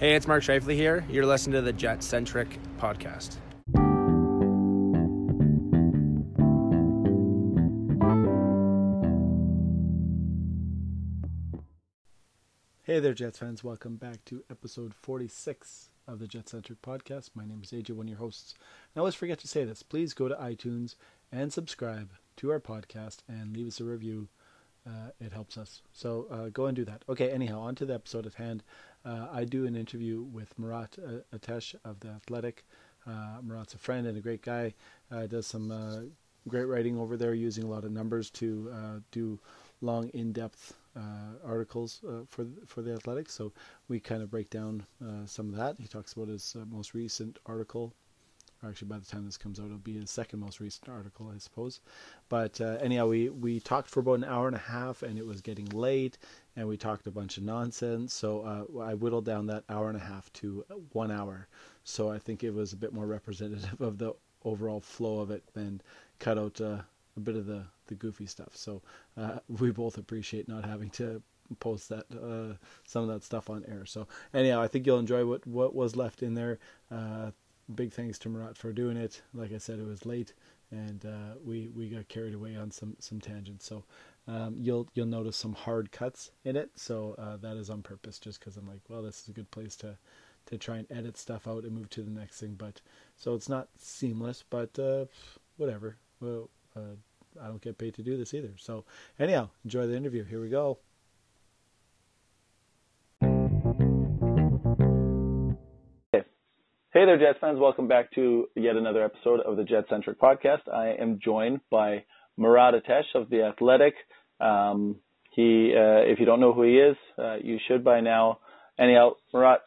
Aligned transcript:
Hey, 0.00 0.14
it's 0.14 0.26
Mark 0.26 0.42
Scheifele 0.42 0.72
here. 0.72 1.04
You're 1.10 1.26
listening 1.26 1.52
to 1.56 1.60
the 1.60 1.74
Jet 1.74 2.02
Centric 2.02 2.58
podcast. 2.78 3.36
Hey 12.82 12.98
there, 12.98 13.12
Jets 13.12 13.40
fans. 13.40 13.62
Welcome 13.62 13.96
back 13.96 14.24
to 14.24 14.42
episode 14.50 14.94
46 14.94 15.90
of 16.08 16.18
the 16.18 16.26
Jet 16.26 16.48
Centric 16.48 16.80
podcast. 16.80 17.32
My 17.34 17.44
name 17.44 17.60
is 17.62 17.70
AJ, 17.70 17.90
one 17.90 18.06
of 18.06 18.08
your 18.08 18.18
hosts. 18.20 18.54
And 18.94 19.00
I 19.00 19.00
always 19.00 19.14
forget 19.14 19.38
to 19.40 19.48
say 19.48 19.64
this. 19.66 19.82
Please 19.82 20.14
go 20.14 20.28
to 20.28 20.34
iTunes 20.36 20.94
and 21.30 21.52
subscribe 21.52 22.08
to 22.38 22.50
our 22.50 22.58
podcast 22.58 23.18
and 23.28 23.54
leave 23.54 23.66
us 23.66 23.80
a 23.80 23.84
review. 23.84 24.28
Uh, 24.86 25.10
it 25.20 25.34
helps 25.34 25.58
us. 25.58 25.82
So 25.92 26.26
uh, 26.30 26.48
go 26.48 26.64
and 26.64 26.74
do 26.74 26.86
that. 26.86 27.04
Okay, 27.06 27.30
anyhow, 27.30 27.60
on 27.60 27.74
to 27.74 27.84
the 27.84 27.92
episode 27.92 28.24
at 28.24 28.32
hand. 28.32 28.62
Uh, 29.04 29.26
I 29.32 29.44
do 29.44 29.66
an 29.66 29.76
interview 29.76 30.22
with 30.22 30.58
Murat 30.58 30.96
uh, 30.98 31.36
Ates 31.36 31.74
of 31.84 32.00
The 32.00 32.08
Athletic. 32.08 32.64
Uh, 33.06 33.38
a 33.74 33.78
friend 33.78 34.06
and 34.06 34.18
a 34.18 34.20
great 34.20 34.42
guy. 34.42 34.74
Uh, 35.10 35.26
does 35.26 35.46
some 35.46 36.12
great 36.48 36.64
writing 36.64 36.98
over 36.98 37.16
there 37.16 37.34
using 37.34 37.64
a 37.64 37.68
lot 37.68 37.84
of 37.84 37.92
numbers 37.92 38.30
to 38.30 39.02
do 39.10 39.38
long, 39.80 40.08
in-depth 40.10 40.74
uh, 40.96 41.00
articles 41.44 42.00
uh, 42.08 42.24
for 42.28 42.46
for 42.66 42.82
the 42.82 42.92
Athletic. 42.92 43.28
So 43.28 43.52
we 43.88 44.00
kind 44.00 44.22
of 44.22 44.30
break 44.30 44.50
down 44.50 44.84
uh, 45.04 45.26
some 45.26 45.48
of 45.48 45.56
that. 45.56 45.76
He 45.78 45.86
talks 45.86 46.12
about 46.12 46.28
his 46.28 46.56
uh, 46.56 46.64
most 46.66 46.94
recent 46.94 47.38
article. 47.46 47.92
Actually, 48.66 48.88
by 48.88 48.98
the 48.98 49.06
time 49.06 49.24
this 49.24 49.38
comes 49.38 49.58
out, 49.58 49.66
it'll 49.66 49.78
be 49.78 49.98
his 49.98 50.10
second 50.10 50.40
most 50.40 50.60
recent 50.60 50.88
article, 50.88 51.32
I 51.34 51.38
suppose. 51.38 51.80
But 52.28 52.60
uh, 52.60 52.76
anyhow, 52.80 53.06
we 53.06 53.30
we 53.30 53.58
talked 53.58 53.88
for 53.88 54.00
about 54.00 54.18
an 54.18 54.24
hour 54.24 54.46
and 54.46 54.56
a 54.56 54.60
half, 54.60 55.02
and 55.02 55.18
it 55.18 55.26
was 55.26 55.40
getting 55.40 55.66
late, 55.70 56.18
and 56.56 56.68
we 56.68 56.76
talked 56.76 57.06
a 57.06 57.10
bunch 57.10 57.38
of 57.38 57.44
nonsense. 57.44 58.12
So 58.12 58.42
uh, 58.42 58.80
I 58.80 58.94
whittled 58.94 59.24
down 59.24 59.46
that 59.46 59.64
hour 59.68 59.88
and 59.88 59.96
a 59.96 60.04
half 60.04 60.30
to 60.34 60.64
one 60.92 61.10
hour. 61.10 61.48
So 61.84 62.10
I 62.10 62.18
think 62.18 62.44
it 62.44 62.52
was 62.52 62.72
a 62.72 62.76
bit 62.76 62.92
more 62.92 63.06
representative 63.06 63.80
of 63.80 63.98
the 63.98 64.12
overall 64.44 64.80
flow 64.80 65.20
of 65.20 65.30
it, 65.30 65.44
and 65.54 65.82
cut 66.18 66.38
out 66.38 66.60
a 66.60 66.84
bit 67.22 67.36
of 67.36 67.46
the 67.46 67.64
the 67.86 67.94
goofy 67.94 68.26
stuff. 68.26 68.56
So 68.56 68.82
uh, 69.16 69.38
we 69.48 69.70
both 69.70 69.98
appreciate 69.98 70.48
not 70.48 70.64
having 70.64 70.90
to 70.90 71.22
post 71.58 71.88
that 71.88 72.04
uh, 72.12 72.54
some 72.84 73.02
of 73.02 73.08
that 73.08 73.24
stuff 73.24 73.50
on 73.50 73.64
air. 73.66 73.84
So 73.84 74.06
anyhow, 74.32 74.60
I 74.60 74.68
think 74.68 74.86
you'll 74.86 74.98
enjoy 74.98 75.24
what 75.24 75.46
what 75.46 75.74
was 75.74 75.96
left 75.96 76.22
in 76.22 76.34
there. 76.34 76.58
Big 77.74 77.92
thanks 77.92 78.18
to 78.20 78.28
Murat 78.28 78.56
for 78.56 78.72
doing 78.72 78.96
it. 78.96 79.22
Like 79.34 79.52
I 79.52 79.58
said, 79.58 79.78
it 79.78 79.86
was 79.86 80.04
late 80.06 80.32
and 80.70 81.04
uh, 81.04 81.34
we 81.44 81.68
we 81.68 81.88
got 81.88 82.08
carried 82.08 82.34
away 82.34 82.56
on 82.56 82.70
some 82.70 82.96
some 82.98 83.20
tangents. 83.20 83.66
So 83.66 83.84
um, 84.28 84.56
you'll 84.58 84.88
you'll 84.94 85.06
notice 85.06 85.36
some 85.36 85.54
hard 85.54 85.90
cuts 85.92 86.30
in 86.44 86.56
it. 86.56 86.70
So 86.76 87.14
uh, 87.18 87.36
that 87.38 87.56
is 87.56 87.70
on 87.70 87.82
purpose, 87.82 88.18
just 88.18 88.40
because 88.40 88.56
I'm 88.56 88.68
like, 88.68 88.80
well, 88.88 89.02
this 89.02 89.22
is 89.22 89.28
a 89.28 89.32
good 89.32 89.50
place 89.50 89.76
to 89.76 89.96
to 90.46 90.58
try 90.58 90.78
and 90.78 90.86
edit 90.90 91.16
stuff 91.16 91.46
out 91.46 91.64
and 91.64 91.72
move 91.72 91.90
to 91.90 92.02
the 92.02 92.10
next 92.10 92.40
thing. 92.40 92.54
But 92.56 92.80
so 93.16 93.34
it's 93.34 93.48
not 93.48 93.68
seamless, 93.78 94.44
but 94.48 94.78
uh, 94.78 95.06
whatever. 95.56 95.96
Well, 96.20 96.48
uh, 96.76 96.96
I 97.40 97.46
don't 97.46 97.62
get 97.62 97.78
paid 97.78 97.94
to 97.94 98.02
do 98.02 98.16
this 98.16 98.34
either. 98.34 98.52
So 98.56 98.84
anyhow, 99.18 99.48
enjoy 99.64 99.86
the 99.86 99.96
interview. 99.96 100.24
Here 100.24 100.40
we 100.40 100.48
go. 100.48 100.78
Hey 107.00 107.06
there, 107.06 107.16
Jets 107.16 107.38
fans. 107.40 107.58
Welcome 107.58 107.88
back 107.88 108.12
to 108.16 108.50
yet 108.54 108.76
another 108.76 109.02
episode 109.02 109.40
of 109.40 109.56
the 109.56 109.64
Jet 109.64 109.86
Centric 109.88 110.20
podcast. 110.20 110.70
I 110.70 110.88
am 111.00 111.18
joined 111.24 111.60
by 111.70 112.04
Murat 112.36 112.74
Ates 112.74 113.06
of 113.14 113.30
The 113.30 113.44
Athletic. 113.44 113.94
Um, 114.38 114.96
he, 115.30 115.72
uh, 115.74 116.04
if 116.04 116.20
you 116.20 116.26
don't 116.26 116.40
know 116.40 116.52
who 116.52 116.64
he 116.64 116.74
is, 116.74 116.96
uh, 117.18 117.36
you 117.36 117.56
should 117.66 117.82
by 117.82 118.00
now. 118.00 118.40
Anyhow, 118.78 119.12
Murat, 119.32 119.60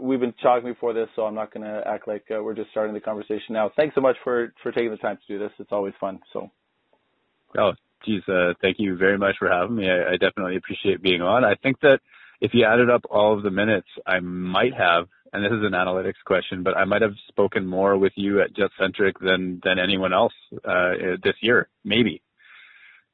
we've 0.00 0.18
been 0.18 0.32
talking 0.42 0.72
before 0.72 0.94
this, 0.94 1.10
so 1.14 1.26
I'm 1.26 1.34
not 1.34 1.52
going 1.52 1.66
to 1.66 1.82
act 1.86 2.08
like 2.08 2.24
uh, 2.30 2.42
we're 2.42 2.54
just 2.54 2.70
starting 2.70 2.94
the 2.94 3.00
conversation 3.00 3.50
now. 3.50 3.70
Thanks 3.76 3.94
so 3.94 4.00
much 4.00 4.16
for, 4.24 4.54
for 4.62 4.72
taking 4.72 4.90
the 4.90 4.96
time 4.96 5.18
to 5.18 5.34
do 5.34 5.38
this. 5.38 5.52
It's 5.58 5.72
always 5.72 5.92
fun. 6.00 6.20
So 6.32 6.50
Oh, 7.58 7.72
geez, 8.06 8.22
uh, 8.28 8.54
thank 8.62 8.76
you 8.78 8.96
very 8.96 9.18
much 9.18 9.34
for 9.38 9.50
having 9.50 9.76
me. 9.76 9.90
I, 9.90 10.12
I 10.12 10.16
definitely 10.16 10.56
appreciate 10.56 11.02
being 11.02 11.20
on. 11.20 11.44
I 11.44 11.54
think 11.62 11.80
that 11.80 12.00
if 12.40 12.52
you 12.54 12.64
added 12.64 12.88
up 12.88 13.02
all 13.10 13.36
of 13.36 13.42
the 13.42 13.50
minutes, 13.50 13.88
I 14.06 14.20
might 14.20 14.72
have, 14.74 15.08
and 15.32 15.44
this 15.44 15.52
is 15.52 15.64
an 15.64 15.72
analytics 15.72 16.22
question, 16.24 16.62
but 16.62 16.76
I 16.76 16.84
might 16.84 17.02
have 17.02 17.14
spoken 17.28 17.66
more 17.66 17.96
with 17.96 18.12
you 18.16 18.40
at 18.40 18.54
JetCentric 18.54 19.14
than 19.20 19.60
than 19.64 19.78
anyone 19.78 20.12
else 20.12 20.32
uh, 20.64 20.92
this 21.22 21.34
year, 21.40 21.68
maybe. 21.84 22.22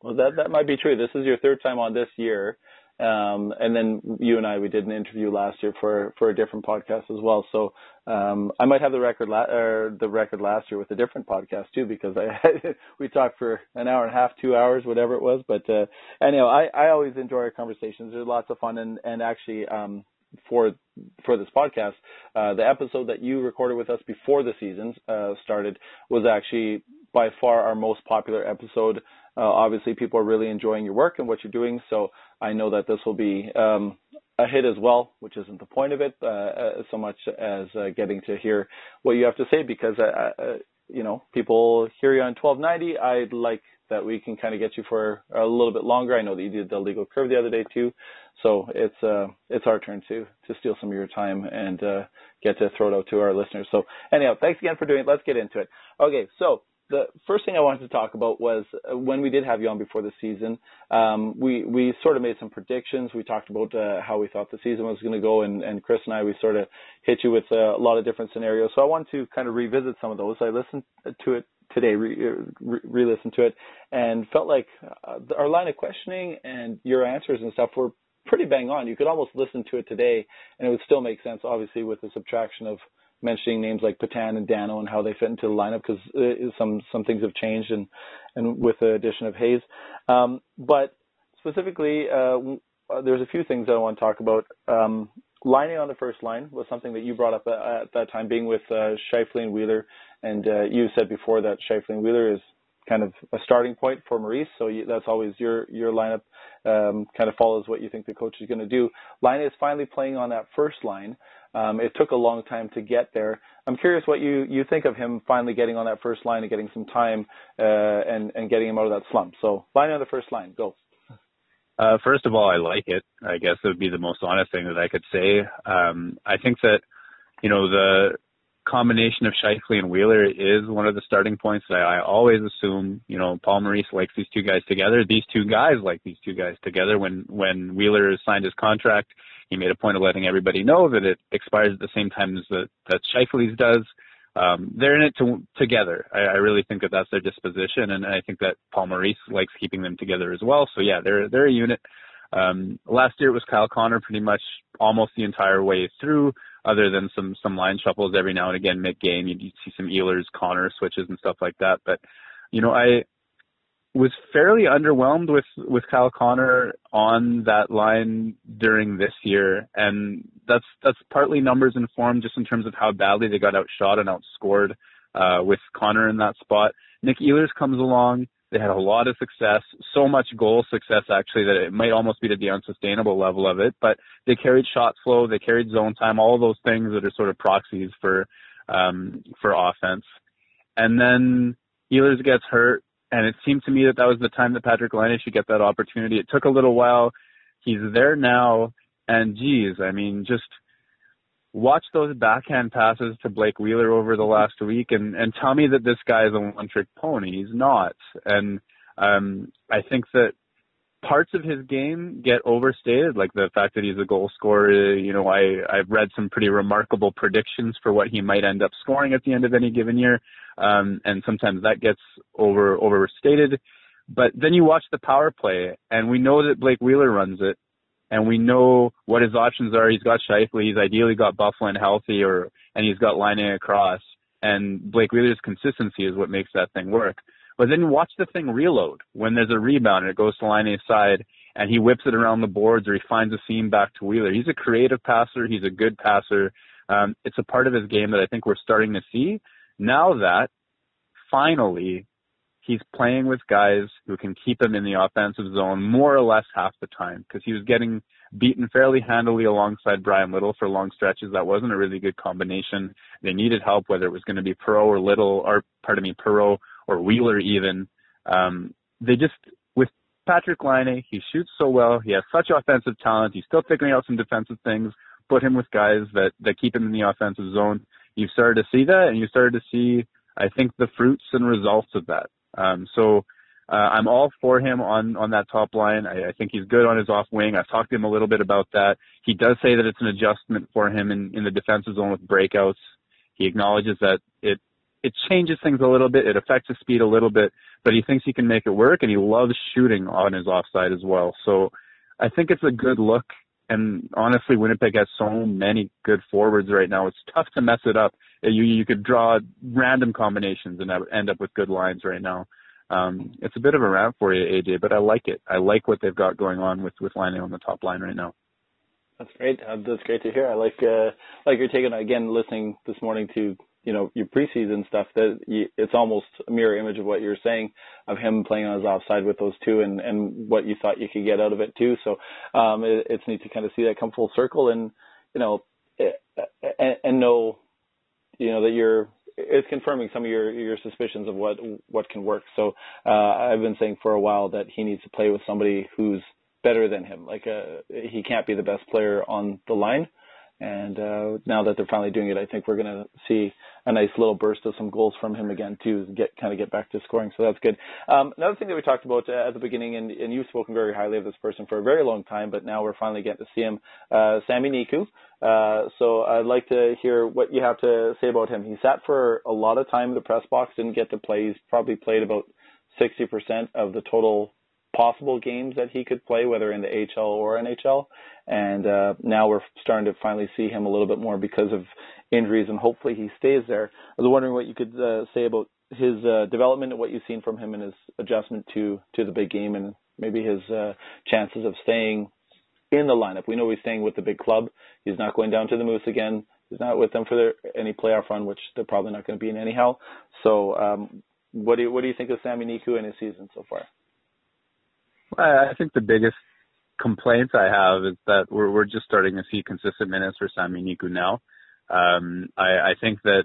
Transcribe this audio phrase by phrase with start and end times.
[0.02, 0.97] Well, that that might be true.
[0.97, 2.58] This is your third time on this year.
[3.00, 6.34] Um, and then you and I, we did an interview last year for, for a
[6.34, 7.44] different podcast as well.
[7.50, 7.72] So,
[8.06, 11.26] um, I might have the record, la- or the record last year with a different
[11.26, 12.38] podcast too, because I,
[13.00, 15.42] we talked for an hour and a half, two hours, whatever it was.
[15.48, 15.86] But, uh,
[16.20, 18.12] I, I always enjoy our conversations.
[18.12, 20.04] They're lots of fun and, and actually, um,
[20.49, 20.72] for
[21.25, 21.95] for this podcast,
[22.37, 25.78] uh, the episode that you recorded with us before the season uh, started
[26.09, 28.99] was actually by far our most popular episode.
[29.37, 32.09] Uh, obviously, people are really enjoying your work and what you're doing, so
[32.41, 33.99] I know that this will be um,
[34.39, 37.66] a hit as well, which isn't the point of it uh, uh so much as
[37.77, 38.69] uh, getting to hear
[39.03, 39.97] what you have to say because
[40.89, 42.99] you know people hear you on 1290.
[42.99, 46.17] I'd like that we can kind of get you for a little bit longer.
[46.17, 47.93] I know that you did the Illegal Curve the other day too,
[48.43, 52.03] so it's uh it's our turn to to steal some of your time and uh,
[52.43, 53.67] get to throw it out to our listeners.
[53.71, 55.06] So anyhow, thanks again for doing it.
[55.06, 55.69] Let's get into it.
[56.00, 59.45] Okay, so the first thing I wanted to talk about was uh, when we did
[59.45, 60.59] have you on before the season.
[60.91, 63.11] Um, we we sort of made some predictions.
[63.15, 65.83] We talked about uh, how we thought the season was going to go, and, and
[65.83, 66.69] Chris and I we sort of
[67.03, 68.71] hit you with uh, a lot of different scenarios.
[68.75, 70.37] So I want to kind of revisit some of those.
[70.41, 70.83] I listened
[71.25, 72.16] to it today, re,
[72.60, 73.54] re, re-listened to it,
[73.92, 74.66] and felt like
[75.06, 77.91] uh, our line of questioning and your answers and stuff were
[78.26, 78.86] pretty bang on.
[78.86, 80.26] You could almost listen to it today,
[80.58, 82.78] and it would still make sense, obviously, with the subtraction of
[83.22, 86.50] mentioning names like Petan and Dano and how they fit into the lineup because uh,
[86.58, 87.86] some some things have changed and
[88.36, 89.60] and with the addition of Hayes.
[90.08, 90.97] Um, but
[91.38, 92.38] specifically, uh,
[93.03, 94.47] there's a few things that I want to talk about.
[94.69, 95.08] Um,
[95.44, 98.28] lining on the first line was something that you brought up at, at that time,
[98.28, 99.87] being with uh, Scheifele and Wheeler,
[100.22, 102.41] and uh, you said before that Scheifele and Wheeler is
[102.88, 104.49] kind of a starting point for Maurice.
[104.59, 106.21] So you, that's always your your lineup
[106.65, 108.91] um, kind of follows what you think the coach is going to do.
[109.22, 111.16] Laine is finally playing on that first line.
[111.54, 113.41] Um, it took a long time to get there.
[113.66, 116.51] I'm curious what you, you think of him finally getting on that first line and
[116.51, 117.27] getting some time
[117.59, 119.34] uh, and and getting him out of that slump.
[119.41, 120.74] So Laine on the first line, go.
[121.78, 123.03] Uh, first of all, I like it.
[123.26, 125.41] I guess it would be the most honest thing that I could say.
[125.66, 126.80] Um, I think that
[127.42, 128.16] you know the
[128.66, 131.66] combination of Scheifele and Wheeler is one of the starting points.
[131.71, 135.04] I, I always assume, you know, Paul Maurice likes these two guys together.
[135.06, 136.98] These two guys like these two guys together.
[136.98, 139.09] When when Wheeler signed his contract,
[139.50, 142.36] he made a point of letting everybody know that it expires at the same time
[142.36, 143.84] as the, that Scheifele's does.
[144.36, 146.07] Um, they're in it to, together.
[146.13, 149.53] I, I really think that that's their disposition, and I think that Paul Maurice likes
[149.60, 150.69] keeping them together as well.
[150.75, 151.81] So yeah, they're they're a unit.
[152.33, 154.42] Um, last year it was Kyle Connor pretty much
[154.81, 156.33] almost the entire way through.
[156.65, 159.28] other than some some line shuffles every now and again mid game.
[159.28, 161.80] You'd, you'd see some Ehlers, Connor switches and stuff like that.
[161.84, 162.01] But
[162.51, 163.04] you know, I
[163.94, 170.64] was fairly underwhelmed with with Kyle Connor on that line during this year, and that's
[170.82, 174.74] that's partly numbers informed just in terms of how badly they got outshot and outscored
[175.14, 176.72] uh, with Connor in that spot.
[177.02, 178.26] Nick Ehlers comes along.
[178.50, 179.62] They had a lot of success,
[179.94, 183.58] so much goal success actually that it might almost be to the unsustainable level of
[183.58, 183.74] it.
[183.80, 187.30] But they carried shot flow, they carried zone time, all those things that are sort
[187.30, 188.26] of proxies for
[188.68, 190.04] um, for offense.
[190.76, 191.56] And then
[191.92, 192.82] Ehlers gets hurt
[193.15, 195.47] and it seemed to me that that was the time that Patrick Laine should get
[195.47, 196.19] that opportunity.
[196.19, 197.13] It took a little while.
[197.61, 198.72] He's there now,
[199.07, 200.43] and geez, I mean, just
[201.53, 205.69] watch those backhand passes to Blake Wheeler over the last week, and and tell me
[205.69, 207.31] that this guy is a one-trick pony.
[207.31, 207.95] He's not,
[208.25, 208.59] and
[208.99, 210.33] um, I think that
[211.09, 214.95] parts of his game get overstated, like the fact that he's a goal scorer.
[214.95, 218.71] You know, I I've read some pretty remarkable predictions for what he might end up
[218.80, 220.21] scoring at the end of any given year
[220.59, 222.01] um, and sometimes that gets
[222.36, 223.60] over overstated.
[224.09, 227.56] But then you watch the power play, and we know that Blake Wheeler runs it,
[228.10, 229.89] and we know what his options are.
[229.89, 234.01] He's got Scheifele, he's ideally got Byfuglien healthy, or and he's got lining across.
[234.42, 237.16] And Blake Wheeler's consistency is what makes that thing work.
[237.56, 240.80] But then watch the thing reload when there's a rebound and it goes to Laine's
[240.89, 241.24] side
[241.54, 244.33] and he whips it around the boards or he finds a seam back to Wheeler.
[244.33, 245.47] He's a creative passer.
[245.47, 246.53] He's a good passer.
[246.89, 249.41] Um, it's a part of his game that I think we're starting to see.
[249.78, 250.51] Now that
[251.30, 252.06] finally
[252.60, 256.45] he's playing with guys who can keep him in the offensive zone more or less
[256.54, 258.02] half the time because he was getting
[258.37, 261.33] beaten fairly handily alongside Bryan Little for long stretches.
[261.33, 262.95] That wasn't a really good combination.
[263.23, 266.14] They needed help, whether it was going to be Perreault or Little, or pardon me,
[266.14, 267.88] Perreault or Wheeler even.
[268.26, 269.35] Um, they just,
[269.75, 269.88] with
[270.26, 272.00] Patrick Laine, he shoots so well.
[272.00, 273.35] He has such offensive talent.
[273.35, 274.92] He's still figuring out some defensive things.
[275.28, 278.76] Put him with guys that, that keep him in the offensive zone you've started to
[278.76, 282.26] see that, and you started to see, I think, the fruits and results of that.
[282.57, 283.25] Um, so
[283.69, 286.07] uh, I'm all for him on on that top line.
[286.07, 287.57] I, I think he's good on his off wing.
[287.57, 288.99] I've talked to him a little bit about that.
[289.25, 292.26] He does say that it's an adjustment for him in, in the defensive zone with
[292.26, 292.75] breakouts.
[293.35, 294.61] He acknowledges that it
[295.04, 296.26] it changes things a little bit.
[296.26, 297.52] It affects his speed a little bit,
[297.85, 300.92] but he thinks he can make it work, and he loves shooting on his offside
[300.92, 301.35] as well.
[301.45, 301.71] So
[302.18, 303.25] I think it's a good look
[303.68, 307.06] and honestly, Winnipeg has so many good forwards right now.
[307.06, 308.14] It's tough to mess it up.
[308.42, 312.47] You you could draw random combinations and end up with good lines right now.
[312.90, 315.40] Um, it's a bit of a ramp for you, AJ, but I like it.
[315.49, 318.14] I like what they've got going on with with Laine on the top line right
[318.14, 318.35] now.
[319.18, 319.61] That's great.
[319.62, 320.49] Uh, that's great to hear.
[320.49, 321.12] I like uh,
[321.47, 325.66] like you're taking again listening this morning to you know your preseason stuff that you,
[325.76, 327.73] it's almost a mirror image of what you're saying
[328.09, 331.09] of him playing on his offside with those two and and what you thought you
[331.12, 331.97] could get out of it too.
[332.04, 332.16] So
[332.59, 334.90] um, it, it's neat to kind of see that come full circle and
[335.35, 335.64] you know
[335.99, 337.59] and, and know
[338.38, 342.25] you know that you're it's confirming some of your your suspicions of what what can
[342.25, 342.45] work.
[342.57, 345.88] So uh, I've been saying for a while that he needs to play with somebody
[345.97, 346.23] who's
[346.62, 347.26] better than him.
[347.26, 350.09] Like uh, he can't be the best player on the line.
[350.64, 353.52] And uh, now that they're finally doing it, I think we're going to see
[353.85, 356.71] a nice little burst of some goals from him again too, get kind of get
[356.71, 357.33] back to scoring.
[357.37, 357.76] So that's good.
[358.09, 360.75] Um, another thing that we talked about uh, at the beginning, and, and, you've spoken
[360.75, 363.45] very highly of this person for a very long time, but now we're finally getting
[363.45, 363.78] to see him,
[364.11, 365.07] uh, Sami Niku.
[365.43, 368.64] Uh, so I'd like to hear what you have to say about him.
[368.64, 371.49] He sat for a lot of time in the press box, didn't get to play.
[371.49, 372.44] He's probably played about
[372.99, 374.53] 60% of the total
[374.94, 378.06] possible games that he could play, whether in the AHL or NHL.
[378.46, 381.84] And uh, now we're starting to finally see him a little bit more because of
[382.30, 383.90] injuries, and hopefully he stays there.
[384.18, 387.22] I was wondering what you could uh, say about his uh, development and what you've
[387.26, 390.94] seen from him and his adjustment to to the big game, and maybe his uh,
[391.26, 392.30] chances of staying
[392.90, 393.48] in the lineup.
[393.48, 394.68] We know he's staying with the big club.
[395.04, 396.44] He's not going down to the Moose again.
[396.70, 399.44] He's not with them for their, any playoff run, which they're probably not going to
[399.44, 399.98] be in anyhow.
[400.42, 401.22] So, um,
[401.52, 403.86] what do you, what do you think of Sami Niku and his season so far?
[405.38, 406.36] I think the biggest
[407.00, 410.82] complaints I have is that we're we're just starting to see consistent minutes for Sami
[410.82, 411.38] Niku.
[411.90, 413.44] Um, I, I think that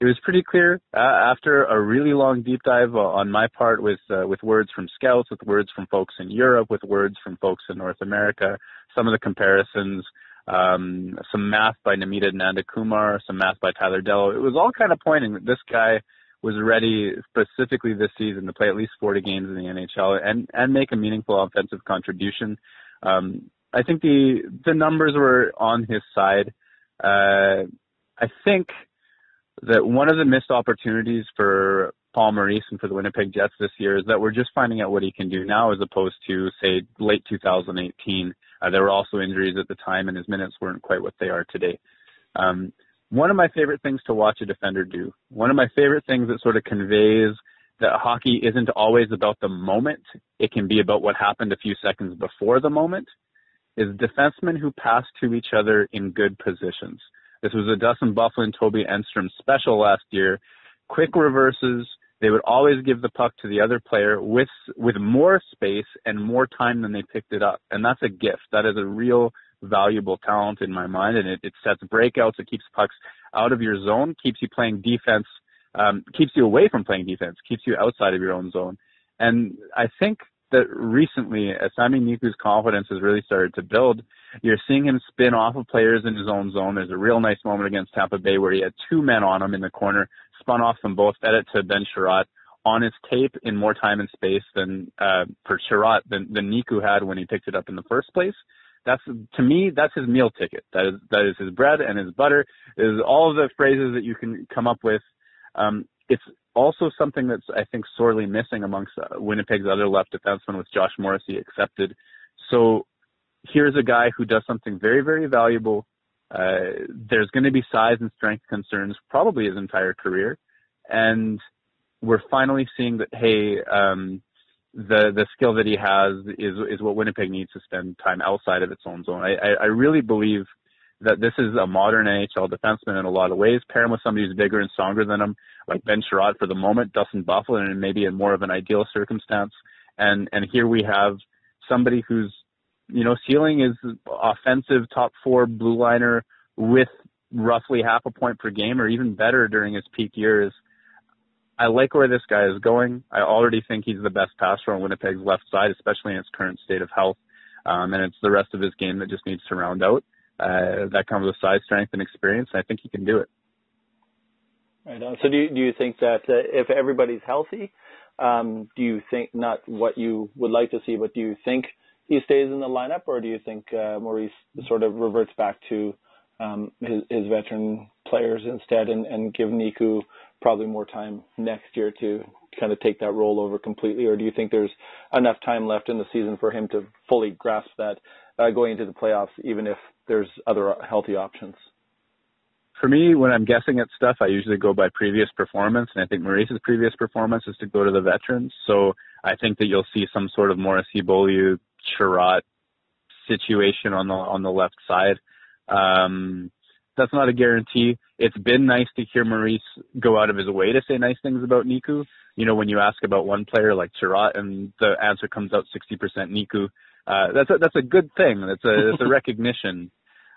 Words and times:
it 0.00 0.06
was 0.06 0.18
pretty 0.22 0.42
clear 0.42 0.80
uh, 0.94 0.98
after 1.00 1.64
a 1.64 1.80
really 1.80 2.12
long 2.12 2.42
deep 2.42 2.60
dive 2.64 2.94
on 2.94 3.30
my 3.30 3.46
part 3.56 3.82
with 3.82 4.00
uh, 4.10 4.26
with 4.26 4.42
words 4.42 4.70
from 4.74 4.88
scouts, 4.94 5.30
with 5.30 5.42
words 5.42 5.70
from 5.74 5.86
folks 5.86 6.14
in 6.18 6.30
Europe, 6.30 6.68
with 6.70 6.82
words 6.82 7.16
from 7.22 7.36
folks 7.38 7.64
in 7.68 7.78
North 7.78 8.00
America, 8.00 8.58
some 8.94 9.06
of 9.06 9.12
the 9.12 9.18
comparisons, 9.18 10.04
um, 10.48 11.18
some 11.30 11.48
math 11.48 11.76
by 11.84 11.94
Namita 11.94 12.32
Nandakumar, 12.32 13.20
some 13.26 13.38
math 13.38 13.60
by 13.60 13.72
Tyler 13.72 14.02
Dellow. 14.02 14.34
It 14.34 14.40
was 14.40 14.54
all 14.56 14.72
kind 14.72 14.92
of 14.92 14.98
pointing 15.00 15.34
that 15.34 15.46
this 15.46 15.60
guy 15.70 16.00
was 16.44 16.56
ready 16.62 17.12
specifically 17.30 17.94
this 17.94 18.10
season 18.18 18.44
to 18.44 18.52
play 18.52 18.68
at 18.68 18.76
least 18.76 18.92
40 19.00 19.22
games 19.22 19.48
in 19.48 19.54
the 19.54 19.62
NHL 19.62 20.20
and 20.22 20.46
and 20.52 20.74
make 20.74 20.92
a 20.92 20.96
meaningful 20.96 21.42
offensive 21.42 21.82
contribution. 21.86 22.58
Um, 23.02 23.50
I 23.72 23.82
think 23.82 24.02
the 24.02 24.42
the 24.66 24.74
numbers 24.74 25.14
were 25.16 25.54
on 25.56 25.86
his 25.88 26.02
side. 26.14 26.52
Uh, 27.02 27.64
I 28.18 28.26
think 28.44 28.68
that 29.62 29.86
one 29.86 30.10
of 30.10 30.18
the 30.18 30.26
missed 30.26 30.50
opportunities 30.50 31.24
for 31.34 31.94
Paul 32.12 32.32
Maurice 32.32 32.64
and 32.70 32.78
for 32.78 32.88
the 32.88 32.94
Winnipeg 32.94 33.32
Jets 33.32 33.54
this 33.58 33.70
year 33.78 33.96
is 33.96 34.04
that 34.06 34.20
we're 34.20 34.30
just 34.30 34.50
finding 34.54 34.82
out 34.82 34.92
what 34.92 35.02
he 35.02 35.12
can 35.12 35.30
do 35.30 35.46
now 35.46 35.72
as 35.72 35.78
opposed 35.80 36.16
to 36.26 36.50
say 36.62 36.82
late 37.00 37.24
2018. 37.26 38.34
Uh, 38.60 38.70
there 38.70 38.82
were 38.82 38.90
also 38.90 39.18
injuries 39.18 39.56
at 39.58 39.66
the 39.68 39.76
time 39.76 40.08
and 40.08 40.16
his 40.16 40.28
minutes 40.28 40.56
weren't 40.60 40.82
quite 40.82 41.00
what 41.00 41.14
they 41.18 41.30
are 41.30 41.46
today. 41.50 41.78
Um, 42.36 42.74
one 43.10 43.30
of 43.30 43.36
my 43.36 43.48
favorite 43.48 43.82
things 43.82 44.00
to 44.06 44.14
watch 44.14 44.40
a 44.40 44.46
defender 44.46 44.84
do, 44.84 45.12
one 45.28 45.50
of 45.50 45.56
my 45.56 45.68
favorite 45.74 46.04
things 46.06 46.28
that 46.28 46.40
sort 46.40 46.56
of 46.56 46.64
conveys 46.64 47.34
that 47.80 47.92
hockey 47.94 48.40
isn't 48.42 48.70
always 48.70 49.08
about 49.12 49.38
the 49.40 49.48
moment. 49.48 50.02
It 50.38 50.52
can 50.52 50.68
be 50.68 50.80
about 50.80 51.02
what 51.02 51.16
happened 51.16 51.52
a 51.52 51.56
few 51.56 51.74
seconds 51.82 52.16
before 52.18 52.60
the 52.60 52.70
moment 52.70 53.08
is 53.76 53.88
defensemen 53.96 54.58
who 54.58 54.72
pass 54.72 55.04
to 55.20 55.34
each 55.34 55.48
other 55.56 55.88
in 55.92 56.10
good 56.10 56.38
positions. 56.38 57.00
This 57.42 57.52
was 57.52 57.68
a 57.68 57.76
Dustin 57.76 58.14
Byfuglien 58.14 58.52
Toby 58.58 58.84
Enstrom 58.84 59.28
special 59.38 59.78
last 59.78 60.04
year. 60.10 60.38
Quick 60.88 61.14
reverses. 61.14 61.86
They 62.20 62.30
would 62.30 62.40
always 62.44 62.82
give 62.84 63.02
the 63.02 63.10
puck 63.10 63.32
to 63.42 63.48
the 63.48 63.60
other 63.60 63.80
player 63.80 64.22
with 64.22 64.48
with 64.76 64.96
more 64.96 65.42
space 65.52 65.84
and 66.06 66.22
more 66.22 66.46
time 66.46 66.80
than 66.80 66.92
they 66.92 67.02
picked 67.02 67.32
it 67.32 67.42
up. 67.42 67.60
And 67.70 67.84
that's 67.84 68.02
a 68.02 68.08
gift. 68.08 68.42
That 68.52 68.64
is 68.64 68.76
a 68.78 68.86
real 68.86 69.32
valuable 69.64 70.18
talent 70.18 70.60
in 70.60 70.72
my 70.72 70.86
mind. 70.86 71.16
And 71.16 71.28
it, 71.28 71.40
it 71.42 71.52
sets 71.62 71.82
breakouts. 71.84 72.38
It 72.38 72.48
keeps 72.48 72.64
pucks 72.74 72.94
out 73.34 73.52
of 73.52 73.60
your 73.60 73.84
zone, 73.84 74.14
keeps 74.22 74.40
you 74.40 74.48
playing 74.54 74.82
defense, 74.82 75.26
um, 75.74 76.04
keeps 76.16 76.32
you 76.36 76.44
away 76.44 76.68
from 76.68 76.84
playing 76.84 77.06
defense, 77.06 77.36
keeps 77.48 77.62
you 77.66 77.76
outside 77.76 78.14
of 78.14 78.20
your 78.20 78.32
own 78.32 78.50
zone. 78.50 78.78
And 79.18 79.56
I 79.76 79.88
think 79.98 80.18
that 80.52 80.68
recently, 80.70 81.50
as 81.50 81.70
Sami 81.74 82.00
Niku's 82.00 82.34
confidence 82.40 82.86
has 82.90 83.02
really 83.02 83.22
started 83.26 83.54
to 83.54 83.62
build, 83.62 84.02
you're 84.42 84.58
seeing 84.68 84.86
him 84.86 85.00
spin 85.08 85.34
off 85.34 85.56
of 85.56 85.66
players 85.66 86.02
in 86.04 86.14
his 86.14 86.28
own 86.28 86.52
zone. 86.52 86.76
There's 86.76 86.90
a 86.90 86.96
real 86.96 87.20
nice 87.20 87.38
moment 87.44 87.66
against 87.66 87.92
Tampa 87.92 88.18
Bay 88.18 88.38
where 88.38 88.52
he 88.52 88.62
had 88.62 88.72
two 88.88 89.02
men 89.02 89.24
on 89.24 89.42
him 89.42 89.54
in 89.54 89.60
the 89.60 89.70
corner, 89.70 90.08
spun 90.40 90.60
off 90.60 90.76
them 90.82 90.94
both, 90.94 91.16
fed 91.20 91.34
it 91.34 91.46
to 91.54 91.62
Ben 91.62 91.84
Chiarot 91.94 92.24
on 92.64 92.82
his 92.82 92.92
tape 93.10 93.34
in 93.42 93.56
more 93.56 93.74
time 93.74 94.00
and 94.00 94.08
space 94.12 94.42
than 94.54 94.90
uh, 94.98 95.24
for 95.46 95.60
Chiarot 95.68 96.02
than, 96.08 96.32
than 96.32 96.50
Niku 96.50 96.82
had 96.82 97.02
when 97.02 97.18
he 97.18 97.26
picked 97.26 97.48
it 97.48 97.54
up 97.54 97.68
in 97.68 97.76
the 97.76 97.82
first 97.88 98.12
place. 98.14 98.34
That's 98.86 99.02
to 99.04 99.42
me, 99.42 99.70
that's 99.74 99.94
his 99.94 100.06
meal 100.06 100.30
ticket. 100.30 100.64
That 100.72 100.86
is 100.86 100.94
that 101.10 101.26
is 101.26 101.36
his 101.38 101.50
bread 101.50 101.80
and 101.80 101.98
his 101.98 102.10
butter. 102.12 102.44
Is 102.76 103.00
all 103.06 103.30
of 103.30 103.36
the 103.36 103.48
phrases 103.56 103.94
that 103.94 104.04
you 104.04 104.14
can 104.14 104.46
come 104.54 104.66
up 104.66 104.78
with. 104.82 105.02
Um, 105.54 105.86
it's 106.08 106.22
also 106.54 106.90
something 106.98 107.26
that's 107.28 107.46
I 107.54 107.64
think 107.70 107.84
sorely 107.96 108.26
missing 108.26 108.62
amongst 108.62 108.92
uh, 108.98 109.20
Winnipeg's 109.20 109.66
other 109.70 109.88
left 109.88 110.12
defensemen 110.14 110.58
with 110.58 110.66
Josh 110.72 110.92
Morrissey 110.98 111.38
accepted. 111.38 111.94
So 112.50 112.86
here's 113.48 113.76
a 113.76 113.82
guy 113.82 114.10
who 114.16 114.24
does 114.24 114.42
something 114.46 114.78
very 114.78 115.02
very 115.02 115.26
valuable. 115.26 115.86
Uh, 116.30 116.86
there's 116.88 117.30
going 117.30 117.44
to 117.44 117.52
be 117.52 117.64
size 117.70 117.98
and 118.00 118.10
strength 118.16 118.44
concerns 118.48 118.96
probably 119.08 119.46
his 119.46 119.56
entire 119.56 119.94
career, 119.94 120.38
and 120.88 121.40
we're 122.02 122.22
finally 122.30 122.68
seeing 122.76 122.98
that 122.98 123.08
hey, 123.12 123.62
um, 123.62 124.22
the 124.74 125.12
the 125.14 125.26
skill 125.34 125.54
that 125.54 125.66
he 125.66 125.76
has 125.76 126.26
is 126.38 126.56
is 126.70 126.82
what 126.82 126.96
Winnipeg 126.96 127.30
needs 127.30 127.50
to 127.52 127.60
spend 127.64 127.96
time 128.02 128.20
outside 128.20 128.62
of 128.62 128.72
its 128.72 128.82
own 128.84 129.04
zone. 129.04 129.22
I, 129.22 129.34
I, 129.34 129.50
I 129.62 129.64
really 129.66 130.00
believe 130.00 130.44
that 131.00 131.20
this 131.20 131.32
is 131.38 131.54
a 131.60 131.66
modern 131.66 132.06
NHL 132.06 132.50
defenseman 132.50 132.98
in 132.98 133.04
a 133.04 133.10
lot 133.10 133.30
of 133.30 133.38
ways. 133.38 133.60
Pair 133.68 133.84
him 133.84 133.90
with 133.90 134.00
somebody 134.02 134.26
who's 134.26 134.36
bigger 134.36 134.60
and 134.60 134.70
stronger 134.72 135.04
than 135.04 135.20
him, 135.20 135.36
like 135.68 135.84
Ben 135.84 136.02
Chiarot 136.02 136.38
for 136.38 136.46
the 136.46 136.54
moment, 136.54 136.92
Dustin 136.92 137.24
Byfuglien, 137.24 137.70
and 137.70 137.80
maybe 137.80 138.04
in 138.04 138.14
more 138.14 138.34
of 138.34 138.42
an 138.42 138.50
ideal 138.50 138.84
circumstance. 138.92 139.52
And 139.96 140.28
and 140.32 140.46
here 140.50 140.66
we 140.66 140.82
have 140.82 141.18
somebody 141.68 142.02
who's 142.06 142.34
you 142.88 143.04
know 143.04 143.16
ceiling 143.28 143.60
is 143.60 143.94
offensive 144.10 144.88
top 144.92 145.12
four 145.22 145.46
blue 145.46 145.78
liner 145.78 146.24
with 146.56 146.88
roughly 147.32 147.82
half 147.82 148.02
a 148.06 148.10
point 148.10 148.40
per 148.40 148.50
game, 148.50 148.80
or 148.80 148.88
even 148.88 149.14
better 149.14 149.46
during 149.46 149.74
his 149.74 149.84
peak 149.92 150.12
years. 150.14 150.52
I 151.58 151.66
like 151.66 151.94
where 151.94 152.08
this 152.08 152.22
guy 152.28 152.46
is 152.46 152.58
going. 152.60 153.04
I 153.10 153.20
already 153.20 153.62
think 153.66 153.84
he's 153.84 154.02
the 154.02 154.10
best 154.10 154.32
passer 154.38 154.72
on 154.72 154.82
Winnipeg's 154.82 155.20
left 155.20 155.44
side, 155.50 155.70
especially 155.70 156.12
in 156.12 156.18
its 156.18 156.28
current 156.34 156.58
state 156.64 156.82
of 156.82 156.90
health. 156.94 157.16
Um, 157.66 157.94
and 157.94 158.02
it's 158.02 158.16
the 158.22 158.30
rest 158.30 158.54
of 158.54 158.60
his 158.60 158.74
game 158.74 158.98
that 158.98 159.08
just 159.08 159.24
needs 159.26 159.42
to 159.48 159.54
round 159.54 159.82
out 159.82 160.04
uh, 160.38 160.90
that 160.92 161.06
comes 161.08 161.26
with 161.26 161.36
size, 161.40 161.60
strength, 161.64 161.90
and 161.92 162.02
experience. 162.02 162.50
And 162.52 162.60
I 162.60 162.62
think 162.62 162.80
he 162.82 162.88
can 162.88 163.04
do 163.04 163.18
it. 163.18 163.28
Right. 164.84 165.00
So 165.22 165.28
do 165.28 165.36
you, 165.36 165.48
do 165.48 165.60
you 165.60 165.72
think 165.76 165.98
that 166.00 166.22
uh, 166.28 166.44
if 166.52 166.68
everybody's 166.70 167.22
healthy, 167.26 167.72
um, 168.18 168.68
do 168.76 168.82
you 168.82 169.00
think 169.10 169.30
not 169.32 169.66
what 169.66 169.96
you 169.96 170.30
would 170.36 170.50
like 170.50 170.70
to 170.72 170.80
see, 170.84 170.96
but 170.96 171.14
do 171.14 171.20
you 171.20 171.36
think 171.44 171.66
he 172.06 172.20
stays 172.24 172.48
in 172.48 172.60
the 172.60 172.66
lineup, 172.66 173.02
or 173.06 173.20
do 173.20 173.28
you 173.28 173.38
think 173.42 173.72
uh, 173.72 173.98
Maurice 173.98 174.30
sort 174.68 174.82
of 174.82 174.94
reverts 174.94 175.32
back 175.38 175.56
to 175.70 175.94
um, 176.38 176.70
his, 176.80 177.02
his 177.08 177.26
veteran 177.28 177.88
players 178.06 178.42
instead, 178.44 178.88
and, 178.88 179.06
and 179.06 179.32
give 179.32 179.48
Niku 179.48 180.02
probably 180.44 180.66
more 180.66 180.84
time 180.84 181.22
next 181.38 181.74
year 181.74 181.90
to 181.98 182.22
kind 182.60 182.70
of 182.70 182.78
take 182.80 183.00
that 183.00 183.12
role 183.12 183.40
over 183.40 183.58
completely, 183.58 184.04
or 184.04 184.14
do 184.14 184.24
you 184.24 184.30
think 184.36 184.50
there's 184.50 184.70
enough 185.14 185.36
time 185.42 185.66
left 185.66 185.88
in 185.88 185.96
the 185.96 186.04
season 186.12 186.36
for 186.38 186.50
him 186.50 186.68
to 186.68 186.86
fully 187.08 187.30
grasp 187.30 187.70
that 187.78 187.96
uh, 188.38 188.50
going 188.50 188.72
into 188.72 188.84
the 188.84 188.92
playoffs, 188.92 189.30
even 189.42 189.66
if 189.66 189.78
there's 190.06 190.28
other 190.46 190.74
healthy 190.86 191.16
options? 191.16 191.54
For 192.78 192.88
me, 192.88 193.14
when 193.14 193.32
I'm 193.32 193.46
guessing 193.46 193.80
at 193.80 193.88
stuff, 193.96 194.16
I 194.20 194.26
usually 194.26 194.58
go 194.58 194.74
by 194.74 194.88
previous 194.92 195.30
performance, 195.34 195.88
and 195.94 196.04
I 196.04 196.06
think 196.06 196.20
Maurice's 196.20 196.58
previous 196.62 196.94
performance 196.98 197.44
is 197.46 197.56
to 197.60 197.66
go 197.66 197.82
to 197.82 197.90
the 197.90 198.02
veterans. 198.02 198.52
So 198.66 198.92
I 199.24 199.36
think 199.36 199.56
that 199.58 199.66
you'll 199.66 199.86
see 199.94 200.04
some 200.12 200.28
sort 200.36 200.50
of 200.50 200.58
Morrissey 200.58 201.00
Beaulieu 201.00 201.56
Chiarot 201.96 202.42
situation 203.26 203.94
on 203.94 204.08
the 204.08 204.14
on 204.14 204.42
the 204.42 204.52
left 204.52 204.76
side. 204.86 205.18
Um, 205.70 206.50
that's 206.96 207.12
not 207.12 207.28
a 207.28 207.32
guarantee. 207.32 207.98
It's 208.18 208.36
been 208.36 208.66
nice 208.66 208.86
to 208.96 209.04
hear 209.12 209.24
Maurice 209.24 209.60
go 209.98 210.18
out 210.18 210.30
of 210.30 210.36
his 210.36 210.48
way 210.48 210.72
to 210.72 210.82
say 210.88 210.98
nice 210.98 211.16
things 211.22 211.42
about 211.42 211.66
Niku. 211.66 212.04
You 212.36 212.46
know, 212.46 212.54
when 212.54 212.68
you 212.68 212.80
ask 212.80 213.02
about 213.04 213.26
one 213.26 213.44
player 213.44 213.74
like 213.74 213.90
Chiarot 214.00 214.38
and 214.38 214.72
the 214.80 214.94
answer 215.02 215.28
comes 215.28 215.52
out 215.52 215.64
60% 215.74 215.98
Niku, 216.30 216.68
uh, 217.06 217.32
that's 217.34 217.50
a, 217.50 217.58
that's 217.58 217.76
a 217.76 217.82
good 217.82 218.10
thing. 218.16 218.40
That's 218.46 218.64
a, 218.64 218.90
that's 218.90 219.02
a 219.02 219.08
recognition. 219.08 219.90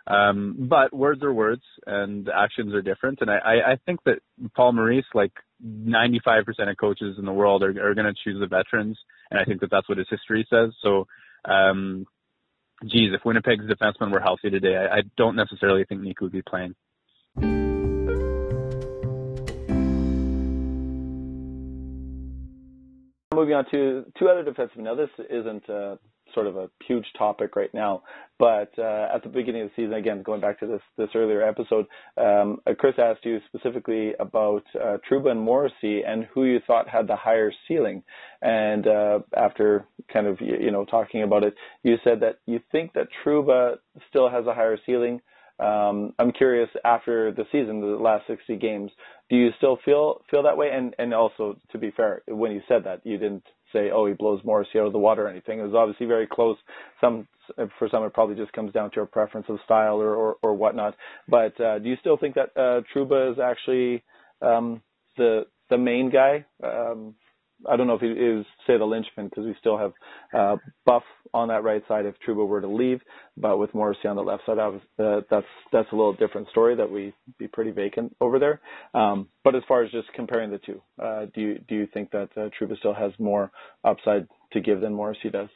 Um, 0.07 0.55
but 0.69 0.93
words 0.93 1.21
are 1.21 1.33
words 1.33 1.63
and 1.85 2.29
actions 2.29 2.73
are 2.73 2.81
different. 2.81 3.19
And 3.21 3.29
I, 3.29 3.37
I, 3.37 3.71
I 3.71 3.75
think 3.85 3.99
that 4.05 4.19
Paul 4.55 4.73
Maurice, 4.73 5.05
like 5.13 5.33
95% 5.65 6.43
of 6.69 6.77
coaches 6.77 7.17
in 7.19 7.25
the 7.25 7.33
world 7.33 7.61
are, 7.61 7.69
are 7.69 7.93
going 7.93 8.07
to 8.07 8.13
choose 8.23 8.39
the 8.39 8.47
veterans. 8.47 8.97
And 9.29 9.39
I 9.39 9.43
think 9.43 9.61
that 9.61 9.69
that's 9.69 9.89
what 9.89 9.97
his 9.97 10.07
history 10.09 10.47
says. 10.49 10.71
So, 10.81 11.07
um, 11.45 12.05
geez, 12.85 13.13
if 13.13 13.21
Winnipeg's 13.25 13.65
defensemen 13.65 14.11
were 14.11 14.19
healthy 14.19 14.49
today, 14.49 14.75
I, 14.75 14.97
I 14.97 15.01
don't 15.17 15.35
necessarily 15.35 15.83
think 15.85 16.01
Niku 16.01 16.21
would 16.21 16.31
be 16.31 16.41
playing. 16.41 16.75
Moving 23.33 23.53
on 23.53 23.65
to 23.71 24.05
two 24.17 24.29
other 24.29 24.43
defensemen. 24.43 24.79
Now, 24.79 24.95
this 24.95 25.09
isn't 25.29 25.69
uh, 25.69 25.97
sort 26.37 26.45
of 26.47 26.55
a 26.55 26.69
huge 26.87 27.05
topic 27.17 27.55
right 27.55 27.73
now. 27.73 28.03
But 28.37 28.71
uh, 28.77 29.07
at 29.11 29.23
the 29.23 29.29
beginning 29.29 29.63
of 29.63 29.69
the 29.69 29.81
season, 29.81 29.93
again, 29.95 30.21
going 30.21 30.39
back 30.39 30.59
to 30.59 30.67
this 30.67 30.81
this 30.95 31.09
earlier 31.15 31.41
episode, 31.41 31.87
um, 32.17 32.59
uh, 32.67 32.73
Chris 32.77 32.93
asked 32.99 33.25
you 33.25 33.39
specifically 33.47 34.13
about 34.19 34.63
uh, 34.75 34.97
Trouba 35.09 35.31
and 35.31 35.41
Morrissey 35.41 36.03
and 36.07 36.25
who 36.25 36.43
you 36.43 36.59
thought 36.67 36.87
had 36.87 37.07
the 37.07 37.15
higher 37.15 37.51
ceiling. 37.67 38.03
And 38.43 38.85
uh, 38.85 39.19
after 39.35 39.85
kind 40.13 40.27
of 40.27 40.37
you 40.39 40.69
know 40.69 40.85
talking 40.85 41.23
about 41.23 41.43
it, 41.43 41.55
you 41.81 41.95
said 42.03 42.19
that 42.19 42.37
you 42.45 42.59
think 42.71 42.93
that 42.93 43.07
Trouba 43.25 43.77
still 44.09 44.29
has 44.29 44.45
a 44.45 44.53
higher 44.53 44.77
ceiling. 44.85 45.21
Um, 45.59 46.13
I'm 46.19 46.31
curious 46.31 46.69
after 46.85 47.31
the 47.31 47.45
season, 47.51 47.81
the 47.81 47.87
last 47.87 48.27
60 48.27 48.57
games, 48.57 48.91
do 49.31 49.35
you 49.35 49.49
still 49.57 49.79
feel 49.83 50.21
feel 50.29 50.43
that 50.43 50.55
way? 50.57 50.69
And 50.71 50.93
and 50.99 51.15
also 51.15 51.57
to 51.71 51.79
be 51.79 51.89
fair, 51.89 52.21
when 52.27 52.51
you 52.51 52.61
said 52.67 52.83
that, 52.83 53.01
you 53.03 53.17
didn't 53.17 53.43
say, 53.73 53.89
oh, 53.93 54.05
he 54.05 54.13
blows 54.13 54.41
Morrissey 54.43 54.79
out 54.79 54.87
of 54.87 54.93
the 54.93 54.99
water 54.99 55.25
or 55.25 55.29
anything. 55.29 55.59
It 55.59 55.63
was 55.63 55.75
obviously 55.75 56.05
very 56.05 56.27
close. 56.27 56.57
Some 57.01 57.27
for 57.79 57.87
some, 57.89 58.03
it 58.03 58.13
probably 58.13 58.35
just 58.35 58.51
comes 58.53 58.73
down 58.73 58.91
to 58.91 59.01
a 59.01 59.05
preference 59.05 59.47
of 59.49 59.57
style 59.65 60.01
or 60.01 60.15
or, 60.15 60.35
or 60.41 60.53
whatnot. 60.53 60.95
But 61.27 61.59
uh, 61.61 61.79
do 61.79 61.89
you 61.89 61.95
still 61.99 62.17
think 62.17 62.35
that 62.35 62.49
uh, 62.55 62.81
Trouba 62.93 63.31
is 63.31 63.39
actually 63.39 64.03
um, 64.41 64.81
the 65.17 65.45
the 65.69 65.77
main 65.77 66.09
guy? 66.11 66.45
Um, 66.63 67.15
I 67.65 67.75
don't 67.75 67.87
know 67.87 67.95
if 67.95 68.01
he 68.01 68.07
is 68.07 68.45
say 68.67 68.77
the 68.77 68.85
linchpin 68.85 69.29
because 69.29 69.45
we 69.45 69.55
still 69.59 69.77
have 69.77 69.93
uh, 70.33 70.57
Buff 70.85 71.03
on 71.33 71.47
that 71.47 71.63
right 71.63 71.81
side 71.87 72.05
if 72.05 72.15
Trouba 72.25 72.47
were 72.47 72.61
to 72.61 72.67
leave, 72.67 73.01
but 73.35 73.57
with 73.57 73.73
Morrissey 73.73 74.07
on 74.07 74.15
the 74.15 74.21
left 74.21 74.45
side, 74.45 74.59
uh, 74.59 75.21
that's 75.29 75.45
that's 75.71 75.91
a 75.91 75.95
little 75.95 76.13
different 76.13 76.47
story 76.49 76.75
that 76.75 76.89
we'd 76.89 77.13
be 77.39 77.47
pretty 77.47 77.71
vacant 77.71 78.15
over 78.21 78.37
there. 78.37 78.61
Um, 78.93 79.27
but 79.43 79.55
as 79.55 79.63
far 79.67 79.83
as 79.83 79.91
just 79.91 80.07
comparing 80.13 80.51
the 80.51 80.59
two, 80.59 80.81
uh, 81.01 81.25
do 81.33 81.41
you 81.41 81.59
do 81.67 81.75
you 81.75 81.87
think 81.93 82.11
that 82.11 82.29
uh, 82.37 82.49
Trouba 82.59 82.77
still 82.77 82.93
has 82.93 83.11
more 83.17 83.51
upside 83.83 84.27
to 84.53 84.61
give 84.61 84.81
than 84.81 84.93
Morrissey 84.93 85.29
does? 85.29 85.49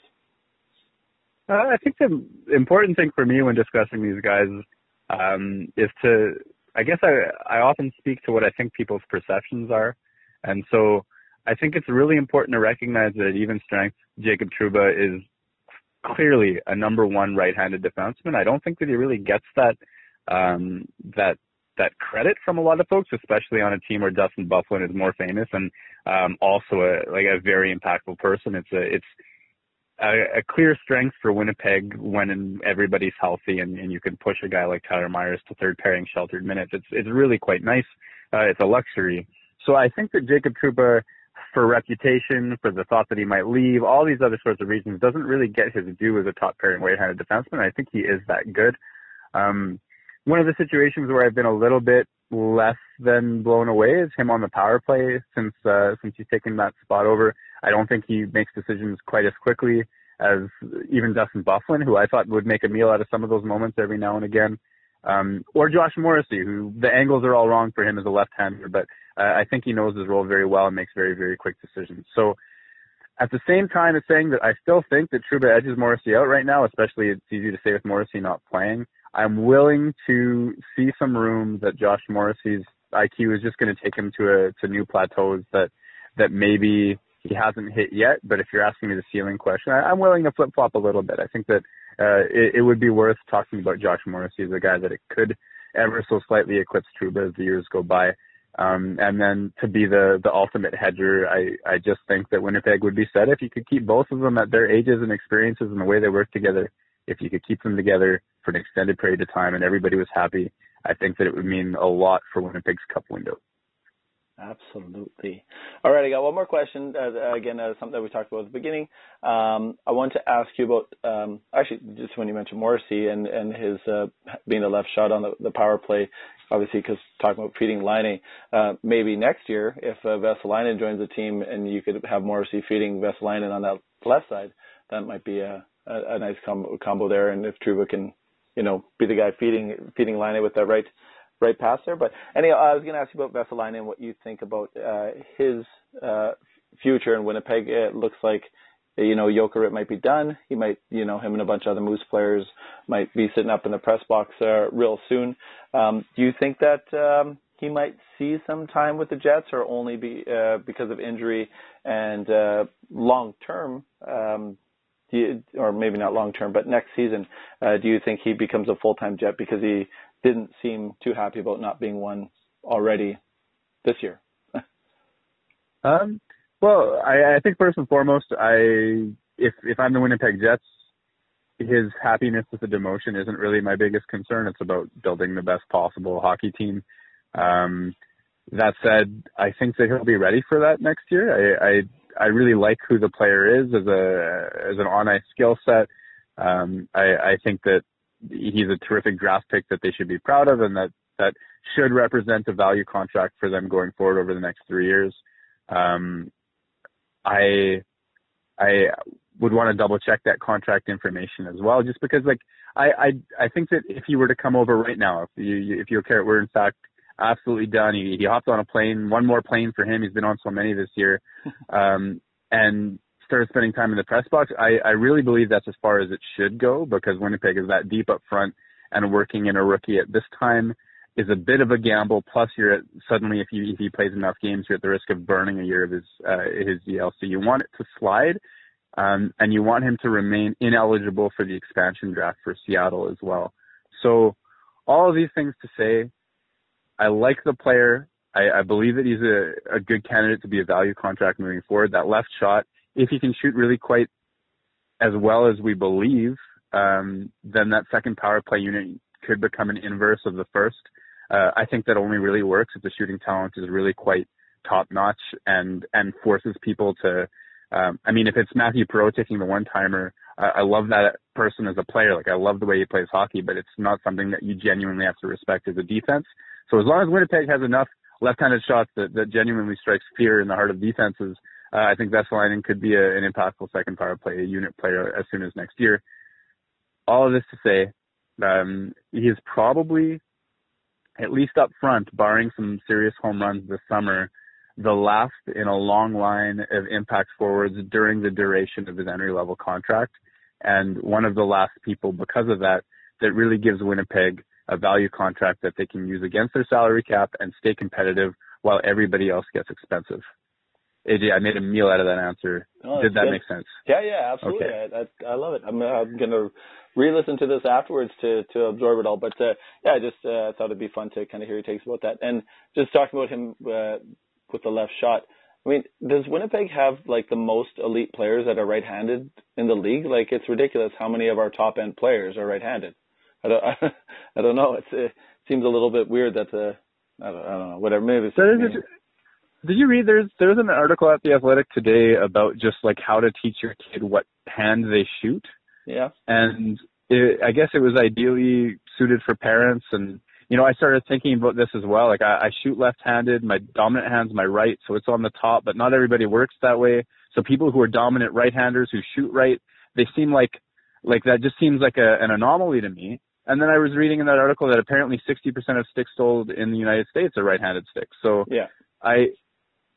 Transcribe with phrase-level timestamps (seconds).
[1.50, 4.48] Uh, I think the important thing for me when discussing these guys
[5.10, 6.34] um, is to,
[6.75, 9.96] I guess I I often speak to what I think people's perceptions are,
[10.43, 11.05] and so
[11.48, 15.21] I think it's really important to recognize that at even strength, Jacob Trouba is
[16.05, 18.36] clearly a number one right-handed defenseman.
[18.36, 19.75] I don't think that he really gets that
[20.27, 21.38] um, that
[21.77, 24.95] that credit from a lot of folks, especially on a team where Dustin Byfuglien is
[24.95, 25.71] more famous and
[26.05, 28.55] um, also a like a very impactful person.
[28.55, 29.05] It's a it's
[30.00, 34.50] a, a clear strength for Winnipeg when everybody's healthy and, and you can push a
[34.50, 36.71] guy like Tyler Myers to third pairing sheltered minutes.
[36.74, 37.86] It's it's really quite nice.
[38.33, 39.27] Uh, it's a luxury.
[39.65, 41.01] So I think that Jacob Trouba,
[41.53, 45.00] for reputation, for the thought that he might leave, all these other sorts of reasons,
[45.00, 47.60] doesn't really get his due as a top pairing right-handed defenseman.
[47.60, 48.75] I think he is that good.
[49.33, 49.79] Um,
[50.25, 54.10] one of the situations where I've been a little bit less than blown away is
[54.17, 57.36] him on the power play since uh, since he's taken that spot over.
[57.63, 59.83] I don't think he makes decisions quite as quickly
[60.19, 60.39] as
[60.91, 63.43] even Dustin Byfuglien, who I thought would make a meal out of some of those
[63.43, 64.60] moments every now and again,
[65.03, 68.69] um, or Josh Morrissey, who the angles are all wrong for him as a left-hander,
[68.69, 68.86] but
[69.18, 72.06] uh, I think he knows his role very well and makes very very quick decisions.
[72.15, 72.36] So.
[73.20, 76.24] At the same time as saying that I still think that Trouba edges Morrissey out
[76.24, 78.88] right now, especially it's easy to say with Morrissey not playing.
[79.13, 82.63] I'm willing to see some room that Josh Morrissey's
[82.94, 85.70] IQ is just going to take him to a to new plateaus that
[86.18, 88.18] that maybe he hasn't hit yet.
[88.24, 90.80] But if you're asking me the ceiling question, I, I'm willing to flip flop a
[90.80, 91.20] little bit.
[91.20, 91.62] I think that
[92.00, 95.01] uh, it, it would be worth talking about Josh Morrissey as a guy that it
[95.10, 95.36] could
[95.75, 98.12] ever so slightly eclipse Trouba as the years go by.
[98.60, 102.84] Um, and then to be the the ultimate hedger, I I just think that Winnipeg
[102.84, 105.72] would be set if you could keep both of them at their ages and experiences
[105.72, 106.72] and the way they work together
[107.08, 110.08] if you could keep them together for an extended period of time and everybody was
[110.13, 110.51] happy,
[110.86, 113.38] I think that it would mean a lot for Winnipeg's cup window.
[114.41, 115.43] Absolutely.
[115.83, 116.95] All right, I got one more question.
[116.98, 118.88] Uh, again, uh, something that we talked about at the beginning.
[119.21, 123.27] Um, I want to ask you about um, actually just when you mentioned Morrissey and
[123.27, 124.07] and his uh,
[124.48, 126.10] being the left shot on the, the power play.
[126.50, 128.19] Obviously, because talking about feeding Laine,
[128.51, 132.63] uh, maybe next year if uh, Vesalainen joins the team and you could have Morrissey
[132.67, 134.51] feeding Vesalainen on that left side,
[134.89, 137.29] that might be a a, a nice combo, combo there.
[137.29, 138.13] And if Trouba can,
[138.55, 140.86] you know, be the guy feeding feeding Laine with that right
[141.41, 141.95] right pass there.
[141.95, 144.69] But anyhow, I was going to ask you about Vesalainen and what you think about
[144.77, 145.07] uh,
[145.38, 145.65] his
[146.01, 146.31] uh,
[146.81, 147.67] future in Winnipeg.
[147.67, 148.43] It looks like
[148.98, 150.38] you know Jokerit might be done.
[150.50, 152.45] He might, you know, him and a bunch of other Moose players
[152.88, 155.36] might be sitting up in the press box uh, real soon.
[155.74, 159.65] Um, do you think that um, he might see some time with the Jets, or
[159.65, 161.49] only be uh, because of injury
[161.84, 163.84] and uh, long term?
[164.08, 164.58] Um,
[165.12, 167.27] you, or maybe not long term, but next season,
[167.62, 169.88] uh, do you think he becomes a full time Jet because he
[170.23, 172.29] didn't seem too happy about not being one
[172.63, 173.17] already
[173.86, 174.21] this year?
[175.84, 176.19] um,
[176.62, 180.63] well, I, I think first and foremost, I if if I'm the Winnipeg Jets,
[181.57, 184.47] his happiness with the demotion isn't really my biggest concern.
[184.47, 186.84] It's about building the best possible hockey team.
[187.34, 187.93] Um,
[188.51, 191.57] that said, I think that he'll be ready for that next year.
[191.60, 191.81] I, I
[192.19, 195.88] I really like who the player is as a as an on ice skill set.
[196.38, 197.81] Um, I, I think that
[198.29, 201.34] he's a terrific draft pick that they should be proud of, and that that
[201.75, 205.15] should represent a value contract for them going forward over the next three years.
[205.69, 206.31] Um,
[207.25, 207.81] I
[208.60, 208.88] I
[209.39, 212.39] would want to double check that contract information as well, just because like
[212.75, 215.81] I I I think that if he were to come over right now, if you
[215.81, 216.77] if Jokerit were in fact
[217.21, 217.93] absolutely done.
[217.93, 220.01] He, he hopped on a plane, one more plane for him.
[220.01, 221.21] He's been on so many this year,
[221.69, 222.99] um, and
[223.32, 224.52] started spending time in the press box.
[224.60, 227.89] I, I really believe that's as far as it should go because Winnipeg is that
[227.89, 228.54] deep up front,
[228.91, 230.74] and working in a rookie at this time
[231.15, 232.24] is a bit of a gamble.
[232.32, 235.10] Plus, you're at, suddenly if you if he plays enough games, you're at the risk
[235.10, 237.12] of burning a year of his uh, his DL.
[237.20, 238.38] So you want it to slide.
[238.98, 243.15] Um, and you want him to remain ineligible for the expansion draft for Seattle as
[243.22, 243.54] well.
[244.04, 244.36] So
[244.86, 246.12] all of these things to say,
[247.00, 248.10] I like the player.
[248.36, 251.62] I, I believe that he's a, a good candidate to be a value contract moving
[251.67, 251.94] forward.
[251.94, 254.08] That left shot, if he can shoot really quite
[254.99, 256.36] as well as we believe,
[256.73, 260.77] um, then that second power play unit could become an inverse of the first.
[261.30, 264.27] Uh, I think that only really works if the shooting talent is really quite
[264.67, 267.27] top notch and and forces people to.
[267.71, 271.15] Um, I mean, if it's Matthew Perreault taking the one timer, I, I love that
[271.36, 272.15] person as a player.
[272.15, 275.06] Like I love the way he plays hockey, but it's not something that you genuinely
[275.06, 276.25] have to respect as a defense.
[276.69, 277.88] So as long as Winnipeg has enough
[278.19, 281.36] left-handed shots that, that genuinely strikes fear in the heart of defenses,
[281.73, 285.25] uh, I think Vesalainen could be a, an impactful second power play unit player as
[285.31, 286.01] soon as next year.
[287.07, 287.91] All of this to say,
[288.45, 290.19] um, he is probably,
[291.19, 294.29] at least up front, barring some serious home runs this summer,
[294.77, 299.31] the last in a long line of impact forwards during the duration of his entry
[299.31, 300.13] level contract.
[300.63, 302.81] And one of the last people because of that
[303.21, 307.31] that really gives Winnipeg a value contract that they can use against their salary cap
[307.39, 310.21] and stay competitive while everybody else gets expensive.
[311.08, 312.68] AJ, I made a meal out of that answer.
[312.84, 313.32] Oh, Did that good.
[313.32, 313.66] make sense?
[313.88, 314.68] Yeah, yeah, absolutely.
[314.68, 314.96] Okay.
[314.96, 315.64] I, I, I love it.
[315.68, 316.52] I'm, I'm going to
[316.96, 319.18] re-listen to this afterwards to to absorb it all.
[319.18, 321.56] But uh, yeah, I just uh, I thought it'd be fun to kind of hear
[321.58, 322.18] your takes about that.
[322.22, 322.44] And
[322.76, 323.98] just talking about him uh,
[324.52, 325.24] with the left shot.
[325.66, 329.76] I mean, does Winnipeg have like the most elite players that are right-handed in the
[329.76, 330.06] league?
[330.06, 332.96] Like, it's ridiculous how many of our top-end players are right-handed.
[333.44, 333.64] I don't,
[334.36, 334.74] I don't know.
[334.74, 335.12] It's, it
[335.48, 336.78] seems a little bit weird that the,
[337.22, 338.04] I don't, I don't know, whatever.
[338.04, 338.84] Maybe it's did,
[339.65, 340.06] did you read?
[340.06, 343.76] There's there's an article at the Athletic today about just like how to teach your
[343.76, 345.45] kid what hand they shoot.
[345.86, 346.10] Yeah.
[346.28, 350.19] And it, I guess it was ideally suited for parents and
[350.52, 352.08] you know, I started thinking about this as well.
[352.08, 355.63] Like I, I shoot left-handed, my dominant hand's my right, so it's on the top,
[355.63, 357.06] but not everybody works that way.
[357.34, 359.62] So people who are dominant right-handers who shoot right,
[359.95, 360.50] they seem like,
[361.06, 363.21] like that just seems like a, an anomaly to me.
[363.47, 366.71] And then I was reading in that article that apparently 60% of sticks sold in
[366.71, 368.17] the United States are right-handed sticks.
[368.21, 368.67] So yeah,
[369.02, 369.28] I,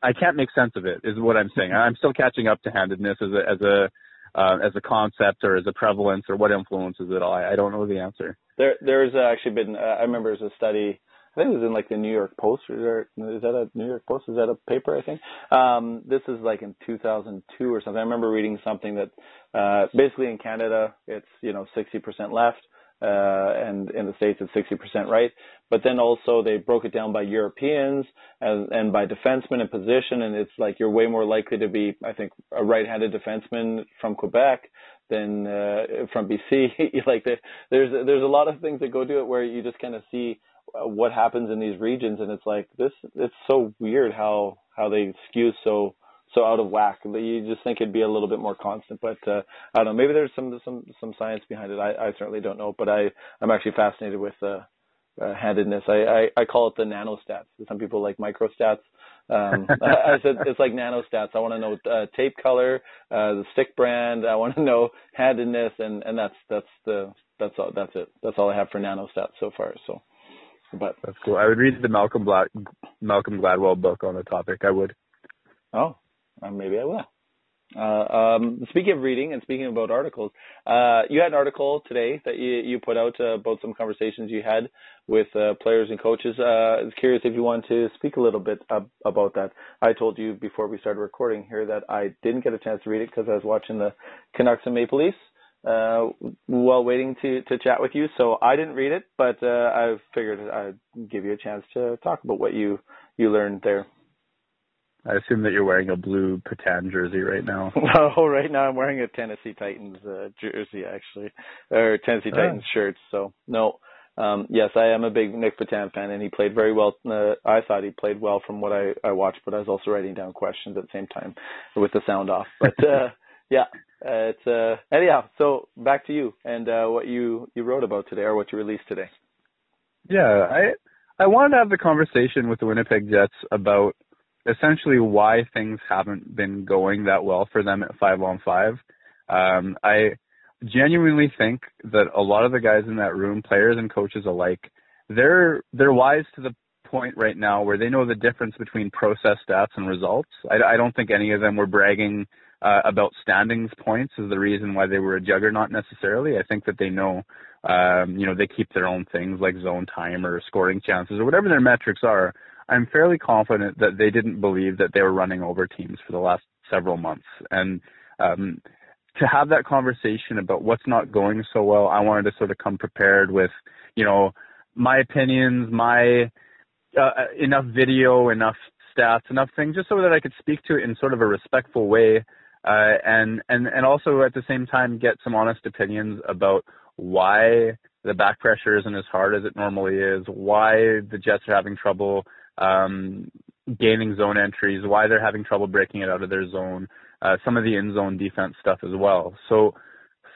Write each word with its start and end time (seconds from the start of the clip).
I 0.04 0.12
can't 0.12 0.36
make 0.36 0.50
sense 0.54 0.72
of 0.76 0.84
it 0.84 1.00
is 1.02 1.18
what 1.18 1.36
I'm 1.36 1.50
saying. 1.56 1.72
I'm 1.72 1.96
still 1.96 2.12
catching 2.12 2.46
up 2.46 2.60
to 2.62 2.70
handedness 2.70 3.16
as 3.20 3.30
a, 3.32 3.50
as 3.50 3.60
a, 3.60 3.90
uh, 4.38 4.58
as 4.62 4.72
a 4.76 4.80
concept 4.80 5.44
or 5.44 5.56
as 5.56 5.64
a 5.66 5.72
prevalence 5.72 6.24
or 6.28 6.36
what 6.36 6.50
influences 6.50 7.08
it 7.10 7.22
all. 7.22 7.32
I, 7.32 7.52
I 7.52 7.56
don't 7.56 7.72
know 7.72 7.86
the 7.86 8.00
answer. 8.00 8.36
There, 8.58 8.74
there's 8.80 9.14
actually 9.14 9.52
been. 9.52 9.76
Uh, 9.76 9.96
I 9.98 10.02
remember 10.02 10.36
there's 10.36 10.52
a 10.52 10.54
study. 10.56 11.00
I 11.36 11.40
think 11.40 11.52
it 11.52 11.58
was 11.58 11.66
in 11.66 11.72
like 11.72 11.88
the 11.88 11.96
New 11.96 12.12
York 12.12 12.36
Post. 12.36 12.62
Or 12.68 13.08
is 13.16 13.42
that 13.42 13.54
a 13.54 13.70
New 13.74 13.86
York 13.86 14.04
Post? 14.06 14.24
Is 14.28 14.36
that 14.36 14.48
a 14.48 14.54
paper? 14.70 14.96
I 14.96 15.02
think. 15.02 15.20
Um, 15.50 16.02
this 16.06 16.22
is 16.28 16.40
like 16.40 16.62
in 16.62 16.74
2002 16.86 17.72
or 17.72 17.80
something. 17.80 17.98
I 17.98 18.02
remember 18.02 18.30
reading 18.30 18.58
something 18.62 18.96
that 18.96 19.10
uh, 19.58 19.86
basically 19.96 20.26
in 20.26 20.38
Canada 20.38 20.94
it's 21.06 21.26
you 21.40 21.52
know 21.52 21.66
60% 21.76 22.32
left, 22.32 22.60
and 23.06 23.90
in 23.90 24.06
the 24.06 24.14
states 24.16 24.40
it's 24.40 24.52
60% 24.52 25.06
right. 25.06 25.30
But 25.70 25.82
then 25.82 25.98
also 25.98 26.42
they 26.42 26.58
broke 26.58 26.84
it 26.84 26.92
down 26.92 27.12
by 27.12 27.22
Europeans 27.22 28.06
and, 28.40 28.70
and 28.70 28.92
by 28.92 29.06
defenseman 29.06 29.60
and 29.60 29.70
position, 29.70 30.22
and 30.22 30.34
it's 30.34 30.50
like 30.58 30.78
you're 30.78 30.90
way 30.90 31.06
more 31.06 31.24
likely 31.24 31.58
to 31.58 31.68
be, 31.68 31.96
I 32.04 32.12
think, 32.12 32.32
a 32.52 32.62
right-handed 32.62 33.12
defenseman 33.12 33.84
from 34.00 34.14
Quebec 34.14 34.70
than 35.10 35.46
uh, 35.46 36.06
from 36.12 36.28
BC. 36.28 36.68
like 37.06 37.24
the, 37.24 37.36
there's 37.70 37.92
there's 38.06 38.22
a 38.22 38.26
lot 38.26 38.48
of 38.48 38.60
things 38.60 38.80
that 38.80 38.92
go 38.92 39.04
to 39.04 39.18
it 39.18 39.26
where 39.26 39.44
you 39.44 39.62
just 39.62 39.78
kind 39.78 39.94
of 39.94 40.02
see 40.10 40.40
uh, 40.74 40.86
what 40.86 41.12
happens 41.12 41.50
in 41.50 41.60
these 41.60 41.78
regions, 41.80 42.20
and 42.20 42.30
it's 42.30 42.46
like 42.46 42.68
this. 42.78 42.92
It's 43.14 43.34
so 43.48 43.74
weird 43.78 44.12
how 44.12 44.58
how 44.76 44.88
they 44.88 45.12
skew 45.28 45.52
so 45.62 45.94
so 46.34 46.44
out 46.44 46.60
of 46.60 46.70
whack. 46.70 47.00
You 47.04 47.46
just 47.46 47.62
think 47.64 47.80
it'd 47.80 47.92
be 47.92 48.02
a 48.02 48.08
little 48.08 48.28
bit 48.28 48.38
more 48.38 48.54
constant, 48.54 49.00
but 49.00 49.18
uh, 49.26 49.42
I 49.74 49.78
don't 49.78 49.86
know. 49.86 49.92
Maybe 49.94 50.12
there's 50.12 50.30
some 50.34 50.60
some 50.64 50.84
some 51.00 51.14
science 51.18 51.44
behind 51.48 51.72
it. 51.72 51.78
I, 51.78 52.08
I 52.08 52.12
certainly 52.18 52.40
don't 52.40 52.58
know, 52.58 52.74
but 52.76 52.88
I 52.88 53.10
I'm 53.40 53.50
actually 53.50 53.72
fascinated 53.72 54.18
with 54.18 54.34
uh, 54.42 54.60
uh, 55.20 55.34
handedness. 55.34 55.84
I, 55.88 56.28
I 56.36 56.42
I 56.42 56.44
call 56.44 56.68
it 56.68 56.74
the 56.76 56.84
nanostats. 56.84 57.46
Some 57.68 57.78
people 57.78 58.02
like 58.02 58.16
microstats. 58.16 58.80
Um, 59.30 59.66
I 59.82 60.18
said 60.22 60.36
it's 60.46 60.58
like 60.58 60.72
nanostats. 60.72 61.30
I 61.34 61.38
want 61.38 61.54
to 61.54 61.58
know 61.58 61.78
uh, 61.90 62.06
tape 62.16 62.34
color, 62.42 62.82
uh, 63.10 63.34
the 63.34 63.44
stick 63.52 63.76
brand. 63.76 64.26
I 64.26 64.36
want 64.36 64.54
to 64.56 64.62
know 64.62 64.90
handedness, 65.14 65.72
and 65.78 66.02
and 66.02 66.18
that's 66.18 66.34
that's 66.50 66.66
the 66.84 67.12
that's 67.38 67.54
all 67.58 67.70
that's 67.74 67.92
it. 67.94 68.08
That's 68.22 68.36
all 68.38 68.50
I 68.50 68.56
have 68.56 68.68
for 68.70 68.80
nanostats 68.80 69.32
so 69.40 69.50
far. 69.56 69.74
So, 69.86 70.02
but 70.78 70.96
that's 71.04 71.16
cool. 71.24 71.36
I 71.36 71.46
would 71.46 71.58
read 71.58 71.80
the 71.80 71.88
Malcolm 71.88 72.24
Glad 72.24 72.48
Malcolm 73.00 73.40
Gladwell 73.40 73.80
book 73.80 74.04
on 74.04 74.14
the 74.14 74.22
topic. 74.24 74.62
I 74.64 74.70
would. 74.70 74.94
Oh, 75.72 75.96
uh, 76.44 76.50
maybe 76.50 76.78
I 76.78 76.84
will. 76.84 77.04
Uh, 77.76 78.12
um, 78.12 78.64
speaking 78.70 78.92
of 78.92 79.00
reading 79.00 79.32
and 79.32 79.42
speaking 79.42 79.66
about 79.66 79.90
articles, 79.90 80.30
uh, 80.66 81.02
you 81.10 81.20
had 81.20 81.28
an 81.28 81.34
article 81.34 81.82
today 81.88 82.20
that 82.24 82.36
you, 82.36 82.52
you 82.60 82.78
put 82.78 82.96
out 82.96 83.14
uh, 83.18 83.34
about 83.34 83.58
some 83.60 83.74
conversations 83.74 84.30
you 84.30 84.42
had 84.42 84.68
with 85.08 85.26
uh, 85.34 85.54
players 85.60 85.88
and 85.90 86.00
coaches. 86.00 86.36
Uh, 86.38 86.42
I 86.42 86.82
was 86.82 86.92
curious 87.00 87.22
if 87.24 87.34
you 87.34 87.42
want 87.42 87.66
to 87.68 87.88
speak 87.96 88.16
a 88.16 88.20
little 88.20 88.40
bit 88.40 88.60
ab- 88.70 88.90
about 89.04 89.34
that. 89.34 89.52
I 89.82 89.92
told 89.92 90.18
you 90.18 90.34
before 90.34 90.68
we 90.68 90.78
started 90.78 91.00
recording 91.00 91.46
here 91.48 91.66
that 91.66 91.84
I 91.88 92.14
didn't 92.22 92.44
get 92.44 92.54
a 92.54 92.58
chance 92.58 92.80
to 92.84 92.90
read 92.90 93.02
it 93.02 93.10
because 93.10 93.28
I 93.28 93.34
was 93.34 93.44
watching 93.44 93.78
the 93.78 93.92
Canucks 94.36 94.62
and 94.66 94.74
Maple 94.74 95.04
Leafs 95.04 95.16
uh, 95.66 96.08
while 96.46 96.84
waiting 96.84 97.16
to, 97.22 97.42
to 97.42 97.58
chat 97.58 97.80
with 97.80 97.92
you. 97.94 98.06
So 98.18 98.38
I 98.40 98.54
didn't 98.56 98.74
read 98.74 98.92
it, 98.92 99.04
but 99.18 99.42
uh, 99.42 99.46
I 99.74 99.96
figured 100.14 100.48
I'd 100.48 101.08
give 101.10 101.24
you 101.24 101.32
a 101.32 101.36
chance 101.36 101.64
to 101.74 101.98
talk 102.04 102.22
about 102.22 102.38
what 102.38 102.54
you, 102.54 102.78
you 103.16 103.32
learned 103.32 103.62
there. 103.64 103.86
I 105.06 105.16
assume 105.16 105.42
that 105.42 105.52
you're 105.52 105.64
wearing 105.64 105.90
a 105.90 105.96
blue 105.96 106.40
Petan 106.48 106.90
jersey 106.90 107.20
right 107.20 107.44
now. 107.44 107.72
oh, 108.16 108.26
right 108.26 108.50
now 108.50 108.68
I'm 108.68 108.76
wearing 108.76 109.00
a 109.00 109.08
Tennessee 109.08 109.54
Titans 109.58 109.98
uh, 110.06 110.28
jersey 110.40 110.84
actually, 110.86 111.30
or 111.70 111.98
Tennessee 112.04 112.30
oh. 112.32 112.36
Titans 112.36 112.64
shirt. 112.72 112.96
So 113.10 113.32
no, 113.46 113.80
um, 114.16 114.46
yes, 114.48 114.70
I 114.76 114.86
am 114.88 115.04
a 115.04 115.10
big 115.10 115.34
Nick 115.34 115.58
Petan 115.58 115.92
fan, 115.92 116.10
and 116.10 116.22
he 116.22 116.28
played 116.28 116.54
very 116.54 116.72
well. 116.72 116.96
Uh, 117.04 117.34
I 117.44 117.60
thought 117.66 117.84
he 117.84 117.90
played 117.90 118.20
well 118.20 118.42
from 118.46 118.60
what 118.60 118.72
I, 118.72 118.92
I 119.02 119.12
watched, 119.12 119.40
but 119.44 119.54
I 119.54 119.58
was 119.58 119.68
also 119.68 119.90
writing 119.90 120.14
down 120.14 120.32
questions 120.32 120.76
at 120.76 120.84
the 120.84 120.88
same 120.92 121.06
time 121.08 121.34
with 121.74 121.92
the 121.92 122.00
sound 122.06 122.30
off. 122.30 122.46
But 122.60 122.74
uh, 122.78 123.08
yeah, 123.50 123.64
uh, 124.04 124.32
it's 124.32 124.46
uh, 124.46 124.76
anyhow. 124.94 125.24
So 125.36 125.68
back 125.76 126.06
to 126.06 126.12
you 126.12 126.34
and 126.44 126.68
uh, 126.68 126.86
what 126.86 127.06
you 127.08 127.50
you 127.54 127.64
wrote 127.64 127.84
about 127.84 128.06
today, 128.08 128.22
or 128.22 128.36
what 128.36 128.52
you 128.52 128.58
released 128.58 128.88
today. 128.88 129.10
Yeah, 130.08 130.46
I 130.50 130.74
I 131.18 131.26
wanted 131.26 131.50
to 131.50 131.56
have 131.56 131.70
the 131.70 131.78
conversation 131.78 132.48
with 132.48 132.60
the 132.60 132.66
Winnipeg 132.66 133.10
Jets 133.10 133.34
about 133.50 133.96
essentially 134.46 134.98
why 134.98 135.44
things 135.52 135.78
haven't 135.88 136.34
been 136.34 136.64
going 136.64 137.04
that 137.04 137.24
well 137.24 137.48
for 137.52 137.62
them 137.62 137.82
at 137.82 137.96
five 137.98 138.22
on 138.22 138.40
five. 138.44 138.74
Um, 139.28 139.76
I 139.82 140.16
genuinely 140.64 141.32
think 141.36 141.62
that 141.84 142.06
a 142.14 142.20
lot 142.20 142.44
of 142.44 142.52
the 142.52 142.60
guys 142.60 142.84
in 142.86 142.96
that 142.96 143.16
room, 143.16 143.42
players 143.42 143.76
and 143.78 143.92
coaches 143.92 144.24
alike, 144.26 144.70
they're 145.08 145.62
they're 145.72 145.92
wise 145.92 146.24
to 146.34 146.40
the 146.40 146.54
point 146.84 147.14
right 147.16 147.36
now 147.36 147.62
where 147.62 147.78
they 147.78 147.88
know 147.88 148.06
the 148.06 148.14
difference 148.14 148.54
between 148.58 148.90
process 148.90 149.36
stats 149.48 149.76
and 149.76 149.88
results. 149.88 150.30
I, 150.50 150.74
I 150.74 150.76
don't 150.76 150.94
think 150.94 151.10
any 151.10 151.32
of 151.32 151.40
them 151.40 151.56
were 151.56 151.66
bragging 151.66 152.26
uh, 152.62 152.80
about 152.84 153.12
standings 153.22 153.70
points 153.84 154.14
as 154.18 154.30
the 154.30 154.38
reason 154.38 154.74
why 154.74 154.86
they 154.86 154.98
were 154.98 155.16
a 155.16 155.20
juggernaut 155.20 155.70
necessarily. 155.70 156.38
I 156.38 156.42
think 156.44 156.64
that 156.64 156.78
they 156.78 156.88
know, 156.88 157.22
um, 157.64 158.16
you 158.16 158.26
know, 158.26 158.34
they 158.34 158.46
keep 158.46 158.72
their 158.72 158.86
own 158.86 159.06
things 159.12 159.40
like 159.40 159.54
zone 159.62 159.86
time 159.86 160.24
or 160.24 160.40
scoring 160.46 160.80
chances 160.84 161.18
or 161.18 161.24
whatever 161.24 161.48
their 161.48 161.60
metrics 161.60 162.02
are. 162.02 162.32
I'm 162.68 162.86
fairly 162.92 163.18
confident 163.18 163.78
that 163.78 163.98
they 163.98 164.10
didn't 164.10 164.40
believe 164.40 164.78
that 164.78 164.90
they 164.94 165.02
were 165.02 165.12
running 165.12 165.42
over 165.42 165.66
teams 165.66 165.98
for 166.06 166.12
the 166.12 166.18
last 166.18 166.42
several 166.70 166.96
months. 166.96 167.26
And 167.50 167.80
um, 168.18 168.60
to 169.18 169.26
have 169.26 169.48
that 169.50 169.64
conversation 169.64 170.38
about 170.38 170.62
what's 170.62 170.86
not 170.86 171.12
going 171.12 171.44
so 171.52 171.62
well, 171.62 171.88
I 171.88 172.00
wanted 172.00 172.30
to 172.30 172.36
sort 172.38 172.50
of 172.50 172.58
come 172.58 172.78
prepared 172.78 173.30
with, 173.30 173.50
you 173.96 174.04
know, 174.04 174.32
my 174.74 174.98
opinions, 174.98 175.72
my 175.72 176.30
uh, 176.98 177.10
enough 177.38 177.66
video, 177.66 178.30
enough 178.30 178.56
stats, 178.96 179.30
enough 179.30 179.50
things, 179.56 179.76
just 179.76 179.88
so 179.88 180.00
that 180.00 180.12
I 180.12 180.20
could 180.20 180.32
speak 180.38 180.62
to 180.64 180.76
it 180.76 180.84
in 180.84 180.96
sort 180.96 181.12
of 181.12 181.20
a 181.20 181.26
respectful 181.26 181.86
way, 181.88 182.24
uh, 182.64 182.92
and 183.04 183.42
and 183.48 183.66
and 183.66 183.84
also 183.84 184.22
at 184.22 184.34
the 184.34 184.42
same 184.48 184.66
time 184.66 184.98
get 184.98 185.16
some 185.22 185.34
honest 185.34 185.64
opinions 185.66 186.20
about 186.28 186.64
why 186.96 187.72
the 188.04 188.14
back 188.14 188.38
pressure 188.40 188.78
isn't 188.78 188.94
as 188.94 189.04
hard 189.10 189.34
as 189.34 189.44
it 189.44 189.56
normally 189.56 189.96
is, 189.96 190.24
why 190.26 191.00
the 191.10 191.18
Jets 191.22 191.44
are 191.48 191.54
having 191.54 191.76
trouble 191.76 192.24
um, 192.58 193.30
gaining 193.78 194.16
zone 194.16 194.38
entries, 194.38 194.84
why 194.84 195.06
they're 195.06 195.24
having 195.24 195.44
trouble 195.44 195.66
breaking 195.66 196.02
it 196.02 196.08
out 196.08 196.22
of 196.22 196.30
their 196.30 196.48
zone, 196.50 196.88
uh, 197.22 197.36
some 197.44 197.56
of 197.56 197.64
the 197.64 197.76
in 197.76 197.94
zone 197.94 198.16
defense 198.16 198.54
stuff 198.60 198.78
as 198.82 198.94
well. 198.94 199.34
So 199.48 199.74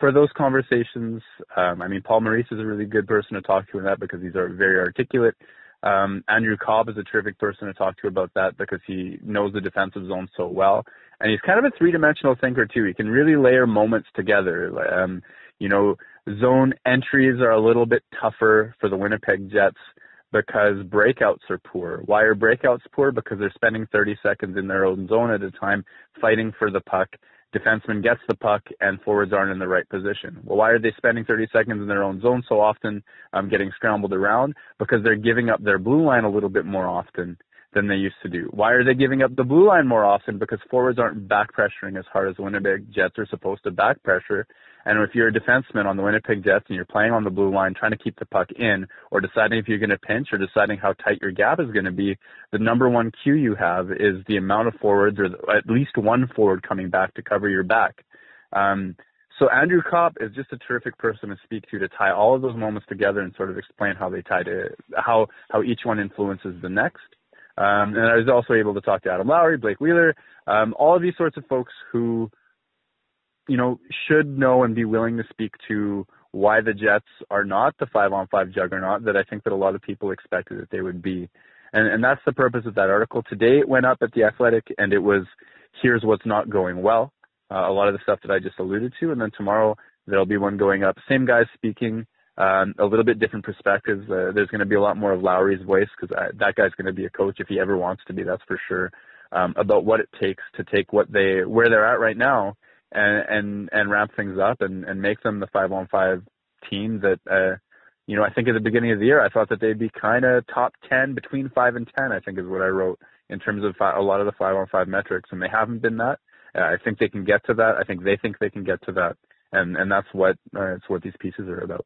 for 0.01 0.13
those 0.13 0.29
conversations, 0.37 1.23
um, 1.57 1.83
I 1.83 1.89
mean, 1.89 2.03
Paul 2.03 2.21
Maurice 2.21 2.47
is 2.51 2.61
a 2.61 2.65
really 2.65 2.87
good 2.87 3.07
person 3.07 3.35
to 3.35 3.43
talk 3.43 3.71
to 3.71 3.79
in 3.79 3.85
that 3.85 4.01
because 4.01 4.23
he's 4.23 4.33
very 4.33 4.79
articulate. 4.79 5.35
Um, 5.83 6.25
Andrew 6.29 6.57
Copp 6.57 6.89
is 6.89 6.97
a 6.97 7.05
terrific 7.05 7.39
person 7.39 7.69
to 7.69 7.75
talk 7.75 8.01
to 8.01 8.09
about 8.09 8.33
that 8.35 8.57
because 8.57 8.81
he 8.87 9.19
knows 9.23 9.53
the 9.53 9.61
defensive 9.61 10.07
zone 10.09 10.29
so 10.37 10.47
well. 10.49 10.85
And 11.21 11.31
he's 11.31 11.41
kind 11.41 11.59
of 11.59 11.65
a 11.65 11.77
three 11.77 11.93
dimensional 11.93 12.37
thinker 12.41 12.67
too. 12.67 12.85
He 12.85 12.95
can 12.95 13.09
really 13.09 13.37
layer 13.37 13.67
moments 13.67 14.09
together. 14.15 14.73
Um, 14.93 15.23
you 15.59 15.69
know, 15.69 15.97
zone 16.41 16.75
entries 16.87 17.41
are 17.41 17.51
a 17.51 17.61
little 17.61 17.87
bit 17.87 18.03
tougher 18.21 18.75
for 18.81 18.89
the 18.89 18.97
Winnipeg 18.97 19.51
Jets 19.51 19.77
because 20.33 20.77
breakouts 20.87 21.49
are 21.51 21.59
poor. 21.59 22.03
Why 22.07 22.23
are 22.23 22.35
breakouts 22.35 22.81
poor? 22.93 23.13
Because 23.13 23.39
they're 23.39 23.53
spending 23.55 23.87
30 23.93 24.19
seconds 24.23 24.57
in 24.57 24.67
their 24.67 24.85
own 24.85 25.09
zone 25.09 25.31
at 25.31 25.43
a 25.43 25.51
time 25.53 25.85
fighting 26.21 26.53
for 26.59 26.71
the 26.71 26.81
puck. 26.83 27.09
Defenseman 27.55 28.03
gets 28.03 28.21
the 28.29 28.37
puck 28.37 28.63
and 28.81 29.01
forwards 29.01 29.33
aren't 29.33 29.51
in 29.51 29.59
the 29.59 29.67
right 29.67 29.89
position. 29.89 30.39
Well, 30.45 30.59
why 30.59 30.71
are 30.71 30.79
they 30.79 30.93
spending 30.99 31.25
30 31.25 31.49
seconds 31.51 31.81
in 31.81 31.89
their 31.89 32.03
own 32.03 32.21
zone 32.21 32.43
so 32.47 32.61
often, 32.61 33.03
um, 33.33 33.49
getting 33.49 33.71
scrambled 33.75 34.13
around? 34.13 34.55
Because 34.79 35.03
they're 35.03 35.17
giving 35.17 35.49
up 35.49 35.63
their 35.63 35.79
blue 35.79 36.05
line 36.05 36.25
a 36.25 36.31
little 36.31 36.51
bit 36.51 36.67
more 36.67 36.87
often 36.87 37.39
than 37.75 37.87
they 37.87 37.97
used 37.97 38.17
to 38.23 38.29
do. 38.29 38.49
Why 38.53 38.73
are 38.73 38.85
they 38.85 38.95
giving 38.95 39.23
up 39.23 39.37
the 39.37 39.45
blue 39.45 39.67
line 39.67 39.87
more 39.87 40.05
often? 40.05 40.39
Because 40.39 40.59
forwards 40.71 40.99
aren't 40.99 41.29
back 41.29 41.49
pressuring 41.55 41.99
as 41.99 42.05
hard 42.13 42.31
as 42.31 42.37
the 42.37 42.43
Winnipeg 42.43 42.93
Jets 42.93 43.19
are 43.19 43.27
supposed 43.27 43.63
to 43.65 43.71
back 43.71 44.03
pressure. 44.03 44.47
And 44.85 44.99
if 45.03 45.15
you're 45.15 45.29
a 45.29 45.33
defenseman 45.33 45.85
on 45.85 45.99
the 45.99 46.03
Winnipeg 46.03 46.43
Jets 46.43 46.65
and 46.69 46.77
you're 46.77 46.87
playing 46.87 47.13
on 47.13 47.25
the 47.25 47.31
blue 47.31 47.53
line, 47.53 47.75
trying 47.75 47.91
to 47.91 47.99
keep 47.99 48.19
the 48.19 48.25
puck 48.25 48.49
in, 48.57 48.87
or 49.11 49.21
deciding 49.21 49.59
if 49.59 49.69
you're 49.69 49.79
going 49.79 49.91
to 49.91 49.99
pinch, 49.99 50.29
or 50.33 50.39
deciding 50.39 50.79
how 50.79 50.95
tight 50.95 51.19
your 51.21 51.31
gap 51.31 51.61
is 51.61 51.71
going 51.73 51.85
to 51.85 51.93
be, 51.93 52.17
the 52.53 52.59
number 52.59 52.89
one 52.89 53.13
cue 53.23 53.35
you 53.35 53.55
have 53.55 53.91
is 53.91 54.25
the 54.29 54.39
amount 54.39 54.69
of 54.69 54.75
forwards, 54.81 55.19
or 55.19 55.27
at 55.55 55.67
least 55.67 55.99
one 55.99 56.27
forward 56.35 56.67
coming 56.67 56.89
back 56.89 57.13
to 57.15 57.23
cover 57.23 57.51
your 57.51 57.65
back. 57.65 58.03
Um, 58.53 58.97
so 59.39 59.49
Andrew 59.51 59.83
Copp 59.89 60.17
is 60.21 60.35
just 60.35 60.53
a 60.53 60.59
terrific 60.59 60.97
person 60.99 61.29
to 61.29 61.37
speak 61.45 61.65
to 61.71 61.79
to 61.79 61.89
tie 61.89 62.11
all 62.11 62.35
of 62.35 62.43
those 62.43 62.57
moments 62.57 62.87
together 62.89 63.21
and 63.21 63.33
sort 63.37 63.51
of 63.51 63.59
explain 63.59 63.95
how 63.95 64.09
they 64.09 64.23
tie 64.23 64.43
to 64.43 64.71
how 64.97 65.27
how 65.51 65.63
each 65.63 65.81
one 65.85 66.01
influences 66.01 66.61
the 66.61 66.69
next. 66.69 67.05
Um, 67.59 67.97
and 67.97 68.07
I 68.07 68.15
was 68.15 68.29
also 68.33 68.55
able 68.55 68.75
to 68.75 68.81
talk 68.81 69.03
to 69.03 69.11
Adam 69.11 69.27
Lowry, 69.27 69.57
Blake 69.57 69.81
Wheeler, 69.81 70.15
um, 70.47 70.75
all 70.79 70.95
of 70.95 71.03
these 71.03 71.17
sorts 71.17 71.37
of 71.37 71.45
folks 71.47 71.73
who, 71.91 72.31
you 73.49 73.57
know, 73.57 73.81
should 74.07 74.39
know 74.39 74.63
and 74.63 74.77
be 74.77 74.85
willing 74.85 75.17
to 75.17 75.25
speak 75.31 75.53
to 75.67 76.07
why 76.31 76.61
the 76.61 76.73
Jets 76.73 77.07
are 77.31 77.45
not 77.45 77.75
the 77.81 77.87
five-on-five 77.87 78.53
juggernaut 78.53 79.05
that 79.05 79.17
I 79.17 79.25
think 79.25 79.43
that 79.43 79.53
a 79.53 79.57
lot 79.57 79.75
of 79.75 79.83
people 79.83 80.13
expected 80.13 80.61
that 80.61 80.71
they 80.71 80.83
would 80.83 81.03
be. 81.03 81.29
And, 81.73 81.89
and 81.89 82.05
that's 82.05 82.21
the 82.25 82.33
purpose 82.33 82.65
of 82.65 82.77
that 82.77 82.91
article. 82.91 83.25
Today 83.29 83.59
it 83.59 83.69
went 83.69 83.87
up 83.87 83.99
at 84.03 84.13
the 84.13 84.25
Athletic, 84.25 84.69
and 84.79 84.93
it 84.93 85.01
was 85.01 85.25
here's 85.83 86.05
what's 86.05 86.27
not 86.27 86.49
going 86.49 86.81
well. 86.81 87.13
Uh, 87.51 87.69
a 87.69 87.73
lot 87.73 87.89
of 87.89 87.95
the 87.95 88.01
stuff 88.03 88.21
that 88.23 88.31
I 88.31 88.39
just 88.39 88.59
alluded 88.59 88.93
to, 89.01 89.11
and 89.11 89.21
then 89.21 89.31
tomorrow 89.37 89.75
there'll 90.07 90.27
be 90.27 90.37
one 90.37 90.57
going 90.57 90.85
up. 90.85 90.97
Same 91.09 91.27
guys 91.27 91.47
speaking 91.55 92.07
um, 92.39 92.75
a 92.79 92.85
little 92.85 93.05
bit 93.05 93.19
different 93.19 93.45
perspectives. 93.45 94.09
Uh, 94.09 94.31
there's 94.33 94.49
going 94.49 94.61
to 94.61 94.67
be 94.67 94.77
a 94.77 94.81
lot 94.81 94.97
more 94.97 95.13
of 95.13 95.23
Lowry's 95.23 95.65
voice 95.65 95.89
because 96.01 96.17
that 96.39 96.55
guy's 96.55 96.73
going 96.73 96.87
to 96.87 96.93
be 96.93 97.05
a 97.05 97.11
coach 97.11 97.37
if 97.41 97.49
he 97.49 97.59
ever 97.59 97.77
wants 97.77 98.03
to 98.07 98.15
be. 98.15 98.23
That's 98.23 98.43
for 98.47 98.59
sure. 98.69 98.91
Um, 99.33 99.55
about 99.57 99.85
what 99.85 100.01
it 100.01 100.09
takes 100.19 100.43
to 100.57 100.65
take 100.65 100.93
what 100.93 101.13
they 101.13 101.45
where 101.45 101.69
they're 101.69 101.85
at 101.85 102.01
right 102.01 102.17
now 102.17 102.57
and 102.93 103.25
and 103.29 103.69
and 103.73 103.91
ramp 103.91 104.13
things 104.17 104.39
up 104.39 104.61
and 104.61 104.85
and 104.85 105.03
make 105.03 105.23
them 105.23 105.41
the 105.41 105.47
five 105.49 105.73
on 105.73 105.87
five 105.89 106.23
team 106.71 107.01
that 107.01 107.21
uh 107.31 107.57
you 108.07 108.17
know 108.17 108.23
I 108.23 108.33
think 108.33 108.49
at 108.49 108.55
the 108.55 108.61
beginning 108.61 108.93
of 108.93 109.01
the 109.01 109.07
year 109.07 109.21
I 109.21 109.29
thought 109.29 109.51
that 109.51 109.61
they'd 109.61 109.79
be 109.79 109.91
kind 109.91 110.25
of 110.25 110.47
top 110.47 110.73
ten 110.89 111.15
between 111.15 111.51
five 111.51 111.77
and 111.77 111.87
ten 111.99 112.13
I 112.13 112.21
think 112.21 112.39
is 112.39 112.47
what 112.47 112.63
I 112.63 112.69
wrote 112.69 112.99
in 113.29 113.39
terms 113.39 113.65
of 113.65 113.75
a 113.81 114.01
lot 114.01 114.21
of 114.21 114.27
the 114.27 114.33
five 114.33 114.57
on 114.57 114.67
five 114.69 114.89
metrics 114.89 115.29
and 115.31 115.43
they 115.43 115.49
haven't 115.49 115.83
been 115.83 115.99
that. 115.99 116.19
Uh, 116.55 116.63
I 116.63 116.77
think 116.83 116.99
they 116.99 117.11
can 117.11 117.25
get 117.25 117.45
to 117.47 117.55
that. 117.55 117.75
I 117.79 117.85
think 117.85 118.03
they 118.03 118.17
think 118.17 118.39
they 118.39 118.49
can 118.49 118.65
get 118.65 118.83
to 118.87 118.93
that 118.93 119.17
and 119.53 119.77
and 119.77 119.91
that's 119.91 120.09
what 120.13 120.37
uh, 120.57 120.77
it's 120.77 120.89
what 120.89 121.03
these 121.03 121.17
pieces 121.21 121.49
are 121.49 121.61
about. 121.61 121.85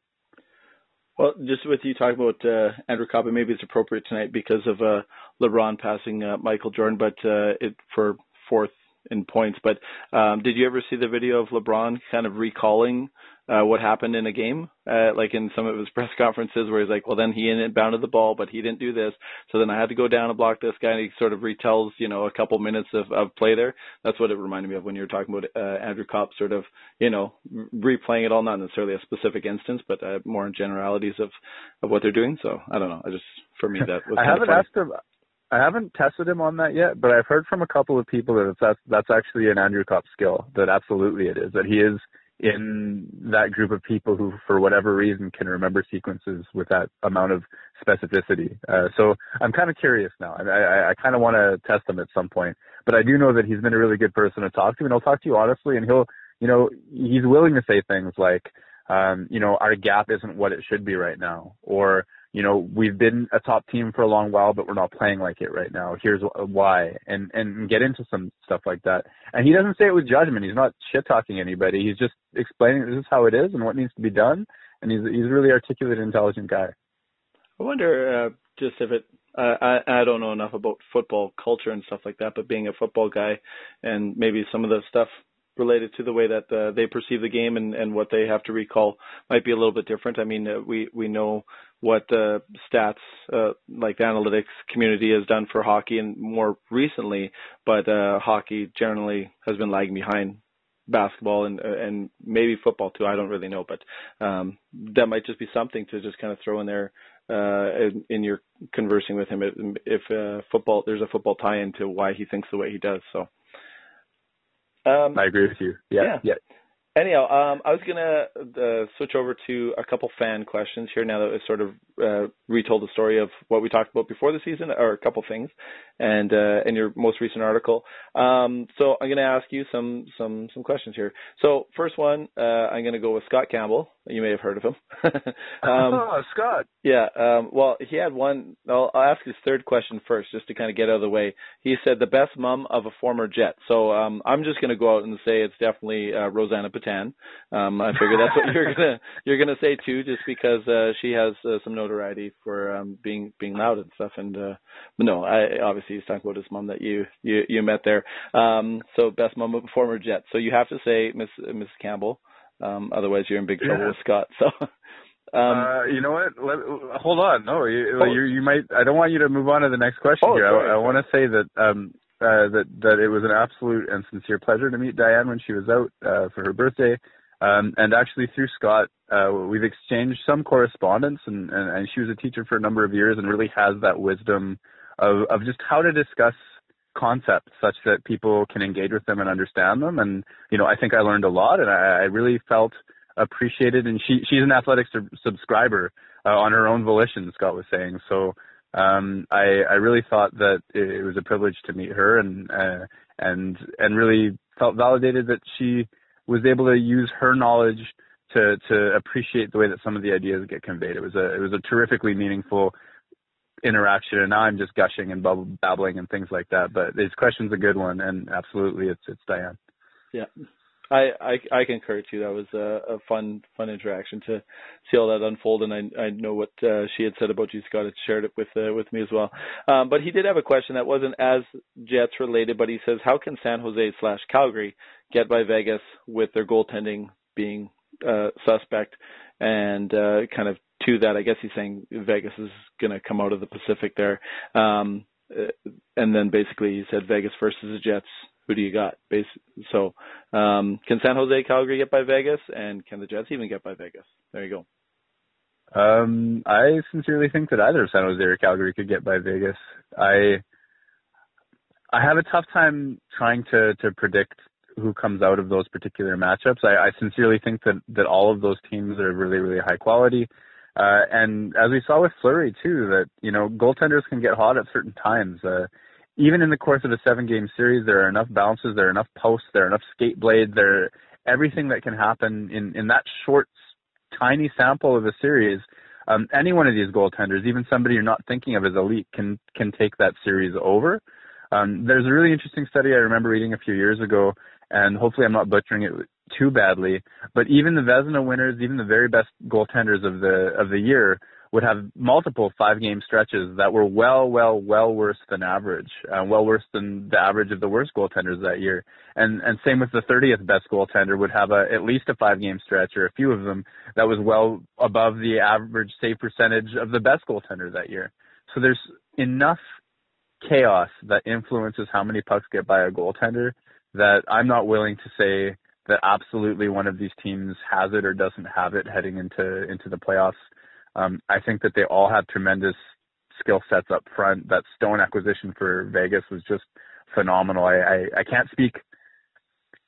Well, 1.17 1.33
just 1.45 1.67
with 1.67 1.81
you 1.83 1.93
talking 1.93 2.19
about 2.19 2.43
uh, 2.43 2.71
Andrew 2.89 3.05
Copp, 3.05 3.25
maybe 3.25 3.53
it's 3.53 3.63
appropriate 3.63 4.05
tonight 4.09 4.31
because 4.31 4.65
of 4.65 4.81
uh, 4.81 5.01
LeBron 5.41 5.79
passing 5.79 6.23
uh, 6.23 6.37
Michael 6.37 6.71
Jordan, 6.71 6.97
but 6.97 7.13
uh, 7.23 7.53
it 7.61 7.75
for 7.93 8.17
fourth 8.49 8.71
in 9.11 9.25
points. 9.25 9.59
But 9.63 9.79
um, 10.17 10.41
did 10.43 10.55
you 10.55 10.65
ever 10.65 10.83
see 10.89 10.95
the 10.95 11.07
video 11.07 11.41
of 11.41 11.49
LeBron 11.49 11.99
kind 12.11 12.25
of 12.25 12.37
recalling 12.37 13.09
uh, 13.49 13.65
what 13.65 13.81
happened 13.81 14.15
in 14.15 14.25
a 14.25 14.31
game, 14.31 14.69
uh, 14.89 15.13
like 15.17 15.33
in 15.33 15.51
some 15.53 15.65
of 15.65 15.77
his 15.77 15.89
press 15.93 16.09
conferences, 16.17 16.69
where 16.69 16.79
he's 16.79 16.89
like, 16.89 17.05
"Well, 17.05 17.17
then 17.17 17.33
he 17.33 17.43
inbounded 17.43 17.99
the 17.99 18.07
ball, 18.07 18.35
but 18.35 18.49
he 18.49 18.61
didn't 18.61 18.79
do 18.79 18.93
this, 18.93 19.13
so 19.51 19.59
then 19.59 19.69
I 19.69 19.79
had 19.79 19.89
to 19.89 19.95
go 19.95 20.07
down 20.07 20.29
and 20.29 20.37
block 20.37 20.61
this 20.61 20.73
guy." 20.81 20.91
And 20.91 20.99
he 21.01 21.09
sort 21.19 21.33
of 21.33 21.41
retells, 21.41 21.91
you 21.97 22.07
know, 22.07 22.25
a 22.25 22.31
couple 22.31 22.57
minutes 22.59 22.89
of, 22.93 23.11
of 23.11 23.35
play 23.35 23.55
there. 23.55 23.75
That's 24.03 24.19
what 24.19 24.31
it 24.31 24.37
reminded 24.37 24.69
me 24.69 24.75
of 24.77 24.85
when 24.85 24.95
you 24.95 25.01
were 25.01 25.07
talking 25.07 25.35
about 25.35 25.49
uh, 25.55 25.83
Andrew 25.83 26.05
Copp, 26.05 26.29
sort 26.37 26.53
of, 26.53 26.63
you 26.99 27.09
know, 27.09 27.33
replaying 27.75 28.25
it 28.25 28.31
all, 28.31 28.43
not 28.43 28.59
necessarily 28.59 28.93
a 28.93 29.01
specific 29.01 29.45
instance, 29.45 29.81
but 29.87 30.01
uh, 30.01 30.19
more 30.23 30.47
in 30.47 30.53
generalities 30.57 31.15
of 31.19 31.29
of 31.81 31.89
what 31.89 32.01
they're 32.01 32.11
doing. 32.11 32.37
So 32.41 32.61
I 32.71 32.79
don't 32.79 32.89
know. 32.89 33.01
I 33.03 33.09
just 33.09 33.25
for 33.59 33.67
me 33.67 33.81
that 33.85 34.07
was. 34.09 34.17
I 34.17 34.23
haven't 34.23 34.49
asked 34.49 34.75
him. 34.75 34.93
I 35.53 35.57
haven't 35.57 35.93
tested 35.93 36.27
him 36.27 36.41
on 36.41 36.57
that 36.57 36.73
yet, 36.73 36.99
but 36.99 37.11
I've 37.11 37.27
heard 37.27 37.45
from 37.45 37.61
a 37.61 37.67
couple 37.67 37.99
of 37.99 38.07
people 38.07 38.33
that 38.35 38.55
that's 38.59 38.79
that's 38.87 39.09
actually 39.11 39.51
an 39.51 39.59
Andrew 39.59 39.83
Copp 39.83 40.03
skill. 40.11 40.47
That 40.55 40.67
absolutely 40.67 41.27
it 41.27 41.37
is. 41.37 41.53
That 41.53 41.67
he 41.67 41.75
is 41.77 41.99
in 42.39 43.07
that 43.31 43.51
group 43.51 43.69
of 43.69 43.83
people 43.83 44.15
who, 44.15 44.33
for 44.47 44.59
whatever 44.59 44.95
reason, 44.95 45.29
can 45.29 45.47
remember 45.47 45.85
sequences 45.91 46.43
with 46.55 46.67
that 46.69 46.89
amount 47.03 47.33
of 47.33 47.43
specificity. 47.85 48.57
Uh, 48.67 48.87
so 48.97 49.13
I'm 49.41 49.51
kind 49.51 49.69
of 49.69 49.75
curious 49.75 50.11
now. 50.19 50.35
I, 50.39 50.41
I, 50.41 50.89
I 50.89 50.93
kind 50.95 51.13
of 51.13 51.21
want 51.21 51.35
to 51.35 51.61
test 51.67 51.87
him 51.87 51.99
at 51.99 52.07
some 52.15 52.29
point, 52.29 52.57
but 52.87 52.95
I 52.95 53.03
do 53.03 53.19
know 53.19 53.31
that 53.33 53.45
he's 53.45 53.61
been 53.61 53.73
a 53.73 53.77
really 53.77 53.97
good 53.97 54.15
person 54.15 54.41
to 54.41 54.49
talk 54.49 54.79
to, 54.79 54.85
and 54.85 54.91
he'll 54.91 55.01
talk 55.01 55.21
to 55.21 55.29
you 55.29 55.37
honestly, 55.37 55.77
and 55.77 55.85
he'll, 55.85 56.07
you 56.39 56.47
know, 56.47 56.71
he's 56.91 57.25
willing 57.25 57.53
to 57.53 57.61
say 57.67 57.83
things 57.87 58.13
like, 58.17 58.51
um, 58.89 59.27
you 59.29 59.39
know, 59.39 59.55
our 59.61 59.75
gap 59.75 60.07
isn't 60.09 60.35
what 60.35 60.51
it 60.51 60.65
should 60.67 60.83
be 60.83 60.95
right 60.95 61.19
now, 61.19 61.53
or 61.61 62.05
you 62.33 62.41
know, 62.41 62.67
we've 62.73 62.97
been 62.97 63.27
a 63.31 63.39
top 63.39 63.67
team 63.67 63.91
for 63.95 64.01
a 64.01 64.07
long 64.07 64.31
while, 64.31 64.53
but 64.53 64.67
we're 64.67 64.73
not 64.73 64.91
playing 64.91 65.19
like 65.19 65.39
it 65.39 65.53
right 65.53 65.71
now. 65.71 65.95
Here's 66.01 66.21
why, 66.35 66.97
and 67.05 67.29
and 67.33 67.69
get 67.69 67.83
into 67.83 68.03
some 68.09 68.31
stuff 68.43 68.61
like 68.65 68.81
that. 68.83 69.05
And 69.33 69.47
he 69.47 69.53
doesn't 69.53 69.77
say 69.77 69.85
it 69.85 69.93
with 69.93 70.09
judgment. 70.09 70.43
He's 70.43 70.55
not 70.55 70.73
shit 70.91 71.05
talking 71.07 71.39
anybody. 71.39 71.85
He's 71.85 71.97
just 71.97 72.15
explaining 72.35 72.87
this 72.87 72.99
is 72.99 73.05
how 73.09 73.27
it 73.27 73.35
is 73.35 73.53
and 73.53 73.63
what 73.63 73.75
needs 73.75 73.93
to 73.95 74.01
be 74.01 74.09
done. 74.09 74.47
And 74.81 74.91
he's 74.91 75.01
he's 75.01 75.25
a 75.25 75.29
really 75.29 75.51
articulate, 75.51 75.99
intelligent 75.99 76.49
guy. 76.49 76.69
I 77.59 77.63
wonder 77.63 78.25
uh, 78.25 78.29
just 78.59 78.81
if 78.81 78.91
it. 78.91 79.05
Uh, 79.37 79.55
I 79.61 80.01
I 80.01 80.03
don't 80.03 80.19
know 80.19 80.31
enough 80.31 80.53
about 80.53 80.77
football 80.91 81.33
culture 81.43 81.69
and 81.69 81.83
stuff 81.85 82.01
like 82.03 82.17
that, 82.17 82.33
but 82.35 82.47
being 82.47 82.67
a 82.67 82.73
football 82.73 83.09
guy, 83.09 83.39
and 83.83 84.17
maybe 84.17 84.43
some 84.51 84.63
of 84.63 84.71
the 84.71 84.81
stuff 84.89 85.07
related 85.57 85.93
to 85.95 86.03
the 86.03 86.13
way 86.13 86.27
that 86.27 86.51
uh, 86.51 86.71
they 86.71 86.87
perceive 86.87 87.21
the 87.21 87.29
game 87.29 87.57
and, 87.57 87.73
and 87.75 87.93
what 87.93 88.09
they 88.11 88.25
have 88.27 88.43
to 88.43 88.53
recall 88.53 88.97
might 89.29 89.45
be 89.45 89.51
a 89.51 89.55
little 89.55 89.71
bit 89.71 89.87
different. 89.87 90.19
I 90.19 90.23
mean, 90.23 90.47
uh, 90.47 90.59
we 90.65 90.89
we 90.93 91.07
know 91.07 91.45
what 91.79 92.05
the 92.09 92.41
stats 92.71 92.95
uh, 93.31 93.51
like 93.69 93.97
the 93.97 94.03
analytics 94.05 94.45
community 94.71 95.13
has 95.13 95.25
done 95.27 95.47
for 95.51 95.61
hockey 95.61 95.99
and 95.99 96.17
more 96.17 96.57
recently, 96.71 97.31
but 97.65 97.87
uh, 97.87 98.19
hockey 98.19 98.71
generally 98.77 99.31
has 99.45 99.57
been 99.57 99.69
lagging 99.69 99.93
behind 99.93 100.37
basketball 100.87 101.45
and 101.45 101.59
and 101.59 102.09
maybe 102.23 102.57
football 102.63 102.89
too. 102.91 103.05
I 103.05 103.15
don't 103.15 103.29
really 103.29 103.49
know, 103.49 103.65
but 103.67 104.25
um, 104.25 104.57
that 104.95 105.07
might 105.07 105.25
just 105.25 105.39
be 105.39 105.47
something 105.53 105.85
to 105.91 106.01
just 106.01 106.17
kind 106.19 106.33
of 106.33 106.39
throw 106.43 106.59
in 106.61 106.67
there 106.67 106.91
uh, 107.29 107.87
in, 107.87 108.03
in 108.09 108.23
your 108.23 108.41
conversing 108.73 109.15
with 109.15 109.29
him 109.29 109.43
if, 109.43 109.53
if 109.85 110.01
uh, 110.11 110.41
football 110.51 110.83
there's 110.85 111.01
a 111.01 111.07
football 111.07 111.35
tie-in 111.35 111.73
to 111.73 111.87
why 111.87 112.13
he 112.13 112.25
thinks 112.25 112.47
the 112.51 112.57
way 112.57 112.71
he 112.71 112.77
does. 112.77 113.01
So. 113.11 113.27
Um, 114.85 115.17
I 115.17 115.25
agree 115.25 115.47
with 115.47 115.57
you. 115.59 115.75
Yeah, 115.89 116.03
yeah. 116.03 116.19
yeah. 116.23 116.33
Anyhow, 116.95 117.23
um, 117.23 117.61
I 117.65 117.71
was 117.71 117.79
gonna 117.87 118.25
uh, 118.37 118.85
switch 118.97 119.13
over 119.15 119.35
to 119.47 119.73
a 119.79 119.83
couple 119.83 120.11
fan 120.19 120.45
questions 120.45 120.89
here 120.93 121.03
now 121.03 121.19
that 121.19 121.31
we 121.31 121.39
sort 121.47 121.59
of 121.59 121.69
uh, 121.99 122.27
retold 122.47 122.83
the 122.83 122.87
story 122.93 123.19
of 123.19 123.29
what 123.47 123.63
we 123.63 123.69
talked 123.69 123.89
about 123.89 124.07
before 124.07 124.31
the 124.31 124.39
season, 124.45 124.69
or 124.69 124.93
a 124.93 124.97
couple 124.99 125.23
things, 125.27 125.49
and 125.99 126.31
uh, 126.31 126.61
in 126.67 126.75
your 126.75 126.93
most 126.95 127.19
recent 127.19 127.41
article. 127.43 127.83
Um, 128.13 128.67
so 128.77 128.95
I'm 129.01 129.09
gonna 129.09 129.21
ask 129.21 129.45
you 129.49 129.65
some 129.71 130.05
some 130.19 130.49
some 130.53 130.61
questions 130.61 130.95
here. 130.95 131.13
So 131.41 131.65
first 131.75 131.97
one, 131.97 132.27
uh, 132.37 132.41
I'm 132.69 132.83
gonna 132.83 132.99
go 132.99 133.15
with 133.15 133.23
Scott 133.25 133.47
Campbell. 133.49 133.89
You 134.05 134.21
may 134.21 134.31
have 134.31 134.41
heard 134.41 134.57
of 134.57 134.63
him. 134.63 134.75
um, 135.03 135.13
oh, 135.63 136.21
Scott. 136.33 136.65
Yeah. 136.83 137.07
Um, 137.17 137.49
well, 137.53 137.77
he 137.79 137.95
had 137.95 138.11
one. 138.11 138.57
I'll, 138.67 138.91
I'll, 138.93 139.13
ask 139.13 139.23
his 139.23 139.35
third 139.45 139.63
question 139.63 140.01
first, 140.07 140.29
just 140.31 140.47
to 140.47 140.53
kind 140.53 140.69
of 140.69 140.75
get 140.75 140.89
out 140.89 140.95
of 140.95 141.01
the 141.01 141.09
way. 141.09 141.35
He 141.61 141.75
said 141.85 141.99
the 141.99 142.05
best 142.05 142.37
mom 142.37 142.67
of 142.69 142.85
a 142.85 142.89
former 142.99 143.27
Jet. 143.27 143.55
So 143.69 143.93
um, 143.93 144.21
I'm 144.25 144.43
just 144.43 144.59
going 144.59 144.69
to 144.69 144.75
go 144.75 144.97
out 144.97 145.03
and 145.03 145.17
say 145.25 145.41
it's 145.41 145.53
definitely 145.57 146.13
uh, 146.13 146.27
Rosanna 146.27 146.69
Petan. 146.83 147.13
Um, 147.51 147.81
I 147.81 147.91
figure 147.93 148.17
that's 148.17 148.35
what 148.35 148.53
you're 148.53 148.73
gonna 148.73 148.99
you're 149.25 149.37
gonna 149.37 149.57
say 149.61 149.77
too, 149.85 150.03
just 150.03 150.21
because 150.25 150.67
uh, 150.67 150.91
she 151.01 151.11
has 151.11 151.33
uh, 151.45 151.57
some 151.63 151.75
notoriety 151.75 152.31
for 152.43 152.75
um, 152.75 152.97
being 153.03 153.33
being 153.39 153.53
loud 153.53 153.77
and 153.77 153.91
stuff. 153.95 154.11
And 154.17 154.35
uh, 154.35 154.53
no, 154.97 155.23
I 155.23 155.61
obviously 155.63 155.95
he's 155.95 156.05
talking 156.05 156.21
about 156.23 156.37
his 156.37 156.51
mom 156.51 156.67
that 156.67 156.81
you 156.81 157.05
you 157.21 157.43
you 157.47 157.61
met 157.63 157.81
there. 157.85 158.03
Um, 158.33 158.81
so 158.95 159.11
best 159.11 159.37
mom 159.37 159.55
of 159.55 159.63
former 159.73 159.99
Jet. 159.99 160.23
So 160.31 160.37
you 160.37 160.51
have 160.51 160.69
to 160.69 160.77
say 160.85 161.11
Miss 161.15 161.29
Miss 161.53 161.69
Campbell. 161.81 162.19
Um, 162.61 162.91
otherwise, 162.95 163.25
you're 163.29 163.39
in 163.39 163.45
big 163.45 163.59
trouble 163.59 163.81
yeah. 163.81 163.87
with 163.87 163.97
Scott. 164.01 164.27
So. 164.39 164.67
Um, 165.33 165.57
uh, 165.57 165.83
you 165.85 166.01
know 166.01 166.11
what? 166.11 166.33
Let, 166.37 167.01
hold 167.01 167.19
on. 167.19 167.45
No, 167.45 167.65
you, 167.65 167.99
oh. 167.99 168.05
you, 168.05 168.25
you 168.25 168.41
might. 168.43 168.69
I 168.69 168.83
don't 168.83 168.95
want 168.95 169.11
you 169.11 169.19
to 169.19 169.29
move 169.29 169.49
on 169.49 169.61
to 169.61 169.69
the 169.69 169.77
next 169.77 169.97
question 169.97 170.29
oh, 170.29 170.35
here. 170.35 170.47
Sorry, 170.47 170.69
I, 170.69 170.75
I 170.75 170.77
want 170.77 170.97
to 170.97 171.11
say 171.11 171.25
that 171.25 171.49
um, 171.59 171.93
uh, 172.23 172.49
that 172.49 172.65
that 172.81 172.99
it 172.99 173.09
was 173.09 173.23
an 173.23 173.31
absolute 173.31 173.89
and 173.89 174.05
sincere 174.09 174.39
pleasure 174.39 174.71
to 174.71 174.77
meet 174.77 174.95
Diane 174.95 175.27
when 175.27 175.39
she 175.45 175.53
was 175.53 175.67
out 175.69 175.91
uh, 176.05 176.29
for 176.33 176.43
her 176.45 176.53
birthday. 176.53 176.97
Um, 177.41 177.73
and 177.75 177.93
actually, 177.93 178.27
through 178.33 178.47
Scott, 178.55 178.87
uh, 179.11 179.29
we've 179.31 179.63
exchanged 179.65 180.19
some 180.25 180.43
correspondence, 180.43 181.19
and, 181.25 181.49
and, 181.49 181.77
and 181.77 181.89
she 181.93 181.99
was 181.99 182.09
a 182.09 182.15
teacher 182.15 182.45
for 182.45 182.55
a 182.55 182.61
number 182.61 182.85
of 182.85 182.93
years, 182.93 183.17
and 183.17 183.27
really 183.27 183.51
has 183.53 183.75
that 183.81 183.99
wisdom 183.99 184.57
of 184.99 185.23
of 185.29 185.43
just 185.43 185.59
how 185.67 185.81
to 185.81 185.91
discuss 185.91 186.35
concepts 186.95 187.51
such 187.59 187.75
that 187.85 188.03
people 188.05 188.45
can 188.45 188.61
engage 188.61 188.91
with 188.91 189.05
them 189.05 189.19
and 189.19 189.29
understand 189.29 189.81
them. 189.81 189.99
And 189.99 190.23
you 190.51 190.57
know, 190.57 190.65
I 190.65 190.75
think 190.75 190.93
I 190.93 190.99
learned 190.99 191.25
a 191.25 191.29
lot, 191.29 191.59
and 191.59 191.69
I, 191.69 191.73
I 191.73 192.03
really 192.05 192.39
felt 192.47 192.73
appreciated. 193.17 193.87
And 193.87 194.01
she 194.07 194.19
she's 194.29 194.43
an 194.43 194.51
athletic 194.51 194.87
sub- 194.93 195.09
subscriber 195.23 195.91
uh, 196.25 196.29
on 196.29 196.51
her 196.51 196.67
own 196.67 196.83
volition. 196.83 197.31
Scott 197.35 197.55
was 197.55 197.65
saying 197.69 197.99
so. 198.07 198.33
Um, 198.73 199.25
I 199.31 199.61
I 199.69 199.73
really 199.75 200.03
thought 200.09 200.35
that 200.37 200.61
it 200.73 201.03
was 201.03 201.15
a 201.17 201.21
privilege 201.21 201.55
to 201.65 201.73
meet 201.73 201.91
her, 201.91 202.19
and 202.19 202.49
uh, 202.49 202.85
and 203.19 203.57
and 203.77 203.95
really 203.95 204.37
felt 204.57 204.75
validated 204.75 205.27
that 205.27 205.41
she 205.57 205.87
was 206.27 206.41
able 206.45 206.65
to 206.65 206.75
use 206.75 207.11
her 207.19 207.35
knowledge 207.35 207.81
to 208.33 208.57
to 208.67 208.95
appreciate 208.95 209.51
the 209.51 209.57
way 209.57 209.67
that 209.67 209.79
some 209.83 209.95
of 209.95 210.01
the 210.01 210.11
ideas 210.11 210.45
get 210.49 210.63
conveyed. 210.63 210.95
It 210.95 211.01
was 211.01 211.15
a 211.15 211.35
it 211.35 211.39
was 211.39 211.53
a 211.53 211.67
terrifically 211.69 212.13
meaningful 212.13 212.73
interaction, 213.63 214.19
and 214.19 214.29
now 214.29 214.41
I'm 214.41 214.57
just 214.57 214.73
gushing 214.73 215.11
and 215.11 215.23
babbling 215.61 215.99
and 215.99 216.09
things 216.09 216.27
like 216.31 216.49
that. 216.49 216.73
But 216.73 216.95
this 216.95 217.13
question's 217.17 217.53
a 217.53 217.57
good 217.57 217.77
one, 217.77 218.01
and 218.01 218.29
absolutely, 218.29 218.87
it's 218.87 219.03
it's 219.07 219.21
Diane. 219.27 219.57
Yeah, 220.13 220.25
I 220.93 221.09
I, 221.19 221.59
I 221.61 221.65
concur 221.65 222.03
too. 222.09 222.19
That 222.19 222.31
was 222.31 222.45
a, 222.53 222.95
a 222.95 222.99
fun 223.07 223.41
fun 223.57 223.69
interaction 223.69 224.21
to 224.27 224.43
see 224.89 224.97
all 224.97 225.07
that 225.07 225.25
unfold, 225.25 225.63
and 225.63 225.73
I 225.73 226.01
I 226.01 226.09
know 226.11 226.33
what 226.35 226.51
uh, 226.61 226.85
she 226.95 227.03
had 227.03 227.13
said 227.19 227.31
about 227.31 227.53
you, 227.53 227.61
Scott. 227.67 227.85
Had 227.85 227.93
shared 228.05 228.25
it 228.25 228.31
with 228.37 228.47
uh, 228.55 228.73
with 228.73 228.91
me 228.93 229.01
as 229.01 229.09
well. 229.11 229.31
Um, 229.67 229.89
but 229.89 230.01
he 230.01 230.11
did 230.11 230.25
have 230.25 230.37
a 230.37 230.41
question 230.41 230.75
that 230.75 230.85
wasn't 230.85 231.15
as 231.19 231.41
Jets 231.83 232.13
related, 232.19 232.57
but 232.57 232.69
he 232.69 232.79
says, 232.85 232.99
how 233.03 233.17
can 233.17 233.37
San 233.41 233.59
Jose 233.59 233.93
slash 233.99 234.19
Calgary 234.31 234.75
get 235.11 235.27
by 235.27 235.43
Vegas 235.43 235.81
with 236.07 236.29
their 236.33 236.45
goaltending 236.45 237.07
being 237.35 237.69
uh, 238.07 238.29
suspect? 238.45 238.95
And 239.39 239.93
uh, 239.93 240.21
kind 240.35 240.47
of 240.47 240.57
to 240.85 240.99
that, 240.99 241.17
I 241.17 241.23
guess 241.23 241.37
he's 241.41 241.51
saying 241.55 241.87
Vegas 241.91 242.33
is 242.37 242.49
going 242.79 242.91
to 242.91 242.99
come 242.99 243.19
out 243.19 243.33
of 243.33 243.39
the 243.39 243.47
Pacific 243.47 243.93
there. 243.95 244.19
Um, 244.53 245.05
uh, 245.31 245.71
and 245.97 246.13
then 246.13 246.29
basically 246.29 246.71
he 246.75 246.83
said 246.91 247.07
Vegas 247.07 247.31
versus 247.39 247.59
the 247.63 247.79
Jets. 247.79 248.05
Who 248.47 248.55
do 248.55 248.61
you 248.61 248.73
got? 248.73 248.95
Base, 249.09 249.25
so 249.71 249.93
um, 250.33 250.79
can 250.87 250.99
San 251.03 251.15
Jose, 251.15 251.43
Calgary 251.43 251.77
get 251.77 251.91
by 251.91 252.03
Vegas, 252.03 252.39
and 252.53 252.85
can 252.85 252.99
the 252.99 253.07
Jets 253.07 253.27
even 253.31 253.47
get 253.47 253.63
by 253.63 253.73
Vegas? 253.73 254.05
There 254.33 254.43
you 254.43 254.49
go. 254.49 254.65
Um, 255.79 256.43
I 256.45 256.81
sincerely 256.91 257.29
think 257.29 257.49
that 257.49 257.59
either 257.59 257.89
San 257.91 258.03
Jose 258.03 258.21
or 258.21 258.37
Calgary 258.37 258.73
could 258.73 258.89
get 258.89 259.03
by 259.03 259.17
Vegas. 259.17 259.57
I 259.97 260.43
I 261.91 262.01
have 262.01 262.17
a 262.17 262.23
tough 262.23 262.45
time 262.51 262.99
trying 263.17 263.43
to 263.51 263.75
to 263.75 263.91
predict 263.95 264.35
who 264.77 264.93
comes 264.93 265.21
out 265.21 265.39
of 265.39 265.49
those 265.49 265.67
particular 265.67 266.17
matchups. 266.17 266.63
I, 266.63 266.87
I 266.87 266.91
sincerely 266.99 267.39
think 267.43 267.63
that 267.63 267.81
that 267.89 268.05
all 268.05 268.31
of 268.31 268.41
those 268.41 268.57
teams 268.69 268.99
are 268.99 269.13
really 269.13 269.37
really 269.37 269.61
high 269.65 269.77
quality. 269.77 270.27
Uh, 270.75 271.01
and 271.11 271.55
as 271.55 271.69
we 271.69 271.83
saw 271.85 272.01
with 272.01 272.11
Fleury 272.21 272.53
too, 272.63 272.87
that 272.87 273.05
you 273.21 273.31
know 273.31 273.47
goaltenders 273.47 274.03
can 274.09 274.21
get 274.21 274.33
hot 274.33 274.57
at 274.57 274.65
certain 274.73 274.93
times. 274.93 275.43
Uh, 275.43 275.67
even 276.17 276.41
in 276.41 276.49
the 276.49 276.57
course 276.57 276.81
of 276.83 276.91
a 276.91 276.99
seven-game 277.03 277.49
series, 277.57 277.85
there 277.85 278.05
are 278.05 278.09
enough 278.09 278.27
bounces, 278.29 278.75
there 278.75 278.87
are 278.87 278.91
enough 278.91 279.07
posts, 279.17 279.47
there 279.53 279.63
are 279.63 279.67
enough 279.67 279.81
skate 279.93 280.19
blades, 280.19 280.53
there 280.53 280.91
everything 281.25 281.69
that 281.69 281.81
can 281.81 281.93
happen 281.93 282.49
in 282.51 282.75
in 282.75 282.87
that 282.87 283.03
short, 283.25 283.47
tiny 284.19 284.51
sample 284.57 284.95
of 284.95 285.05
a 285.05 285.13
series. 285.21 285.59
Um, 286.07 286.27
any 286.33 286.51
one 286.51 286.67
of 286.67 286.73
these 286.73 286.93
goaltenders, 286.93 287.45
even 287.45 287.65
somebody 287.69 287.95
you're 287.95 288.03
not 288.03 288.25
thinking 288.27 288.55
of 288.55 288.65
as 288.65 288.73
elite, 288.75 289.07
can 289.13 289.39
can 289.55 289.71
take 289.71 289.97
that 289.97 290.13
series 290.23 290.53
over. 290.61 291.01
Um, 291.51 291.85
there's 291.85 292.05
a 292.05 292.11
really 292.11 292.33
interesting 292.33 292.65
study 292.69 292.89
I 292.89 292.97
remember 292.97 293.29
reading 293.29 293.53
a 293.53 293.57
few 293.57 293.73
years 293.73 293.99
ago, 294.01 294.33
and 294.69 294.97
hopefully 294.97 295.25
I'm 295.25 295.33
not 295.33 295.49
butchering 295.49 295.83
it 295.83 295.91
too 296.37 296.51
badly. 296.51 297.01
But 297.33 297.47
even 297.47 297.75
the 297.75 297.81
Vezina 297.81 298.25
winners, 298.25 298.59
even 298.61 298.77
the 298.77 298.83
very 298.83 299.07
best 299.07 299.29
goaltenders 299.47 300.05
of 300.05 300.19
the 300.19 300.53
of 300.57 300.69
the 300.69 300.79
year, 300.79 301.19
would 301.53 301.63
have 301.63 301.85
multiple 301.95 302.51
five 302.57 302.81
game 302.81 302.99
stretches 303.05 303.55
that 303.57 303.71
were 303.71 303.85
well, 303.85 304.27
well, 304.27 304.59
well 304.59 304.91
worse 304.91 305.19
than 305.29 305.43
average, 305.43 305.91
uh, 306.11 306.23
well 306.25 306.43
worse 306.43 306.63
than 306.73 307.07
the 307.09 307.19
average 307.19 307.51
of 307.51 307.59
the 307.59 307.69
worst 307.69 307.91
goaltenders 307.95 308.41
that 308.41 308.59
year. 308.59 308.83
And 309.15 309.39
and 309.41 309.59
same 309.63 309.79
with 309.79 309.91
the 309.91 310.01
30th 310.01 310.43
best 310.47 310.65
goaltender 310.71 311.15
would 311.17 311.29
have 311.29 311.51
a, 311.51 311.65
at 311.71 311.83
least 311.83 312.09
a 312.09 312.15
five 312.15 312.41
game 312.41 312.59
stretch 312.65 312.93
or 312.97 313.05
a 313.05 313.11
few 313.11 313.31
of 313.31 313.43
them 313.43 313.63
that 313.95 314.07
was 314.07 314.17
well 314.19 314.63
above 314.79 315.17
the 315.17 315.39
average 315.39 315.91
save 316.01 316.17
percentage 316.17 316.75
of 316.75 316.89
the 316.89 316.99
best 316.99 317.23
goaltender 317.29 317.71
that 317.71 317.91
year. 317.91 318.11
So 318.55 318.59
there's 318.59 318.79
enough 319.19 319.59
chaos 320.49 320.89
that 321.03 321.21
influences 321.27 321.87
how 321.93 322.03
many 322.03 322.23
pucks 322.23 322.45
get 322.51 322.65
by 322.65 322.81
a 322.81 322.91
goaltender 322.91 323.51
that 323.93 324.23
I'm 324.27 324.47
not 324.47 324.65
willing 324.65 324.95
to 324.95 325.09
say 325.19 325.55
that 325.87 325.99
absolutely 326.01 326.67
one 326.67 326.87
of 326.87 326.97
these 326.97 327.11
teams 327.21 327.55
has 327.69 327.91
it 327.93 328.05
or 328.05 328.15
doesn't 328.15 328.47
have 328.55 328.73
it 328.73 328.87
heading 328.91 329.17
into 329.17 329.69
into 329.69 329.89
the 329.89 329.97
playoffs. 329.97 330.33
Um, 330.95 331.19
I 331.29 331.39
think 331.39 331.61
that 331.61 331.73
they 331.75 331.83
all 331.85 332.09
have 332.09 332.27
tremendous 332.27 332.75
skill 333.39 333.61
sets 333.69 333.87
up 333.93 334.03
front. 334.15 334.47
That 334.49 334.63
Stone 334.75 334.99
acquisition 334.99 335.53
for 335.57 335.89
Vegas 335.93 336.23
was 336.29 336.41
just 336.47 336.63
phenomenal. 337.13 337.65
I, 337.65 337.75
I, 337.75 337.97
I 338.19 338.23
can't 338.23 338.49
speak. 338.51 338.75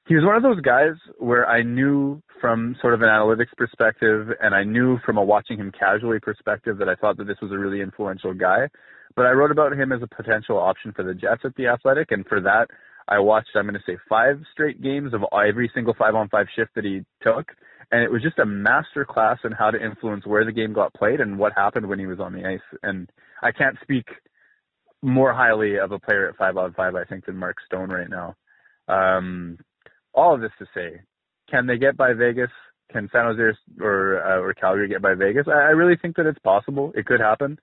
He 0.08 0.16
was 0.16 0.24
one 0.24 0.36
of 0.36 0.44
those 0.44 0.62
guys 0.62 0.94
where 1.18 1.48
I 1.48 1.64
knew 1.64 2.22
from 2.40 2.76
sort 2.80 2.94
of 2.94 3.02
an 3.02 3.08
analytics 3.08 3.56
perspective 3.58 4.28
and 4.40 4.54
I 4.54 4.64
knew 4.64 5.00
from 5.04 5.18
a 5.18 5.24
watching 5.24 5.58
him 5.58 5.72
casually 5.72 6.20
perspective 6.20 6.78
that 6.78 6.90
I 6.90 6.96
thought 6.96 7.18
that 7.18 7.26
this 7.26 7.38
was 7.42 7.52
a 7.52 7.58
really 7.58 7.82
influential 7.82 8.34
guy. 8.34 8.68
But 9.16 9.26
I 9.26 9.32
wrote 9.32 9.52
about 9.52 9.74
him 9.74 9.92
as 9.92 10.02
a 10.04 10.08
potential 10.08 10.58
option 10.58 10.92
for 10.92 11.04
the 11.04 11.14
Jets 11.14 11.42
at 11.44 11.56
the 11.56 11.68
Athletic, 11.68 12.12
and 12.12 12.26
for 12.28 12.42
that, 12.42 12.68
I 13.08 13.20
watched, 13.20 13.50
I'm 13.56 13.66
going 13.66 13.76
to 13.76 13.80
say, 13.86 13.98
five 14.10 14.42
straight 14.52 14.82
games 14.82 15.14
of 15.14 15.22
every 15.34 15.70
single 15.74 15.94
five 15.98 16.16
on 16.16 16.30
five 16.30 16.48
shift 16.56 16.72
that 16.76 16.86
he 16.86 17.02
took. 17.22 17.52
And 17.92 18.02
it 18.02 18.12
was 18.12 18.24
just 18.24 18.40
a 18.40 18.46
master 18.46 19.06
class 19.06 19.38
in 19.44 19.52
how 19.52 19.70
to 19.70 19.84
influence 19.84 20.26
where 20.26 20.44
the 20.44 20.52
game 20.52 20.74
got 20.74 20.94
played 20.94 21.20
and 21.20 21.38
what 21.38 21.54
happened 21.54 21.88
when 21.88 22.00
he 22.00 22.08
was 22.08 22.20
on 22.20 22.34
the 22.34 22.46
ice. 22.46 22.80
And 22.82 23.10
I 23.44 23.52
can't 23.52 23.78
speak 23.84 24.06
more 25.04 25.34
highly 25.34 25.78
of 25.78 25.92
a 25.92 26.00
player 26.00 26.28
at 26.28 26.36
five 26.36 26.58
on 26.58 26.74
five, 26.74 26.96
I 26.96 27.04
think, 27.04 27.26
than 27.26 27.38
Mark 27.38 27.58
Stone 27.68 27.90
right 27.90 28.10
now. 28.10 28.36
Um, 28.88 29.60
all 30.14 30.34
of 30.34 30.42
this 30.42 30.52
to 30.60 30.66
say, 30.74 31.02
can 31.50 31.68
they 31.68 31.78
get 31.78 31.96
by 31.96 32.14
Vegas? 32.14 32.50
Can 32.92 33.10
San 33.12 33.26
Jose 33.26 33.58
or 33.82 34.24
uh, 34.24 34.40
or 34.40 34.54
Calgary 34.54 34.88
get 34.88 35.02
by 35.02 35.14
Vegas? 35.16 35.46
I, 35.48 35.52
I 35.58 35.72
really 35.72 35.98
think 36.00 36.16
that 36.16 36.26
it's 36.26 36.40
possible. 36.40 36.92
It 36.96 37.06
could 37.06 37.20
happen. 37.20 37.60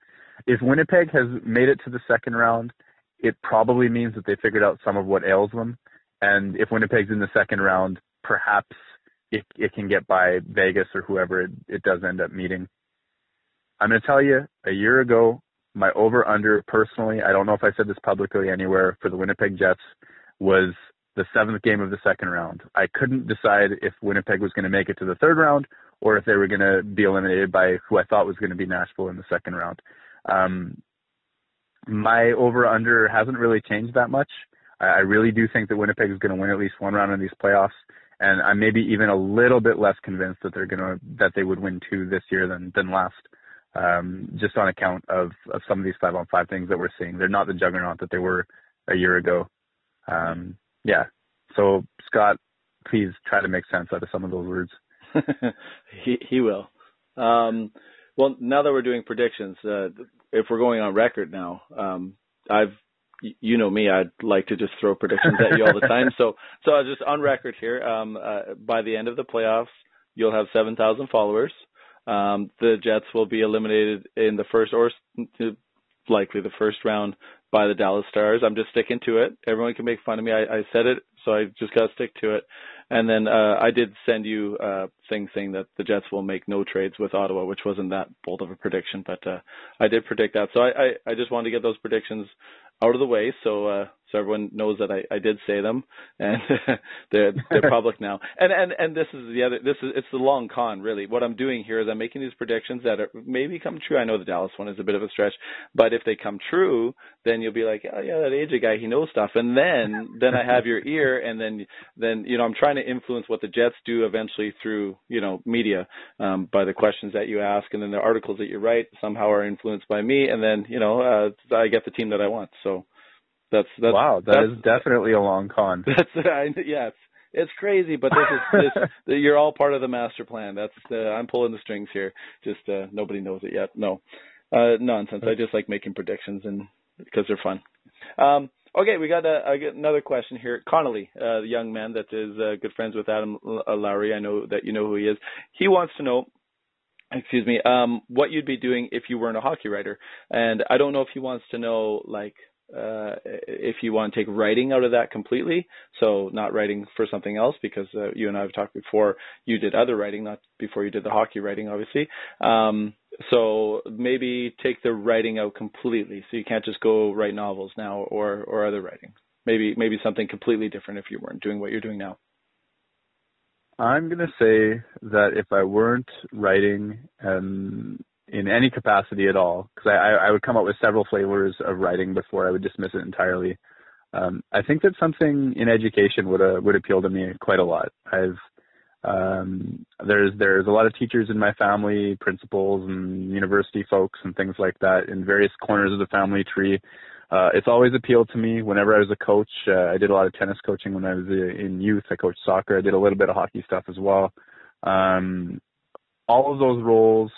If 0.47 0.61
Winnipeg 0.61 1.11
has 1.11 1.27
made 1.45 1.69
it 1.69 1.79
to 1.85 1.89
the 1.89 1.99
second 2.07 2.35
round 2.35 2.73
it 3.23 3.35
probably 3.41 3.89
means 3.89 4.13
that 4.15 4.25
they 4.25 4.35
figured 4.35 4.63
out 4.63 4.79
some 4.83 4.97
of 4.97 5.05
what 5.05 5.23
ails 5.23 5.49
them. 5.51 5.77
And 6.21 6.55
if 6.57 6.69
Winnipeg's 6.71 7.09
in 7.09 7.19
the 7.19 7.29
second 7.33 7.61
round, 7.61 7.99
perhaps 8.23 8.75
it, 9.31 9.45
it 9.57 9.73
can 9.73 9.87
get 9.87 10.05
by 10.05 10.39
Vegas 10.45 10.87
or 10.93 11.01
whoever 11.01 11.41
it, 11.41 11.51
it 11.67 11.81
does 11.83 12.03
end 12.03 12.21
up 12.21 12.31
meeting. 12.31 12.67
I'm 13.79 13.89
going 13.89 13.99
to 13.99 14.05
tell 14.05 14.21
you, 14.21 14.41
a 14.65 14.71
year 14.71 14.99
ago, 14.99 15.41
my 15.73 15.89
over 15.95 16.27
under 16.27 16.63
personally, 16.67 17.21
I 17.21 17.31
don't 17.31 17.45
know 17.45 17.53
if 17.53 17.63
I 17.63 17.71
said 17.75 17.87
this 17.87 17.97
publicly 18.05 18.49
anywhere 18.49 18.97
for 19.01 19.09
the 19.09 19.17
Winnipeg 19.17 19.57
Jets, 19.57 19.81
was 20.39 20.73
the 21.15 21.25
seventh 21.33 21.61
game 21.61 21.79
of 21.79 21.89
the 21.89 21.97
second 22.03 22.29
round. 22.29 22.61
I 22.75 22.87
couldn't 22.93 23.27
decide 23.27 23.71
if 23.81 23.93
Winnipeg 24.01 24.41
was 24.41 24.51
going 24.51 24.63
to 24.63 24.69
make 24.69 24.89
it 24.89 24.97
to 24.99 25.05
the 25.05 25.15
third 25.15 25.37
round 25.37 25.67
or 26.01 26.17
if 26.17 26.25
they 26.25 26.33
were 26.33 26.47
going 26.47 26.59
to 26.59 26.83
be 26.83 27.03
eliminated 27.03 27.51
by 27.51 27.77
who 27.87 27.97
I 27.97 28.03
thought 28.03 28.27
was 28.27 28.35
going 28.35 28.49
to 28.49 28.55
be 28.55 28.65
Nashville 28.65 29.09
in 29.09 29.15
the 29.15 29.23
second 29.29 29.55
round. 29.55 29.81
Um, 30.29 30.81
my 31.87 32.31
over 32.31 32.65
under 32.65 33.07
hasn't 33.07 33.37
really 33.37 33.61
changed 33.61 33.93
that 33.95 34.09
much. 34.09 34.29
I, 34.79 34.85
I 34.85 34.99
really 34.99 35.31
do 35.31 35.47
think 35.51 35.69
that 35.69 35.77
Winnipeg 35.77 36.11
is 36.11 36.19
going 36.19 36.35
to 36.35 36.39
win 36.39 36.49
at 36.49 36.59
least 36.59 36.75
one 36.79 36.93
round 36.93 37.11
in 37.11 37.19
these 37.19 37.29
playoffs, 37.41 37.69
and 38.19 38.41
I'm 38.41 38.59
maybe 38.59 38.81
even 38.81 39.09
a 39.09 39.15
little 39.15 39.59
bit 39.59 39.79
less 39.79 39.95
convinced 40.03 40.41
that 40.43 40.53
they're 40.53 40.65
going 40.65 40.79
to 40.79 40.99
that 41.19 41.31
they 41.35 41.43
would 41.43 41.59
win 41.59 41.79
two 41.89 42.09
this 42.09 42.23
year 42.31 42.47
than 42.47 42.71
than 42.75 42.91
last. 42.91 43.15
Um, 43.75 44.29
just 44.39 44.55
on 44.55 44.67
account 44.67 45.03
of, 45.09 45.31
of 45.51 45.61
some 45.67 45.79
of 45.79 45.85
these 45.85 45.95
five 45.99 46.13
on 46.13 46.27
five 46.27 46.47
things 46.47 46.69
that 46.69 46.77
we're 46.77 46.89
seeing. 46.99 47.17
They're 47.17 47.27
not 47.27 47.47
the 47.47 47.55
juggernaut 47.55 47.99
that 48.01 48.11
they 48.11 48.19
were 48.19 48.45
a 48.87 48.93
year 48.93 49.17
ago. 49.17 49.47
Um, 50.07 50.57
yeah. 50.83 51.05
So 51.55 51.83
Scott, 52.05 52.37
please 52.87 53.09
try 53.25 53.41
to 53.41 53.47
make 53.47 53.63
sense 53.71 53.89
out 53.91 54.03
of 54.03 54.09
some 54.11 54.23
of 54.23 54.29
those 54.29 54.47
words. 54.47 54.71
he 56.03 56.17
he 56.29 56.39
will. 56.39 56.69
Um, 57.17 57.71
well, 58.15 58.35
now 58.39 58.61
that 58.61 58.71
we're 58.71 58.81
doing 58.83 59.03
predictions, 59.03 59.57
uh, 59.63 59.89
if 60.33 60.47
we're 60.49 60.59
going 60.59 60.81
on 60.81 60.93
record 60.93 61.31
now, 61.31 61.61
um, 61.77 62.13
I've 62.49 62.73
you 63.39 63.57
know 63.57 63.69
me, 63.69 63.89
I'd 63.89 64.11
like 64.21 64.47
to 64.47 64.57
just 64.57 64.73
throw 64.81 64.95
predictions 64.95 65.35
at 65.39 65.57
you 65.57 65.65
all 65.65 65.73
the 65.73 65.87
time. 65.87 66.09
So 66.17 66.35
so 66.65 66.71
I'll 66.71 66.83
just 66.83 67.01
on 67.01 67.21
record 67.21 67.55
here. 67.59 67.81
Um, 67.81 68.17
uh, 68.17 68.55
by 68.57 68.81
the 68.81 68.97
end 68.97 69.07
of 69.07 69.15
the 69.15 69.23
playoffs, 69.23 69.67
you'll 70.15 70.33
have 70.33 70.47
7,000 70.53 71.07
followers. 71.09 71.53
Um, 72.05 72.51
the 72.59 72.75
Jets 72.83 73.05
will 73.13 73.25
be 73.25 73.41
eliminated 73.41 74.07
in 74.17 74.35
the 74.35 74.43
first 74.51 74.73
or 74.73 74.91
likely 76.09 76.41
the 76.41 76.51
first 76.59 76.79
round 76.83 77.15
by 77.51 77.67
the 77.67 77.73
Dallas 77.73 78.05
Stars. 78.09 78.41
I'm 78.45 78.55
just 78.55 78.69
sticking 78.71 78.99
to 79.05 79.19
it. 79.19 79.37
Everyone 79.47 79.73
can 79.73 79.85
make 79.85 79.99
fun 80.05 80.19
of 80.19 80.25
me. 80.25 80.31
I, 80.31 80.41
I 80.41 80.61
said 80.73 80.85
it, 80.85 80.99
so 81.23 81.31
I 81.33 81.45
just 81.57 81.73
got 81.73 81.87
to 81.87 81.93
stick 81.93 82.13
to 82.21 82.35
it. 82.35 82.43
And 82.89 83.09
then 83.09 83.27
uh, 83.27 83.57
I 83.59 83.71
did 83.71 83.93
send 84.05 84.25
you 84.25 84.57
uh, 84.57 84.87
things 85.09 85.29
saying 85.33 85.53
that 85.53 85.67
the 85.77 85.83
Jets 85.83 86.05
will 86.11 86.21
make 86.21 86.47
no 86.47 86.63
trades 86.63 86.95
with 86.99 87.13
Ottawa, 87.13 87.45
which 87.45 87.61
wasn't 87.65 87.89
that 87.91 88.07
bold 88.23 88.41
of 88.41 88.51
a 88.51 88.55
prediction, 88.55 89.03
but 89.05 89.25
uh, 89.25 89.39
I 89.79 89.87
did 89.87 90.05
predict 90.05 90.33
that. 90.35 90.49
So 90.53 90.61
I, 90.61 90.69
I, 90.69 91.11
I 91.11 91.15
just 91.15 91.31
wanted 91.31 91.45
to 91.45 91.51
get 91.51 91.63
those 91.63 91.77
predictions 91.77 92.27
out 92.83 92.95
of 92.95 92.99
the 92.99 93.05
way 93.05 93.33
so 93.43 93.67
uh, 93.67 93.85
so 94.13 94.19
everyone 94.19 94.51
knows 94.53 94.77
that 94.77 94.91
I, 94.91 95.03
I 95.13 95.19
did 95.19 95.39
say 95.47 95.59
them 95.59 95.83
and 96.19 96.37
they're 97.11 97.33
they're 97.49 97.69
public 97.69 97.99
now. 97.99 98.19
And 98.37 98.53
and 98.53 98.73
and 98.77 98.95
this 98.95 99.07
is 99.13 99.33
the 99.33 99.43
other 99.43 99.59
this 99.63 99.75
is 99.81 99.91
it's 99.95 100.07
the 100.11 100.17
long 100.17 100.47
con 100.53 100.81
really. 100.81 101.07
What 101.07 101.23
I'm 101.23 101.35
doing 101.35 101.63
here 101.63 101.81
is 101.81 101.87
I'm 101.89 101.97
making 101.97 102.21
these 102.21 102.33
predictions 102.35 102.83
that 102.83 102.99
are 102.99 103.09
maybe 103.25 103.59
come 103.59 103.79
true. 103.85 103.97
I 103.97 104.05
know 104.05 104.17
the 104.17 104.25
Dallas 104.25 104.51
one 104.57 104.69
is 104.69 104.79
a 104.79 104.83
bit 104.83 104.95
of 104.95 105.03
a 105.03 105.09
stretch, 105.09 105.33
but 105.75 105.93
if 105.93 106.03
they 106.05 106.15
come 106.15 106.37
true, 106.49 106.93
then 107.25 107.41
you'll 107.41 107.53
be 107.53 107.63
like, 107.63 107.83
oh 107.91 108.01
yeah, 108.01 108.19
that 108.19 108.31
AJ 108.31 108.61
guy 108.61 108.77
he 108.77 108.87
knows 108.87 109.09
stuff. 109.11 109.31
And 109.35 109.57
then 109.57 110.09
then 110.19 110.35
I 110.35 110.45
have 110.45 110.65
your 110.65 110.85
ear, 110.85 111.19
and 111.19 111.39
then 111.39 111.65
then 111.97 112.25
you 112.27 112.37
know 112.37 112.43
I'm 112.43 112.53
trying 112.53 112.75
to 112.75 112.89
influence 112.89 113.27
what 113.27 113.41
the 113.41 113.47
Jets 113.47 113.75
do 113.85 114.05
eventually 114.05 114.53
through 114.61 114.97
you 115.09 115.21
know 115.21 115.41
media 115.45 115.87
um, 116.19 116.47
by 116.51 116.65
the 116.65 116.73
questions 116.73 117.13
that 117.13 117.27
you 117.27 117.41
ask, 117.41 117.73
and 117.73 117.81
then 117.81 117.91
the 117.91 117.97
articles 117.97 118.37
that 118.37 118.47
you 118.47 118.59
write 118.59 118.87
somehow 119.01 119.29
are 119.31 119.45
influenced 119.45 119.87
by 119.87 120.01
me, 120.01 120.27
and 120.29 120.43
then 120.43 120.65
you 120.69 120.79
know 120.79 121.01
uh, 121.01 121.55
I 121.55 121.67
get 121.67 121.85
the 121.85 121.91
team 121.91 122.09
that 122.09 122.21
I 122.21 122.27
want. 122.27 122.51
So. 122.63 122.85
That's, 123.53 123.67
that's 123.79 123.93
wow. 123.93 124.21
That 124.25 124.31
that's, 124.33 124.57
is 124.57 124.63
definitely 124.63 125.11
a 125.11 125.21
long 125.21 125.47
con. 125.47 125.85
That's 125.87 126.09
I, 126.15 126.47
yeah. 126.65 126.87
It's, 126.87 126.97
it's 127.33 127.51
crazy, 127.59 127.97
but 127.97 128.11
this 128.11 128.61
is 128.61 128.71
this. 128.75 128.89
you're 129.21 129.37
all 129.37 129.53
part 129.53 129.73
of 129.73 129.81
the 129.81 129.87
master 129.87 130.25
plan. 130.25 130.55
That's 130.55 130.73
uh, 130.91 130.95
I'm 130.95 131.27
pulling 131.27 131.51
the 131.51 131.59
strings 131.59 131.89
here. 131.93 132.13
Just 132.43 132.67
uh, 132.67 132.87
nobody 132.91 133.21
knows 133.21 133.41
it 133.43 133.53
yet. 133.53 133.69
No. 133.75 134.01
Uh, 134.51 134.77
nonsense. 134.79 135.23
I 135.27 135.35
just 135.35 135.53
like 135.53 135.69
making 135.69 135.93
predictions 135.93 136.41
and 136.45 136.63
because 136.97 137.25
they're 137.27 137.39
fun. 137.41 137.61
Um, 138.19 138.49
okay, 138.77 138.97
we 138.97 139.07
got, 139.07 139.25
a, 139.25 139.41
I 139.47 139.57
got 139.57 139.75
another 139.75 140.01
question 140.01 140.37
here. 140.37 140.61
Connolly, 140.67 141.09
uh, 141.15 141.41
the 141.41 141.47
young 141.47 141.73
man 141.73 141.93
that 141.93 142.11
is 142.11 142.37
uh, 142.37 142.55
good 142.61 142.73
friends 142.75 142.95
with 142.95 143.09
Adam 143.09 143.37
uh, 143.43 143.75
Lowry. 143.75 144.13
I 144.13 144.19
know 144.19 144.45
that 144.47 144.63
you 144.63 144.73
know 144.73 144.87
who 144.87 144.95
he 144.95 145.05
is. 145.05 145.17
He 145.53 145.67
wants 145.67 145.93
to 145.97 146.03
know 146.03 146.25
excuse 147.11 147.45
me, 147.45 147.59
um, 147.63 148.01
what 148.07 148.31
you'd 148.31 148.45
be 148.45 148.57
doing 148.57 148.89
if 148.91 149.03
you 149.07 149.19
weren't 149.19 149.37
a 149.37 149.41
hockey 149.41 149.69
writer. 149.69 149.99
And 150.31 150.63
I 150.67 150.77
don't 150.77 150.93
know 150.93 151.01
if 151.01 151.09
he 151.13 151.19
wants 151.19 151.45
to 151.51 151.59
know 151.59 152.01
like 152.05 152.35
uh, 152.75 153.15
if 153.25 153.77
you 153.81 153.93
want 153.93 154.13
to 154.13 154.19
take 154.19 154.27
writing 154.27 154.71
out 154.71 154.83
of 154.83 154.91
that 154.91 155.11
completely, 155.11 155.67
so 155.99 156.29
not 156.33 156.53
writing 156.53 156.85
for 156.95 157.07
something 157.09 157.37
else, 157.37 157.55
because 157.61 157.87
uh, 157.95 158.11
you 158.15 158.27
and 158.27 158.37
I 158.37 158.41
have 158.41 158.53
talked 158.53 158.73
before, 158.73 159.17
you 159.45 159.59
did 159.59 159.75
other 159.75 159.95
writing, 159.95 160.23
not 160.23 160.39
before 160.59 160.83
you 160.83 160.91
did 160.91 161.03
the 161.03 161.09
hockey 161.09 161.39
writing, 161.39 161.69
obviously. 161.69 162.07
Um, 162.41 162.93
so 163.29 163.81
maybe 163.89 164.55
take 164.63 164.81
the 164.81 164.91
writing 164.91 165.39
out 165.39 165.55
completely, 165.55 166.23
so 166.29 166.37
you 166.37 166.43
can't 166.43 166.65
just 166.65 166.79
go 166.79 167.13
write 167.13 167.35
novels 167.35 167.71
now 167.77 167.99
or 167.99 168.43
or 168.43 168.65
other 168.65 168.81
writing. 168.81 169.13
Maybe 169.45 169.75
maybe 169.77 169.99
something 170.03 170.27
completely 170.27 170.69
different 170.69 170.99
if 170.99 171.05
you 171.11 171.19
weren't 171.19 171.43
doing 171.43 171.59
what 171.59 171.71
you're 171.71 171.81
doing 171.81 171.97
now. 171.97 172.17
I'm 173.77 174.09
gonna 174.09 174.33
say 174.39 174.81
that 175.01 175.31
if 175.35 175.51
I 175.51 175.63
weren't 175.63 176.09
writing 176.31 177.07
um, 177.23 178.03
in 178.33 178.47
any 178.47 178.69
capacity 178.69 179.27
at 179.27 179.35
all, 179.35 179.69
because 179.75 179.89
I, 179.89 180.27
I 180.27 180.31
would 180.31 180.41
come 180.41 180.57
up 180.57 180.65
with 180.65 180.75
several 180.81 181.05
flavors 181.09 181.55
of 181.59 181.77
writing 181.77 182.13
before 182.13 182.47
I 182.47 182.51
would 182.51 182.63
dismiss 182.63 182.91
it 182.93 183.05
entirely. 183.05 183.57
Um, 184.11 184.43
I 184.51 184.61
think 184.61 184.81
that 184.81 184.93
something 184.99 185.53
in 185.55 185.69
education 185.69 186.27
would 186.29 186.41
uh, 186.41 186.59
would 186.61 186.75
appeal 186.75 187.01
to 187.01 187.09
me 187.09 187.31
quite 187.39 187.59
a 187.59 187.63
lot. 187.63 187.89
I've 188.11 188.37
um, 189.03 189.85
there's 190.05 190.31
there's 190.37 190.67
a 190.67 190.71
lot 190.71 190.85
of 190.87 190.97
teachers 190.97 191.29
in 191.29 191.37
my 191.37 191.53
family, 191.53 192.17
principals 192.19 192.89
and 192.89 193.31
university 193.31 193.85
folks 193.89 194.19
and 194.23 194.35
things 194.35 194.55
like 194.57 194.77
that 194.79 195.09
in 195.09 195.25
various 195.25 195.51
corners 195.65 195.93
of 195.93 195.99
the 195.99 196.07
family 196.07 196.43
tree. 196.43 196.79
Uh, 197.31 197.49
it's 197.53 197.67
always 197.67 197.93
appealed 197.95 198.29
to 198.29 198.37
me. 198.37 198.61
Whenever 198.61 198.95
I 198.95 198.99
was 198.99 199.11
a 199.11 199.25
coach, 199.25 199.49
uh, 199.67 199.87
I 199.93 199.97
did 199.97 200.09
a 200.09 200.13
lot 200.13 200.27
of 200.27 200.33
tennis 200.33 200.57
coaching 200.65 200.93
when 200.93 201.05
I 201.05 201.15
was 201.15 201.25
uh, 201.27 201.65
in 201.65 201.81
youth. 201.81 202.03
I 202.09 202.15
coached 202.15 202.39
soccer. 202.45 202.77
I 202.77 202.81
did 202.81 202.93
a 202.93 202.99
little 202.99 203.17
bit 203.17 203.29
of 203.29 203.35
hockey 203.35 203.63
stuff 203.65 203.85
as 203.89 203.97
well. 203.97 204.31
Um, 204.83 205.59
all 206.27 206.53
of 206.53 206.59
those 206.59 206.81
roles 206.83 207.31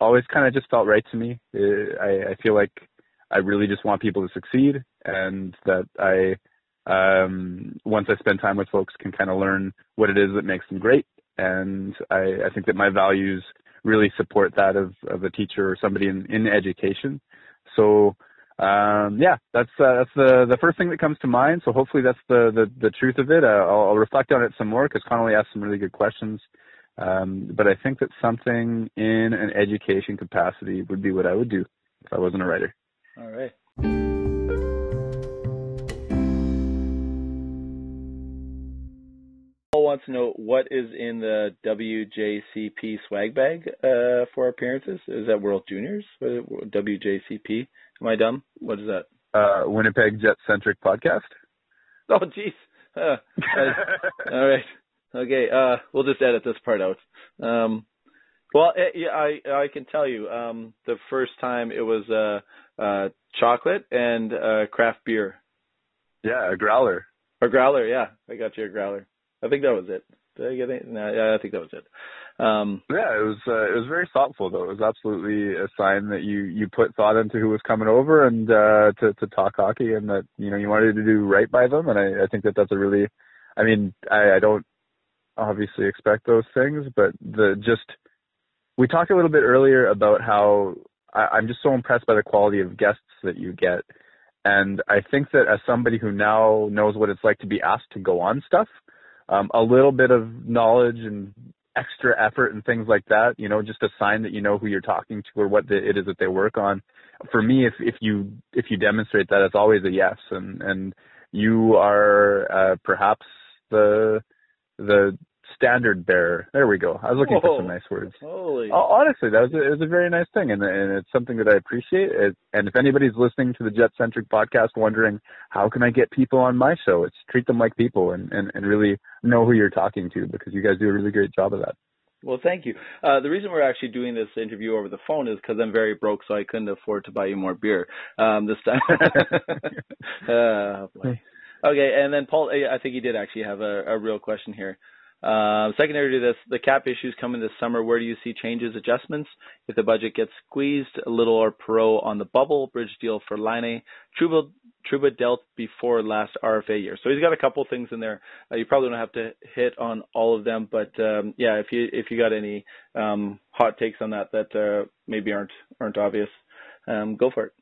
always 0.00 0.24
kind 0.32 0.46
of 0.46 0.54
just 0.54 0.70
felt 0.70 0.86
right 0.86 1.04
to 1.10 1.16
me. 1.16 1.38
It, 1.52 1.98
I, 2.00 2.32
I 2.32 2.34
feel 2.42 2.54
like 2.54 2.72
I 3.30 3.38
really 3.38 3.66
just 3.66 3.84
want 3.84 4.02
people 4.02 4.26
to 4.26 4.32
succeed, 4.34 4.82
and 5.04 5.56
that 5.66 5.86
I, 5.98 6.36
um, 6.90 7.78
once 7.84 8.06
I 8.08 8.16
spend 8.16 8.40
time 8.40 8.56
with 8.56 8.68
folks, 8.70 8.94
can 8.98 9.12
kind 9.12 9.30
of 9.30 9.38
learn 9.38 9.72
what 9.96 10.10
it 10.10 10.18
is 10.18 10.30
that 10.34 10.44
makes 10.44 10.64
them 10.68 10.78
great. 10.78 11.06
And 11.38 11.94
I, 12.10 12.46
I 12.46 12.50
think 12.52 12.66
that 12.66 12.76
my 12.76 12.90
values 12.90 13.44
really 13.84 14.12
support 14.16 14.54
that 14.56 14.76
of, 14.76 14.94
of 15.08 15.24
a 15.24 15.30
teacher 15.30 15.68
or 15.68 15.76
somebody 15.80 16.08
in, 16.08 16.26
in 16.32 16.46
education. 16.46 17.20
So 17.76 18.16
um, 18.60 19.18
yeah, 19.18 19.36
that's 19.54 19.70
uh, 19.78 19.94
that's 19.98 20.10
the 20.14 20.46
the 20.48 20.58
first 20.60 20.76
thing 20.76 20.90
that 20.90 21.00
comes 21.00 21.16
to 21.22 21.26
mind. 21.26 21.62
So 21.64 21.72
hopefully 21.72 22.02
that's 22.02 22.18
the 22.28 22.50
the, 22.54 22.70
the 22.78 22.90
truth 22.90 23.16
of 23.16 23.30
it. 23.30 23.42
Uh, 23.42 23.46
I'll, 23.46 23.88
I'll 23.88 23.96
reflect 23.96 24.32
on 24.32 24.42
it 24.42 24.52
some 24.58 24.68
more 24.68 24.86
because 24.86 25.02
Connolly 25.08 25.34
asked 25.34 25.48
some 25.54 25.62
really 25.62 25.78
good 25.78 25.92
questions. 25.92 26.40
Um, 27.00 27.48
but 27.54 27.66
I 27.66 27.74
think 27.82 27.98
that 28.00 28.10
something 28.20 28.90
in 28.96 29.32
an 29.32 29.50
education 29.54 30.16
capacity 30.16 30.82
would 30.82 31.02
be 31.02 31.12
what 31.12 31.26
I 31.26 31.34
would 31.34 31.48
do 31.48 31.64
if 32.04 32.12
I 32.12 32.18
wasn't 32.18 32.42
a 32.42 32.46
writer. 32.46 32.74
All 33.18 33.30
right. 33.30 33.52
Paul 39.72 39.84
wants 39.84 40.04
to 40.06 40.12
know 40.12 40.32
what 40.36 40.66
is 40.70 40.90
in 40.98 41.20
the 41.20 41.54
WJCP 41.64 42.98
swag 43.08 43.34
bag 43.34 43.68
uh, 43.82 44.26
for 44.34 44.48
appearances. 44.48 45.00
Is 45.08 45.26
that 45.28 45.40
World 45.40 45.62
Juniors? 45.68 46.04
WJCP? 46.20 47.66
Am 48.02 48.06
I 48.06 48.16
dumb? 48.16 48.42
What 48.58 48.78
is 48.78 48.86
that? 48.86 49.04
Uh, 49.32 49.62
Winnipeg 49.70 50.20
Jet 50.20 50.36
Centric 50.46 50.80
podcast. 50.82 51.20
Oh, 52.10 52.18
jeez. 52.18 52.52
Uh, 52.96 53.16
all 54.30 54.48
right. 54.48 54.64
Okay, 55.14 55.48
uh, 55.52 55.76
we'll 55.92 56.04
just 56.04 56.22
edit 56.22 56.42
this 56.44 56.56
part 56.64 56.80
out. 56.80 56.96
Um, 57.42 57.84
well, 58.54 58.72
it, 58.76 58.94
yeah, 58.96 59.08
I 59.08 59.62
I 59.64 59.66
can 59.72 59.84
tell 59.84 60.06
you, 60.06 60.28
um, 60.28 60.74
the 60.86 60.96
first 61.08 61.32
time 61.40 61.72
it 61.72 61.80
was 61.80 62.08
uh, 62.08 62.82
uh, 62.82 63.08
chocolate 63.38 63.86
and 63.90 64.32
uh, 64.32 64.66
craft 64.70 65.00
beer. 65.04 65.36
Yeah, 66.22 66.52
a 66.52 66.56
growler. 66.56 67.06
A 67.42 67.48
growler, 67.48 67.86
yeah. 67.86 68.06
I 68.28 68.34
got 68.36 68.56
you 68.56 68.66
a 68.66 68.68
growler. 68.68 69.06
I 69.42 69.48
think 69.48 69.62
that 69.62 69.72
was 69.72 69.86
it. 69.88 70.04
Did 70.36 70.52
I 70.52 70.56
get 70.56 70.70
it? 70.70 70.86
No, 70.86 71.12
yeah, 71.12 71.34
I 71.34 71.40
think 71.40 71.52
that 71.52 71.60
was 71.60 71.72
it. 71.72 71.84
Um, 72.42 72.82
yeah, 72.88 73.18
it 73.18 73.24
was 73.24 73.36
uh, 73.46 73.68
it 73.70 73.76
was 73.76 73.86
very 73.88 74.08
thoughtful 74.12 74.50
though. 74.50 74.64
It 74.64 74.78
was 74.78 74.80
absolutely 74.80 75.56
a 75.56 75.68
sign 75.76 76.08
that 76.08 76.22
you 76.22 76.44
you 76.44 76.68
put 76.74 76.94
thought 76.94 77.20
into 77.20 77.38
who 77.38 77.48
was 77.48 77.60
coming 77.66 77.88
over 77.88 78.26
and 78.26 78.50
uh, 78.50 78.92
to 79.00 79.12
to 79.14 79.26
talk 79.26 79.54
hockey, 79.56 79.94
and 79.94 80.08
that 80.08 80.22
you 80.38 80.50
know 80.50 80.56
you 80.56 80.68
wanted 80.68 80.94
to 80.96 81.04
do 81.04 81.26
right 81.26 81.50
by 81.50 81.68
them. 81.68 81.88
And 81.88 81.98
I, 81.98 82.24
I 82.24 82.26
think 82.30 82.44
that 82.44 82.54
that's 82.56 82.72
a 82.72 82.78
really, 82.78 83.08
I 83.56 83.64
mean, 83.64 83.92
I, 84.10 84.36
I 84.36 84.38
don't 84.40 84.64
obviously 85.40 85.86
expect 85.86 86.26
those 86.26 86.44
things, 86.54 86.86
but 86.94 87.12
the 87.20 87.54
just 87.56 87.86
we 88.76 88.86
talked 88.86 89.10
a 89.10 89.16
little 89.16 89.30
bit 89.30 89.42
earlier 89.42 89.88
about 89.88 90.20
how 90.20 90.74
I, 91.12 91.26
I'm 91.32 91.48
just 91.48 91.60
so 91.62 91.74
impressed 91.74 92.06
by 92.06 92.14
the 92.14 92.22
quality 92.22 92.60
of 92.60 92.76
guests 92.76 93.00
that 93.22 93.36
you 93.36 93.52
get. 93.52 93.80
And 94.44 94.82
I 94.88 95.00
think 95.10 95.30
that 95.32 95.48
as 95.52 95.60
somebody 95.66 95.98
who 95.98 96.12
now 96.12 96.68
knows 96.70 96.96
what 96.96 97.10
it's 97.10 97.22
like 97.22 97.38
to 97.40 97.46
be 97.46 97.60
asked 97.60 97.90
to 97.92 97.98
go 97.98 98.20
on 98.20 98.42
stuff, 98.46 98.68
um, 99.28 99.50
a 99.52 99.60
little 99.60 99.92
bit 99.92 100.10
of 100.10 100.28
knowledge 100.46 100.98
and 100.98 101.34
extra 101.76 102.14
effort 102.18 102.52
and 102.52 102.64
things 102.64 102.88
like 102.88 103.04
that, 103.06 103.34
you 103.36 103.48
know, 103.48 103.62
just 103.62 103.82
a 103.82 103.88
sign 103.98 104.22
that 104.22 104.32
you 104.32 104.40
know 104.40 104.58
who 104.58 104.66
you're 104.66 104.80
talking 104.80 105.22
to 105.22 105.40
or 105.40 105.48
what 105.48 105.68
the, 105.68 105.76
it 105.76 105.96
is 105.96 106.06
that 106.06 106.18
they 106.18 106.26
work 106.26 106.56
on. 106.56 106.82
For 107.30 107.42
me, 107.42 107.66
if 107.66 107.74
if 107.80 107.96
you 108.00 108.32
if 108.54 108.66
you 108.70 108.78
demonstrate 108.78 109.28
that, 109.28 109.44
it's 109.44 109.54
always 109.54 109.84
a 109.84 109.90
yes, 109.90 110.16
and 110.30 110.62
and 110.62 110.94
you 111.32 111.76
are 111.76 112.50
uh, 112.50 112.76
perhaps 112.82 113.26
the 113.70 114.20
the 114.78 115.18
standard 115.54 116.06
bearer. 116.06 116.48
There 116.52 116.66
we 116.66 116.78
go. 116.78 116.98
I 117.02 117.10
was 117.10 117.18
looking 117.18 117.36
Whoa. 117.36 117.56
for 117.56 117.58
some 117.58 117.68
nice 117.68 117.82
words. 117.90 118.14
Holy. 118.20 118.70
honestly, 118.70 119.30
that 119.30 119.40
was 119.40 119.52
a, 119.54 119.66
it 119.66 119.70
was 119.70 119.82
a 119.82 119.86
very 119.86 120.10
nice 120.10 120.26
thing, 120.34 120.50
and 120.50 120.62
and 120.62 120.92
it's 120.92 121.10
something 121.12 121.36
that 121.38 121.48
I 121.48 121.56
appreciate. 121.56 122.10
It, 122.10 122.36
and 122.52 122.68
if 122.68 122.76
anybody's 122.76 123.16
listening 123.16 123.54
to 123.58 123.64
the 123.64 123.70
Jet 123.70 123.90
Centric 123.98 124.28
podcast, 124.28 124.70
wondering 124.76 125.20
how 125.50 125.68
can 125.68 125.82
I 125.82 125.90
get 125.90 126.10
people 126.10 126.38
on 126.38 126.56
my 126.56 126.74
show, 126.86 127.04
it's 127.04 127.16
treat 127.30 127.46
them 127.46 127.58
like 127.58 127.76
people 127.76 128.12
and 128.12 128.32
and 128.32 128.50
and 128.54 128.66
really 128.66 128.98
know 129.22 129.44
who 129.44 129.52
you're 129.52 129.70
talking 129.70 130.10
to 130.14 130.26
because 130.26 130.52
you 130.52 130.62
guys 130.62 130.78
do 130.78 130.88
a 130.88 130.92
really 130.92 131.10
great 131.10 131.32
job 131.34 131.52
of 131.52 131.60
that. 131.60 131.74
Well, 132.22 132.38
thank 132.42 132.66
you. 132.66 132.74
Uh, 133.02 133.20
the 133.20 133.30
reason 133.30 133.50
we're 133.50 133.68
actually 133.68 133.88
doing 133.88 134.14
this 134.14 134.28
interview 134.36 134.76
over 134.76 134.88
the 134.88 134.98
phone 135.06 135.26
is 135.26 135.36
because 135.36 135.56
I'm 135.60 135.72
very 135.72 135.94
broke, 135.94 136.20
so 136.28 136.34
I 136.34 136.44
couldn't 136.44 136.68
afford 136.68 137.06
to 137.06 137.12
buy 137.12 137.26
you 137.26 137.36
more 137.36 137.54
beer 137.54 137.88
um, 138.18 138.46
this 138.46 138.58
time. 138.64 138.80
uh, 140.28 140.86
okay, 141.64 141.92
and 141.96 142.12
then 142.12 142.26
Paul, 142.26 142.50
I 142.50 142.78
think 142.78 142.94
he 142.94 143.00
did 143.00 143.16
actually 143.16 143.44
have 143.44 143.60
a, 143.60 143.84
a 143.86 143.98
real 143.98 144.18
question 144.18 144.52
here. 144.52 144.78
Uh, 145.22 145.70
secondary 145.76 146.18
to 146.18 146.26
this, 146.26 146.36
the 146.48 146.58
cap 146.58 146.86
issues 146.86 147.14
coming 147.20 147.40
this 147.40 147.50
summer. 147.60 147.82
Where 147.82 147.98
do 147.98 148.04
you 148.04 148.16
see 148.24 148.32
changes, 148.32 148.74
adjustments? 148.74 149.28
If 149.68 149.76
the 149.76 149.82
budget 149.82 150.14
gets 150.14 150.30
squeezed, 150.46 150.98
a 151.06 151.10
little 151.10 151.34
or 151.34 151.50
pro 151.50 151.98
on 151.98 152.18
the 152.18 152.24
bubble, 152.24 152.68
bridge 152.68 152.96
deal 153.00 153.20
for 153.28 153.36
Laine, 153.36 153.82
Trouba, 154.18 154.50
Trouba 154.90 155.16
dealt 155.16 155.40
before 155.56 156.02
last 156.02 156.32
RFA 156.42 156.82
year. 156.82 156.98
So 157.02 157.10
he's 157.10 157.20
got 157.20 157.34
a 157.34 157.36
couple 157.36 157.66
things 157.68 157.88
in 157.92 158.00
there. 158.00 158.22
Uh, 158.50 158.56
you 158.56 158.64
probably 158.64 158.88
don't 158.88 158.98
have 158.98 159.12
to 159.12 159.32
hit 159.54 159.78
on 159.78 160.02
all 160.14 160.38
of 160.38 160.44
them, 160.44 160.68
but 160.70 160.92
um, 160.98 161.34
yeah, 161.36 161.56
if 161.56 161.66
you 161.70 161.88
if 161.92 162.06
you 162.10 162.18
got 162.18 162.32
any 162.32 162.64
um, 162.94 163.38
hot 163.50 163.76
takes 163.76 163.98
on 164.00 164.10
that 164.10 164.32
that 164.32 164.54
uh, 164.56 164.88
maybe 165.06 165.32
aren't 165.32 165.52
aren't 165.80 165.98
obvious, 165.98 166.28
um, 166.88 167.16
go 167.16 167.30
for 167.30 167.46
it. 167.46 167.52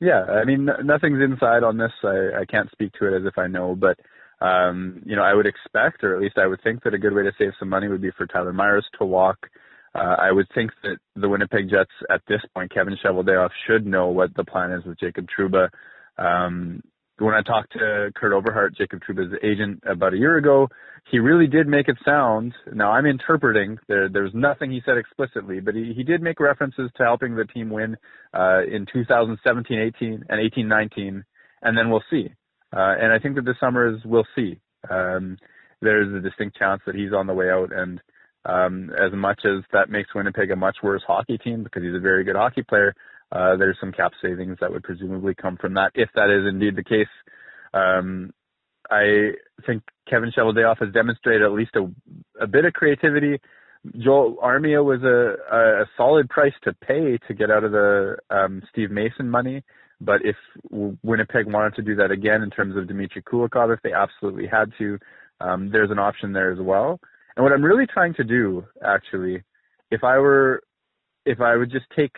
Yeah, 0.00 0.24
I 0.24 0.44
mean, 0.44 0.68
nothing's 0.84 1.22
inside 1.22 1.62
on 1.62 1.76
this. 1.76 1.92
I, 2.02 2.40
I 2.40 2.44
can't 2.50 2.68
speak 2.72 2.92
to 2.94 3.06
it 3.06 3.20
as 3.20 3.24
if 3.24 3.38
I 3.38 3.46
know, 3.46 3.76
but 3.76 4.00
um, 4.42 5.02
you 5.06 5.14
know, 5.14 5.22
I 5.22 5.34
would 5.34 5.46
expect, 5.46 6.02
or 6.02 6.16
at 6.16 6.20
least 6.20 6.36
I 6.36 6.46
would 6.46 6.60
think 6.62 6.82
that 6.82 6.94
a 6.94 6.98
good 6.98 7.14
way 7.14 7.22
to 7.22 7.32
save 7.38 7.52
some 7.58 7.68
money 7.68 7.86
would 7.86 8.02
be 8.02 8.10
for 8.16 8.26
Tyler 8.26 8.52
Myers 8.52 8.86
to 8.98 9.04
walk. 9.04 9.38
Uh, 9.94 10.16
I 10.18 10.32
would 10.32 10.46
think 10.54 10.72
that 10.82 10.96
the 11.14 11.28
Winnipeg 11.28 11.70
Jets 11.70 11.92
at 12.10 12.22
this 12.26 12.40
point, 12.54 12.72
Kevin 12.72 12.96
Cheveldayoff 13.04 13.50
should 13.66 13.86
know 13.86 14.08
what 14.08 14.34
the 14.34 14.44
plan 14.44 14.72
is 14.72 14.84
with 14.84 14.98
Jacob 14.98 15.26
Trouba. 15.28 15.68
Um, 16.18 16.82
when 17.18 17.34
I 17.34 17.42
talked 17.42 17.72
to 17.74 18.10
Kurt 18.16 18.32
Overhardt, 18.32 18.76
Jacob 18.76 19.00
Trouba's 19.08 19.32
agent, 19.44 19.80
about 19.86 20.14
a 20.14 20.16
year 20.16 20.38
ago, 20.38 20.66
he 21.10 21.20
really 21.20 21.46
did 21.46 21.68
make 21.68 21.88
it 21.88 21.98
sound. 22.04 22.52
Now 22.72 22.90
I'm 22.90 23.06
interpreting. 23.06 23.78
There, 23.86 24.08
there's 24.08 24.32
nothing 24.34 24.72
he 24.72 24.82
said 24.84 24.96
explicitly, 24.96 25.60
but 25.60 25.74
he, 25.74 25.92
he 25.94 26.02
did 26.02 26.20
make 26.20 26.40
references 26.40 26.90
to 26.96 27.04
helping 27.04 27.36
the 27.36 27.44
team 27.44 27.70
win 27.70 27.96
uh, 28.34 28.62
in 28.64 28.86
2017-18 28.86 29.94
and 30.00 30.52
18-19, 30.52 31.22
and 31.62 31.78
then 31.78 31.90
we'll 31.90 32.02
see. 32.10 32.30
Uh, 32.72 32.94
and 33.00 33.12
I 33.12 33.18
think 33.18 33.36
that 33.36 33.44
this 33.44 33.56
summer 33.60 33.94
is 33.94 34.00
we'll 34.04 34.26
see. 34.34 34.58
Um, 34.90 35.36
there's 35.80 36.14
a 36.14 36.20
distinct 36.20 36.56
chance 36.58 36.80
that 36.86 36.94
he's 36.94 37.12
on 37.12 37.26
the 37.26 37.34
way 37.34 37.50
out, 37.50 37.70
and 37.74 38.00
um, 38.44 38.90
as 38.90 39.12
much 39.12 39.40
as 39.44 39.62
that 39.72 39.90
makes 39.90 40.14
Winnipeg 40.14 40.50
a 40.50 40.56
much 40.56 40.76
worse 40.82 41.02
hockey 41.06 41.38
team 41.38 41.62
because 41.62 41.82
he's 41.82 41.94
a 41.94 42.00
very 42.00 42.24
good 42.24 42.36
hockey 42.36 42.62
player, 42.62 42.94
uh, 43.30 43.56
there's 43.56 43.76
some 43.80 43.92
cap 43.92 44.12
savings 44.20 44.58
that 44.60 44.70
would 44.70 44.82
presumably 44.82 45.34
come 45.34 45.56
from 45.56 45.74
that 45.74 45.92
if 45.94 46.08
that 46.14 46.30
is 46.30 46.48
indeed 46.48 46.76
the 46.76 46.84
case. 46.84 47.06
Um, 47.74 48.32
I 48.90 49.32
think 49.66 49.82
Kevin 50.08 50.32
Cheveldayoff 50.36 50.78
has 50.78 50.92
demonstrated 50.92 51.42
at 51.42 51.52
least 51.52 51.76
a, 51.76 51.90
a 52.42 52.46
bit 52.46 52.64
of 52.64 52.72
creativity 52.72 53.38
Joel 53.98 54.36
Armia 54.36 54.84
was 54.84 55.02
a, 55.02 55.54
a, 55.54 55.82
a 55.82 55.86
solid 55.96 56.28
price 56.28 56.52
to 56.64 56.72
pay 56.72 57.18
to 57.26 57.34
get 57.34 57.50
out 57.50 57.64
of 57.64 57.72
the 57.72 58.16
um, 58.30 58.62
Steve 58.70 58.90
Mason 58.90 59.28
money. 59.28 59.62
But 60.04 60.20
if 60.24 60.36
Winnipeg 60.70 61.46
wanted 61.46 61.76
to 61.76 61.82
do 61.82 61.94
that 61.96 62.10
again 62.10 62.42
in 62.42 62.50
terms 62.50 62.76
of 62.76 62.88
Dmitry 62.88 63.22
Kulikov, 63.22 63.72
if 63.72 63.80
they 63.82 63.92
absolutely 63.92 64.46
had 64.46 64.72
to, 64.78 64.98
um, 65.40 65.70
there's 65.70 65.90
an 65.90 65.98
option 65.98 66.32
there 66.32 66.52
as 66.52 66.58
well. 66.60 66.98
And 67.36 67.44
what 67.44 67.52
I'm 67.52 67.64
really 67.64 67.86
trying 67.86 68.14
to 68.14 68.24
do, 68.24 68.64
actually, 68.84 69.42
if 69.90 70.02
I 70.02 70.18
were, 70.18 70.62
if 71.24 71.40
I 71.40 71.56
would 71.56 71.70
just 71.70 71.86
take 71.96 72.16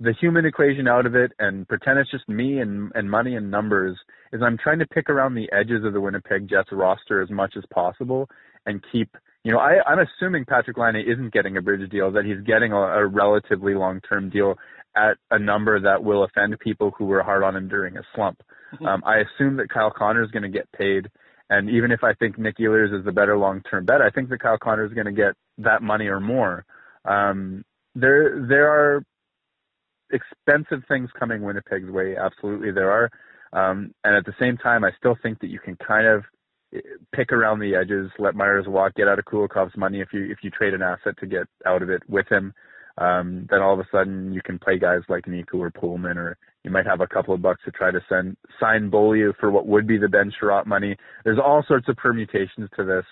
the 0.00 0.12
human 0.20 0.44
equation 0.44 0.88
out 0.88 1.06
of 1.06 1.14
it 1.14 1.30
and 1.38 1.68
pretend 1.68 1.98
it's 1.98 2.10
just 2.10 2.28
me 2.28 2.58
and, 2.58 2.90
and 2.94 3.08
money 3.08 3.36
and 3.36 3.50
numbers, 3.50 3.96
is 4.32 4.42
I'm 4.42 4.58
trying 4.58 4.80
to 4.80 4.86
pick 4.86 5.08
around 5.08 5.34
the 5.34 5.50
edges 5.52 5.84
of 5.84 5.92
the 5.92 6.00
Winnipeg 6.00 6.48
Jets 6.48 6.70
roster 6.72 7.22
as 7.22 7.30
much 7.30 7.54
as 7.56 7.64
possible 7.72 8.28
and 8.66 8.82
keep 8.90 9.16
you 9.44 9.52
know, 9.52 9.58
I, 9.58 9.78
I'm 9.86 9.98
assuming 9.98 10.44
Patrick 10.44 10.76
Laine 10.76 10.96
isn't 10.96 11.32
getting 11.32 11.56
a 11.56 11.62
bridge 11.62 11.88
deal, 11.90 12.10
that 12.12 12.26
he's 12.26 12.40
getting 12.44 12.72
a, 12.72 12.76
a 12.76 13.06
relatively 13.06 13.74
long-term 13.74 14.28
deal 14.28 14.56
at 14.96 15.16
a 15.30 15.38
number 15.38 15.80
that 15.80 16.02
will 16.02 16.24
offend 16.24 16.58
people 16.58 16.92
who 16.96 17.06
were 17.06 17.22
hard 17.22 17.42
on 17.42 17.56
him 17.56 17.68
during 17.68 17.96
a 17.96 18.02
slump. 18.14 18.40
Mm-hmm. 18.74 18.86
Um, 18.86 19.02
I 19.04 19.18
assume 19.18 19.56
that 19.56 19.68
Kyle 19.68 19.92
Connor 19.96 20.22
is 20.22 20.30
going 20.30 20.42
to 20.42 20.48
get 20.48 20.70
paid, 20.72 21.08
and 21.48 21.68
even 21.70 21.90
if 21.90 22.04
I 22.04 22.14
think 22.14 22.38
Nick 22.38 22.58
Ehlers 22.58 22.96
is 22.96 23.04
the 23.04 23.12
better 23.12 23.36
long-term 23.36 23.86
bet, 23.86 24.00
I 24.00 24.10
think 24.10 24.28
that 24.30 24.40
Kyle 24.40 24.58
Connor 24.58 24.84
is 24.84 24.92
going 24.92 25.06
to 25.06 25.12
get 25.12 25.34
that 25.58 25.82
money 25.82 26.06
or 26.06 26.20
more. 26.20 26.64
Um, 27.04 27.64
there, 27.94 28.46
there 28.48 28.68
are 28.68 29.02
expensive 30.12 30.82
things 30.88 31.10
coming 31.18 31.42
Winnipeg's 31.42 31.90
way. 31.90 32.16
Absolutely, 32.16 32.70
there 32.72 32.90
are. 32.90 33.10
Um, 33.52 33.92
and 34.04 34.14
at 34.14 34.24
the 34.24 34.34
same 34.38 34.56
time, 34.56 34.84
I 34.84 34.90
still 34.96 35.16
think 35.22 35.40
that 35.40 35.48
you 35.48 35.58
can 35.58 35.76
kind 35.76 36.06
of 36.06 36.24
pick 37.14 37.32
around 37.32 37.58
the 37.58 37.74
edges, 37.74 38.10
let 38.18 38.34
Myers 38.34 38.66
walk, 38.68 38.94
get 38.94 39.08
out 39.08 39.18
of 39.18 39.24
Kulikov's 39.24 39.76
money 39.76 40.00
if 40.00 40.12
you 40.12 40.30
if 40.30 40.38
you 40.42 40.50
trade 40.50 40.74
an 40.74 40.82
asset 40.82 41.18
to 41.18 41.26
get 41.26 41.46
out 41.66 41.82
of 41.82 41.90
it 41.90 42.02
with 42.08 42.28
him. 42.30 42.54
Um, 42.98 43.46
then 43.50 43.60
all 43.62 43.74
of 43.74 43.80
a 43.80 43.88
sudden 43.90 44.32
you 44.32 44.40
can 44.42 44.58
play 44.58 44.78
guys 44.78 45.00
like 45.08 45.24
Niku 45.24 45.54
or 45.54 45.70
Poolman, 45.70 46.16
or 46.16 46.36
you 46.64 46.70
might 46.70 46.86
have 46.86 47.00
a 47.00 47.06
couple 47.06 47.34
of 47.34 47.42
bucks 47.42 47.60
to 47.64 47.70
try 47.70 47.90
to 47.90 48.00
send 48.08 48.36
sign 48.58 48.90
Beaulieu 48.90 49.32
for 49.40 49.50
what 49.50 49.66
would 49.66 49.86
be 49.86 49.98
the 49.98 50.08
Ben 50.08 50.30
Chiarot 50.38 50.66
money. 50.66 50.96
There's 51.24 51.38
all 51.38 51.64
sorts 51.66 51.88
of 51.88 51.96
permutations 51.96 52.68
to 52.76 52.84
this, 52.84 53.04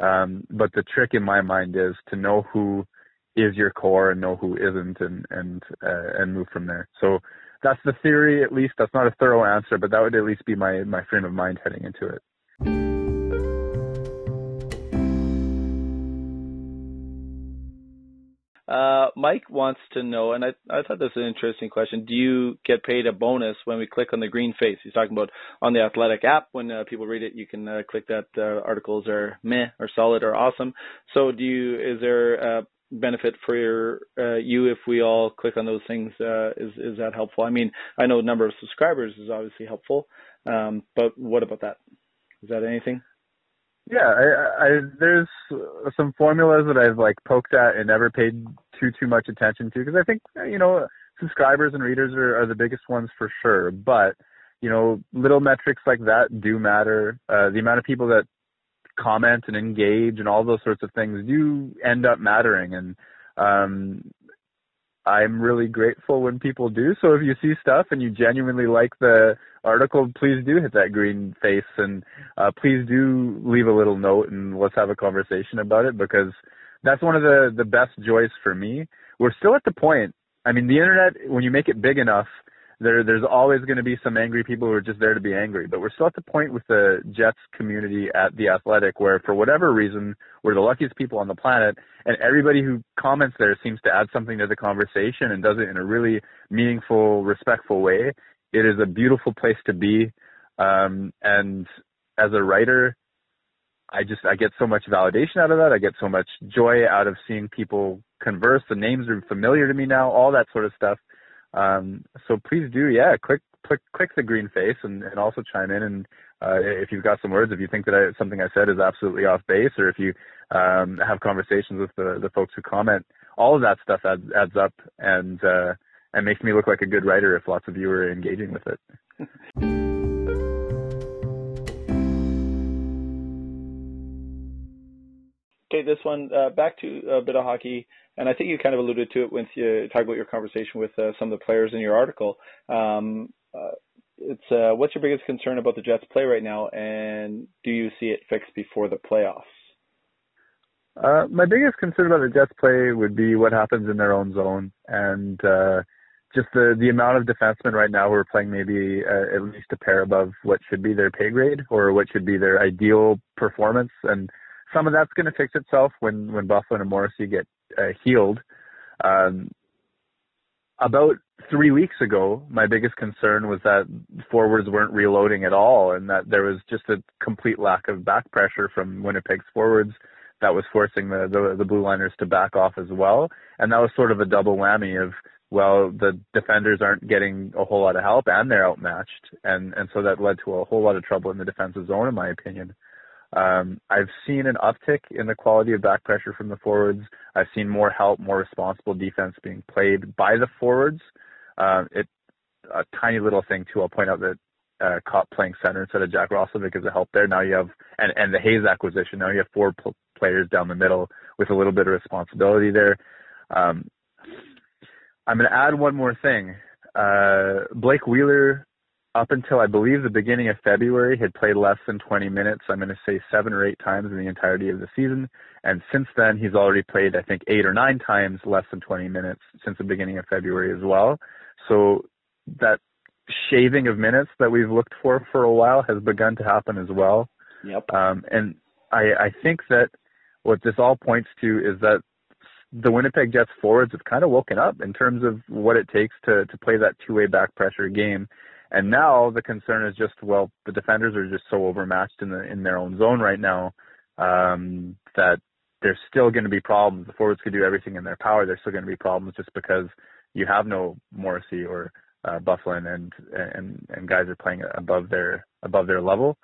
um, 0.00 0.44
but 0.50 0.72
the 0.72 0.84
trick 0.94 1.10
in 1.12 1.22
my 1.22 1.40
mind 1.40 1.76
is 1.76 1.94
to 2.10 2.16
know 2.16 2.44
who 2.52 2.86
is 3.36 3.54
your 3.54 3.70
core 3.70 4.12
and 4.12 4.20
know 4.20 4.36
who 4.36 4.56
isn't, 4.56 5.00
and 5.00 5.26
and 5.30 5.62
uh, 5.82 6.22
and 6.22 6.34
move 6.34 6.46
from 6.52 6.66
there. 6.66 6.88
So 7.00 7.18
that's 7.62 7.80
the 7.84 7.92
theory, 8.02 8.42
at 8.42 8.52
least. 8.52 8.74
That's 8.78 8.94
not 8.94 9.06
a 9.06 9.14
thorough 9.18 9.44
answer, 9.44 9.76
but 9.78 9.90
that 9.90 10.00
would 10.00 10.14
at 10.14 10.24
least 10.24 10.44
be 10.46 10.54
my 10.54 10.84
my 10.84 11.02
frame 11.10 11.24
of 11.24 11.32
mind 11.32 11.60
heading 11.62 11.84
into 11.84 12.14
it. 12.14 12.95
Uh, 18.68 19.08
Mike 19.14 19.48
wants 19.48 19.80
to 19.92 20.02
know, 20.02 20.32
and 20.32 20.44
I, 20.44 20.48
I 20.68 20.82
thought 20.82 20.98
this 20.98 21.12
was 21.14 21.22
an 21.22 21.28
interesting 21.28 21.70
question. 21.70 22.04
Do 22.04 22.14
you 22.14 22.58
get 22.66 22.82
paid 22.82 23.06
a 23.06 23.12
bonus 23.12 23.56
when 23.64 23.78
we 23.78 23.86
click 23.86 24.12
on 24.12 24.20
the 24.20 24.28
green 24.28 24.54
face? 24.58 24.78
He's 24.82 24.92
talking 24.92 25.16
about 25.16 25.30
on 25.62 25.72
the 25.72 25.82
Athletic 25.82 26.24
app. 26.24 26.48
When 26.52 26.70
uh, 26.70 26.84
people 26.88 27.06
read 27.06 27.22
it, 27.22 27.34
you 27.34 27.46
can 27.46 27.68
uh, 27.68 27.82
click 27.88 28.08
that 28.08 28.26
uh, 28.36 28.66
articles 28.66 29.06
are 29.06 29.38
meh 29.42 29.66
or 29.78 29.88
solid 29.94 30.24
or 30.24 30.34
awesome. 30.34 30.74
So, 31.14 31.30
do 31.30 31.44
you? 31.44 31.76
Is 31.76 32.00
there 32.00 32.34
a 32.34 32.66
benefit 32.90 33.34
for 33.44 33.56
your 33.56 34.00
uh, 34.18 34.36
you 34.36 34.66
if 34.66 34.78
we 34.86 35.02
all 35.02 35.30
click 35.30 35.56
on 35.56 35.66
those 35.66 35.82
things? 35.86 36.12
Uh, 36.20 36.50
is 36.56 36.72
is 36.76 36.98
that 36.98 37.12
helpful? 37.14 37.44
I 37.44 37.50
mean, 37.50 37.70
I 37.98 38.06
know 38.06 38.20
number 38.20 38.46
of 38.46 38.52
subscribers 38.60 39.12
is 39.18 39.30
obviously 39.30 39.66
helpful, 39.66 40.08
um, 40.44 40.82
but 40.96 41.16
what 41.16 41.44
about 41.44 41.60
that? 41.60 41.76
Is 42.42 42.48
that 42.48 42.64
anything? 42.64 43.02
Yeah, 43.90 44.08
I, 44.08 44.64
I 44.64 44.68
there's 44.98 45.28
some 45.96 46.12
formulas 46.18 46.64
that 46.66 46.76
I've 46.76 46.98
like 46.98 47.16
poked 47.26 47.54
at 47.54 47.76
and 47.76 47.86
never 47.86 48.10
paid 48.10 48.44
too 48.80 48.90
too 48.98 49.06
much 49.06 49.28
attention 49.28 49.70
to 49.70 49.78
because 49.78 49.94
I 49.94 50.02
think 50.04 50.22
you 50.48 50.58
know 50.58 50.88
subscribers 51.20 51.72
and 51.72 51.82
readers 51.82 52.12
are, 52.14 52.40
are 52.40 52.46
the 52.46 52.54
biggest 52.54 52.82
ones 52.88 53.10
for 53.16 53.30
sure. 53.42 53.70
But 53.70 54.16
you 54.60 54.70
know, 54.70 55.02
little 55.12 55.40
metrics 55.40 55.82
like 55.86 56.00
that 56.00 56.40
do 56.40 56.58
matter. 56.58 57.18
Uh, 57.28 57.50
the 57.50 57.60
amount 57.60 57.78
of 57.78 57.84
people 57.84 58.08
that 58.08 58.24
comment 58.98 59.44
and 59.46 59.56
engage 59.56 60.18
and 60.18 60.28
all 60.28 60.44
those 60.44 60.62
sorts 60.64 60.82
of 60.82 60.90
things 60.92 61.26
do 61.26 61.74
end 61.84 62.06
up 62.06 62.18
mattering. 62.18 62.74
And 62.74 62.96
um, 63.36 64.02
I'm 65.06 65.40
really 65.40 65.68
grateful 65.68 66.22
when 66.22 66.38
people 66.38 66.68
do. 66.68 66.94
So 67.00 67.14
if 67.14 67.22
you 67.22 67.34
see 67.40 67.54
stuff 67.60 67.86
and 67.90 68.02
you 68.02 68.10
genuinely 68.10 68.66
like 68.66 68.90
the 69.00 69.36
article, 69.62 70.10
please 70.18 70.44
do 70.44 70.60
hit 70.60 70.72
that 70.72 70.92
green 70.92 71.34
face 71.40 71.64
and 71.78 72.02
uh, 72.36 72.50
please 72.60 72.86
do 72.88 73.40
leave 73.44 73.66
a 73.66 73.72
little 73.72 73.96
note 73.96 74.30
and 74.30 74.58
let's 74.58 74.74
have 74.74 74.90
a 74.90 74.96
conversation 74.96 75.60
about 75.60 75.84
it 75.84 75.96
because 75.96 76.32
that's 76.82 77.02
one 77.02 77.16
of 77.16 77.22
the 77.22 77.52
the 77.56 77.64
best 77.64 77.92
joys 78.04 78.30
for 78.42 78.54
me. 78.54 78.86
We're 79.18 79.34
still 79.38 79.54
at 79.54 79.64
the 79.64 79.72
point. 79.72 80.14
I 80.44 80.52
mean, 80.52 80.66
the 80.66 80.78
internet 80.78 81.30
when 81.30 81.42
you 81.42 81.50
make 81.50 81.68
it 81.68 81.80
big 81.80 81.98
enough, 81.98 82.26
there 82.80 83.02
there's 83.02 83.24
always 83.28 83.60
going 83.62 83.78
to 83.78 83.82
be 83.82 83.96
some 84.04 84.16
angry 84.16 84.44
people 84.44 84.68
who 84.68 84.74
are 84.74 84.82
just 84.82 85.00
there 85.00 85.14
to 85.14 85.20
be 85.20 85.34
angry. 85.34 85.66
But 85.66 85.80
we're 85.80 85.90
still 85.90 86.06
at 86.06 86.14
the 86.14 86.22
point 86.22 86.52
with 86.52 86.62
the 86.68 86.98
Jets 87.10 87.38
community 87.56 88.08
at 88.14 88.36
the 88.36 88.48
Athletic 88.48 89.00
where 89.00 89.20
for 89.20 89.34
whatever 89.34 89.72
reason 89.72 90.14
we're 90.42 90.54
the 90.54 90.60
luckiest 90.60 90.94
people 90.96 91.18
on 91.18 91.28
the 91.28 91.34
planet, 91.34 91.76
and 92.04 92.16
everybody 92.18 92.62
who 92.62 92.82
comments 92.98 93.36
there 93.38 93.58
seems 93.62 93.80
to 93.82 93.90
add 93.94 94.06
something 94.12 94.38
to 94.38 94.46
the 94.46 94.56
conversation 94.56 95.32
and 95.32 95.42
does 95.42 95.56
it 95.58 95.68
in 95.68 95.76
a 95.76 95.84
really 95.84 96.20
meaningful, 96.50 97.24
respectful 97.24 97.80
way. 97.80 98.12
It 98.52 98.66
is 98.66 98.78
a 98.80 98.86
beautiful 98.86 99.32
place 99.32 99.56
to 99.66 99.72
be, 99.72 100.12
um, 100.58 101.12
and 101.22 101.66
as 102.18 102.32
a 102.32 102.42
writer, 102.42 102.96
I 103.90 104.02
just 104.02 104.24
I 104.24 104.34
get 104.34 104.50
so 104.58 104.66
much 104.66 104.84
validation 104.90 105.38
out 105.38 105.50
of 105.50 105.58
that. 105.58 105.72
I 105.72 105.78
get 105.78 105.94
so 106.00 106.08
much 106.08 106.28
joy 106.48 106.86
out 106.86 107.06
of 107.06 107.16
seeing 107.26 107.48
people 107.48 108.02
converse. 108.20 108.62
The 108.68 108.74
names 108.74 109.08
are 109.08 109.22
familiar 109.28 109.68
to 109.68 109.74
me 109.74 109.86
now, 109.86 110.10
all 110.10 110.32
that 110.32 110.46
sort 110.52 110.64
of 110.64 110.72
stuff. 110.76 110.98
Um, 111.56 112.04
so 112.28 112.38
please 112.48 112.70
do, 112.72 112.88
yeah, 112.88 113.16
click 113.20 113.40
click 113.66 113.80
click 113.92 114.10
the 114.14 114.22
green 114.22 114.48
face 114.54 114.76
and, 114.84 115.02
and 115.02 115.18
also 115.18 115.42
chime 115.52 115.72
in 115.72 115.82
and 115.82 116.06
uh, 116.42 116.60
if 116.60 116.92
you've 116.92 117.04
got 117.04 117.18
some 117.22 117.30
words, 117.30 117.50
if 117.52 117.60
you 117.60 117.66
think 117.66 117.86
that 117.86 117.94
I, 117.94 118.16
something 118.18 118.40
I 118.42 118.48
said 118.52 118.68
is 118.68 118.78
absolutely 118.78 119.24
off 119.24 119.40
base, 119.48 119.70
or 119.78 119.88
if 119.88 119.98
you 119.98 120.12
um, 120.50 120.98
have 121.06 121.20
conversations 121.20 121.80
with 121.80 121.90
the, 121.96 122.18
the 122.20 122.30
folks 122.30 122.52
who 122.54 122.62
comment, 122.62 123.06
all 123.38 123.56
of 123.56 123.62
that 123.62 123.78
stuff 123.82 124.00
adds, 124.04 124.22
adds 124.36 124.56
up 124.56 124.74
and 124.98 125.42
uh, 125.42 125.72
and 126.12 126.24
makes 126.24 126.42
me 126.42 126.52
look 126.52 126.66
like 126.66 126.82
a 126.82 126.86
good 126.86 127.04
writer 127.04 127.36
if 127.36 127.48
lots 127.48 127.68
of 127.68 127.76
you 127.76 127.90
are 127.90 128.10
engaging 128.10 128.52
with 128.52 128.62
it. 128.66 129.92
Okay, 135.72 135.82
this 135.82 135.98
one 136.04 136.30
uh, 136.32 136.50
back 136.50 136.78
to 136.78 137.00
a 137.10 137.20
bit 137.20 137.34
of 137.34 137.44
hockey, 137.44 137.88
and 138.16 138.28
I 138.28 138.34
think 138.34 138.50
you 138.50 138.58
kind 138.58 138.74
of 138.74 138.78
alluded 138.78 139.10
to 139.12 139.24
it 139.24 139.32
when 139.32 139.48
you 139.54 139.88
talked 139.88 140.04
about 140.04 140.16
your 140.16 140.24
conversation 140.24 140.76
with 140.76 140.96
uh, 140.96 141.10
some 141.18 141.32
of 141.32 141.38
the 141.38 141.44
players 141.44 141.72
in 141.72 141.80
your 141.80 141.96
article. 141.96 142.36
Um, 142.68 143.32
uh, 143.52 143.72
it's 144.18 144.44
uh, 144.52 144.76
what's 144.76 144.94
your 144.94 145.02
biggest 145.02 145.26
concern 145.26 145.58
about 145.58 145.74
the 145.74 145.82
Jets' 145.82 146.04
play 146.12 146.22
right 146.22 146.42
now, 146.42 146.68
and 146.68 147.48
do 147.64 147.70
you 147.72 147.90
see 147.98 148.06
it 148.06 148.20
fixed 148.30 148.54
before 148.54 148.88
the 148.88 148.96
playoffs? 148.96 149.42
Uh, 151.02 151.26
my 151.28 151.44
biggest 151.44 151.76
concern 151.78 152.06
about 152.06 152.20
the 152.20 152.32
Jets' 152.32 152.52
play 152.60 152.92
would 152.92 153.16
be 153.16 153.34
what 153.34 153.52
happens 153.52 153.90
in 153.90 153.96
their 153.96 154.12
own 154.12 154.32
zone, 154.34 154.70
and 154.86 155.44
uh, 155.44 155.82
just 156.32 156.46
the 156.54 156.76
the 156.78 156.90
amount 156.90 157.16
of 157.16 157.24
defensemen 157.24 157.72
right 157.72 157.90
now 157.90 158.06
who 158.06 158.14
are 158.14 158.24
playing 158.30 158.52
maybe 158.52 159.00
at 159.00 159.42
least 159.42 159.66
a 159.72 159.76
pair 159.76 160.02
above 160.02 160.30
what 160.44 160.60
should 160.70 160.82
be 160.82 160.94
their 160.94 161.10
pay 161.10 161.28
grade 161.30 161.62
or 161.70 161.92
what 161.92 162.06
should 162.12 162.24
be 162.24 162.38
their 162.38 162.62
ideal 162.62 163.18
performance, 163.36 163.90
and 164.04 164.30
some 164.72 164.86
of 164.86 164.92
that's 164.92 165.12
going 165.14 165.26
to 165.26 165.32
fix 165.32 165.54
itself 165.54 165.92
when 166.00 166.32
when 166.32 166.46
Byfuglien 166.46 166.80
and 166.80 166.90
Morrissey 166.90 167.26
get 167.26 167.46
uh, 167.78 167.88
healed. 168.04 168.40
Um, 169.02 169.50
about 170.78 171.16
three 171.50 171.70
weeks 171.70 171.96
ago, 172.00 172.42
my 172.50 172.66
biggest 172.66 172.96
concern 172.96 173.48
was 173.48 173.60
that 173.64 173.86
forwards 174.30 174.68
weren't 174.68 174.92
reloading 174.92 175.44
at 175.44 175.52
all, 175.52 175.92
and 175.92 176.08
that 176.10 176.28
there 176.28 176.42
was 176.42 176.58
just 176.68 176.84
a 176.88 177.02
complete 177.22 177.58
lack 177.58 177.88
of 177.88 178.04
back 178.04 178.30
pressure 178.30 178.70
from 178.74 179.02
Winnipeg's 179.02 179.44
forwards 179.54 179.92
that 180.40 180.54
was 180.54 180.64
forcing 180.72 181.08
the, 181.08 181.28
the 181.30 181.56
the 181.56 181.64
blue 181.64 181.82
liners 181.82 182.12
to 182.18 182.26
back 182.26 182.56
off 182.56 182.74
as 182.76 182.88
well. 182.90 183.28
And 183.58 183.72
that 183.72 183.78
was 183.78 183.90
sort 183.96 184.12
of 184.12 184.20
a 184.20 184.26
double 184.26 184.56
whammy 184.56 185.02
of 185.02 185.12
well, 185.48 185.90
the 185.92 186.18
defenders 186.34 186.80
aren't 186.82 187.06
getting 187.06 187.52
a 187.56 187.64
whole 187.64 187.80
lot 187.80 187.94
of 187.96 188.02
help 188.02 188.24
and 188.26 188.50
they're 188.50 188.66
outmatched, 188.66 189.30
and 189.44 189.72
and 189.74 189.88
so 189.94 190.02
that 190.02 190.20
led 190.20 190.38
to 190.44 190.54
a 190.54 190.64
whole 190.64 190.82
lot 190.82 190.96
of 190.96 191.04
trouble 191.04 191.30
in 191.30 191.38
the 191.38 191.44
defensive 191.44 191.86
zone, 191.86 192.08
in 192.08 192.14
my 192.14 192.28
opinion. 192.28 192.74
Um, 193.32 193.80
I've 193.90 194.08
seen 194.26 194.46
an 194.46 194.56
uptick 194.62 195.00
in 195.10 195.26
the 195.26 195.34
quality 195.34 195.72
of 195.72 195.82
back 195.82 196.04
pressure 196.04 196.32
from 196.32 196.48
the 196.48 196.56
forwards. 196.56 197.02
I've 197.34 197.48
seen 197.54 197.68
more 197.68 197.90
help, 197.90 198.18
more 198.20 198.38
responsible 198.38 198.94
defense 198.94 199.34
being 199.42 199.62
played 199.72 200.14
by 200.16 200.36
the 200.36 200.46
forwards. 200.60 201.00
Uh, 201.58 201.84
it 201.92 202.06
a 202.74 202.84
tiny 203.00 203.20
little 203.20 203.44
thing 203.48 203.64
too. 203.72 203.80
I'll 203.82 203.88
point 203.88 204.10
out 204.10 204.20
that 204.20 204.38
uh, 204.80 205.00
Copp 205.08 205.28
playing 205.30 205.54
center 205.64 205.82
instead 205.82 206.02
of 206.02 206.12
Jack 206.12 206.30
Roslovic 206.30 206.76
is 206.76 206.84
a 206.84 206.90
help 206.90 207.08
there. 207.12 207.26
Now 207.26 207.40
you 207.40 207.54
have 207.54 207.68
and 207.98 208.12
and 208.16 208.32
the 208.32 208.38
Hayes 208.38 208.64
acquisition. 208.68 209.18
Now 209.18 209.30
you 209.30 209.38
have 209.38 209.46
four 209.52 209.72
pl- 209.72 209.94
players 210.18 210.48
down 210.50 210.68
the 210.68 210.74
middle 210.74 211.08
with 211.38 211.50
a 211.50 211.54
little 211.54 211.72
bit 211.72 211.86
of 211.86 211.92
responsibility 211.92 212.70
there. 212.70 212.96
Um, 213.50 213.88
I'm 215.26 215.38
going 215.38 215.50
to 215.50 215.56
add 215.56 215.74
one 215.74 215.94
more 215.94 216.16
thing. 216.22 216.54
Uh, 216.94 217.64
Blake 217.74 218.06
Wheeler 218.06 218.66
up 219.16 219.30
until 219.30 219.60
I 219.60 219.66
believe 219.66 220.02
the 220.02 220.10
beginning 220.10 220.48
of 220.48 220.56
February 220.62 221.18
had 221.18 221.32
played 221.34 221.56
less 221.56 221.78
than 221.86 221.98
20 221.98 222.28
minutes. 222.28 222.62
I'm 222.68 222.78
going 222.78 222.90
to 222.90 222.98
say 223.06 223.20
seven 223.30 223.52
or 223.52 223.66
eight 223.66 223.78
times 223.82 224.10
in 224.10 224.18
the 224.18 224.28
entirety 224.28 224.68
of 224.68 224.80
the 224.80 224.88
season. 224.94 225.28
And 225.64 225.80
since 225.90 226.06
then, 226.16 226.38
he's 226.38 226.54
already 226.54 226.82
played, 226.82 227.16
I 227.16 227.22
think, 227.22 227.42
eight 227.48 227.64
or 227.64 227.72
nine 227.72 227.98
times 227.98 228.40
less 228.44 228.64
than 228.70 228.80
20 228.80 229.08
minutes 229.08 229.40
since 229.64 229.78
the 229.78 229.84
beginning 229.84 230.18
of 230.18 230.26
February 230.28 230.76
as 230.76 230.84
well. 230.84 231.18
So 231.68 232.04
that 232.60 232.78
shaving 233.50 233.88
of 233.88 233.98
minutes 233.98 234.30
that 234.38 234.50
we've 234.50 234.70
looked 234.70 234.94
for 235.02 235.26
for 235.32 235.44
a 235.44 235.52
while 235.52 235.82
has 235.88 236.02
begun 236.02 236.36
to 236.36 236.44
happen 236.44 236.76
as 236.76 236.88
well. 236.90 237.28
Yep. 237.64 237.92
Um, 237.92 238.24
and 238.30 238.54
I, 238.92 239.12
I 239.18 239.30
think 239.42 239.60
that 239.70 239.88
what 240.42 240.62
this 240.62 240.74
all 240.78 240.96
points 240.96 241.28
to 241.40 241.58
is 241.58 241.80
that 241.80 242.02
the 242.72 242.92
Winnipeg 242.92 243.32
Jets 243.32 243.50
forwards 243.60 243.92
have 243.92 244.04
kind 244.04 244.22
of 244.22 244.30
woken 244.30 244.58
up 244.58 244.80
in 244.80 244.92
terms 244.92 245.24
of 245.24 245.40
what 245.48 245.76
it 245.76 245.88
takes 245.88 246.14
to 246.24 246.44
to 246.46 246.58
play 246.58 246.76
that 246.76 246.94
two-way 247.06 247.26
back 247.26 247.54
pressure 247.54 247.88
game. 247.88 248.28
And 248.70 248.90
now 248.90 249.30
the 249.30 249.42
concern 249.42 249.86
is 249.86 249.96
just 249.96 250.14
well, 250.22 250.50
the 250.64 250.72
defenders 250.72 251.14
are 251.14 251.28
just 251.28 251.44
so 251.50 251.66
overmatched 251.66 252.20
in 252.20 252.30
the 252.30 252.42
in 252.50 252.62
their 252.62 252.78
own 252.78 252.98
zone 252.98 253.20
right 253.20 253.40
now 253.40 253.72
um, 254.18 254.96
that 255.14 255.38
there's 255.82 255.98
still 256.08 256.30
going 256.30 256.44
to 256.44 256.50
be 256.50 256.60
problems. 256.60 257.06
The 257.06 257.12
forwards 257.12 257.40
could 257.42 257.52
do 257.52 257.64
everything 257.64 257.96
in 257.96 258.04
their 258.04 258.16
power. 258.20 258.46
There's 258.46 258.60
still 258.60 258.72
going 258.72 258.84
to 258.84 258.90
be 258.90 258.96
problems 258.96 259.34
just 259.36 259.50
because 259.54 259.86
you 260.34 260.46
have 260.46 260.66
no 260.66 260.96
Morrissey 261.12 261.64
or 261.64 261.92
uh, 262.24 262.38
Byfuglien 262.40 262.92
and 262.92 263.12
and 263.32 263.86
and 263.90 264.08
guys 264.08 264.28
are 264.28 264.36
playing 264.36 264.62
above 264.74 265.08
their 265.08 265.46
above 265.62 265.86
their 265.86 266.02
level. 266.02 266.36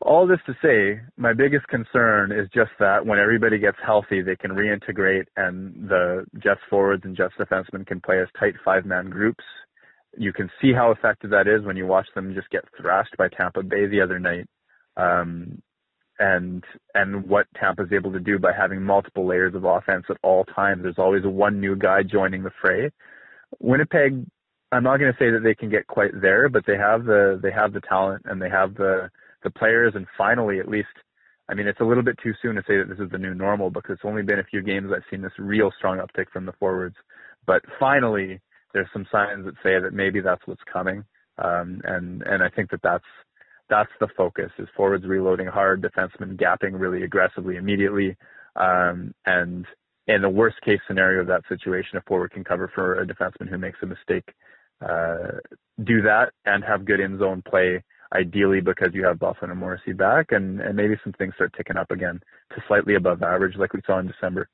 All 0.00 0.28
this 0.28 0.38
to 0.46 0.54
say, 0.62 1.00
my 1.16 1.32
biggest 1.32 1.66
concern 1.66 2.30
is 2.30 2.48
just 2.54 2.70
that 2.78 3.04
when 3.04 3.18
everybody 3.18 3.58
gets 3.58 3.78
healthy, 3.84 4.22
they 4.22 4.36
can 4.36 4.52
reintegrate 4.52 5.24
and 5.36 5.88
the 5.88 6.24
Jets 6.38 6.60
forwards 6.70 7.02
and 7.04 7.16
Jets 7.16 7.34
defensemen 7.38 7.84
can 7.84 8.00
play 8.00 8.20
as 8.20 8.28
tight 8.38 8.54
five 8.64 8.84
man 8.84 9.10
groups. 9.10 9.42
You 10.16 10.32
can 10.32 10.50
see 10.60 10.72
how 10.72 10.90
effective 10.90 11.30
that 11.30 11.46
is 11.46 11.64
when 11.64 11.76
you 11.76 11.86
watch 11.86 12.06
them 12.14 12.34
just 12.34 12.50
get 12.50 12.64
thrashed 12.80 13.16
by 13.16 13.28
Tampa 13.28 13.62
Bay 13.62 13.86
the 13.86 14.00
other 14.00 14.18
night. 14.18 14.46
Um, 14.96 15.62
and 16.18 16.64
and 16.94 17.26
what 17.28 17.46
Tampa's 17.58 17.92
able 17.92 18.12
to 18.12 18.20
do 18.20 18.38
by 18.38 18.52
having 18.52 18.82
multiple 18.82 19.26
layers 19.26 19.54
of 19.54 19.64
offense 19.64 20.04
at 20.10 20.16
all 20.22 20.44
times. 20.44 20.82
There's 20.82 20.98
always 20.98 21.24
one 21.24 21.60
new 21.60 21.76
guy 21.76 22.02
joining 22.02 22.42
the 22.42 22.50
fray. 22.60 22.90
Winnipeg, 23.60 24.26
I'm 24.72 24.82
not 24.82 24.98
going 24.98 25.12
to 25.12 25.18
say 25.18 25.30
that 25.30 25.42
they 25.42 25.54
can 25.54 25.70
get 25.70 25.86
quite 25.86 26.10
there, 26.20 26.48
but 26.48 26.64
they 26.66 26.76
have 26.76 27.04
the 27.04 27.38
they 27.42 27.52
have 27.52 27.72
the 27.72 27.80
talent 27.80 28.22
and 28.24 28.42
they 28.42 28.50
have 28.50 28.74
the 28.74 29.10
the 29.44 29.50
players. 29.50 29.92
And 29.94 30.06
finally, 30.16 30.58
at 30.58 30.68
least, 30.68 30.88
I 31.48 31.54
mean, 31.54 31.66
it's 31.68 31.80
a 31.80 31.84
little 31.84 32.02
bit 32.02 32.18
too 32.22 32.32
soon 32.42 32.56
to 32.56 32.62
say 32.66 32.76
that 32.78 32.88
this 32.88 32.98
is 32.98 33.10
the 33.10 33.18
new 33.18 33.34
normal 33.34 33.70
because 33.70 33.94
it's 33.94 34.04
only 34.04 34.22
been 34.22 34.40
a 34.40 34.44
few 34.44 34.62
games 34.62 34.90
I've 34.94 35.02
seen 35.10 35.22
this 35.22 35.32
real 35.38 35.70
strong 35.78 35.98
uptick 35.98 36.26
from 36.32 36.46
the 36.46 36.52
forwards. 36.58 36.96
But 37.46 37.62
finally, 37.78 38.40
there's 38.72 38.88
some 38.92 39.06
signs 39.10 39.44
that 39.44 39.54
say 39.62 39.78
that 39.80 39.92
maybe 39.92 40.20
that's 40.20 40.46
what's 40.46 40.62
coming. 40.70 41.04
Um, 41.38 41.80
and 41.84 42.22
and 42.22 42.42
I 42.42 42.48
think 42.48 42.70
that 42.70 42.82
that's 42.82 43.04
that's 43.68 43.90
the 44.00 44.08
focus 44.16 44.50
is 44.58 44.68
forwards 44.76 45.04
reloading 45.06 45.46
hard, 45.46 45.82
defensemen 45.82 46.36
gapping 46.36 46.78
really 46.78 47.02
aggressively 47.02 47.56
immediately. 47.56 48.16
Um, 48.56 49.14
and 49.26 49.66
in 50.06 50.22
the 50.22 50.28
worst 50.28 50.60
case 50.62 50.80
scenario 50.86 51.20
of 51.20 51.26
that 51.28 51.42
situation, 51.48 51.98
a 51.98 52.02
forward 52.02 52.32
can 52.32 52.44
cover 52.44 52.70
for 52.74 53.00
a 53.00 53.06
defenseman 53.06 53.48
who 53.48 53.58
makes 53.58 53.78
a 53.82 53.86
mistake. 53.86 54.32
Uh, 54.80 55.38
do 55.84 56.00
that 56.02 56.30
and 56.46 56.64
have 56.64 56.84
good 56.84 57.00
in 57.00 57.18
zone 57.18 57.42
play, 57.46 57.82
ideally 58.14 58.60
because 58.60 58.88
you 58.94 59.04
have 59.04 59.18
Byfuglien 59.18 59.50
and 59.50 59.58
Morrissey 59.58 59.92
back, 59.92 60.32
and, 60.32 60.60
and 60.60 60.76
maybe 60.76 60.94
some 61.04 61.12
things 61.14 61.34
start 61.34 61.52
ticking 61.56 61.76
up 61.76 61.90
again 61.90 62.20
to 62.54 62.62
slightly 62.68 62.94
above 62.94 63.22
average 63.22 63.56
like 63.56 63.74
we 63.74 63.82
saw 63.86 63.98
in 63.98 64.06
December. 64.06 64.48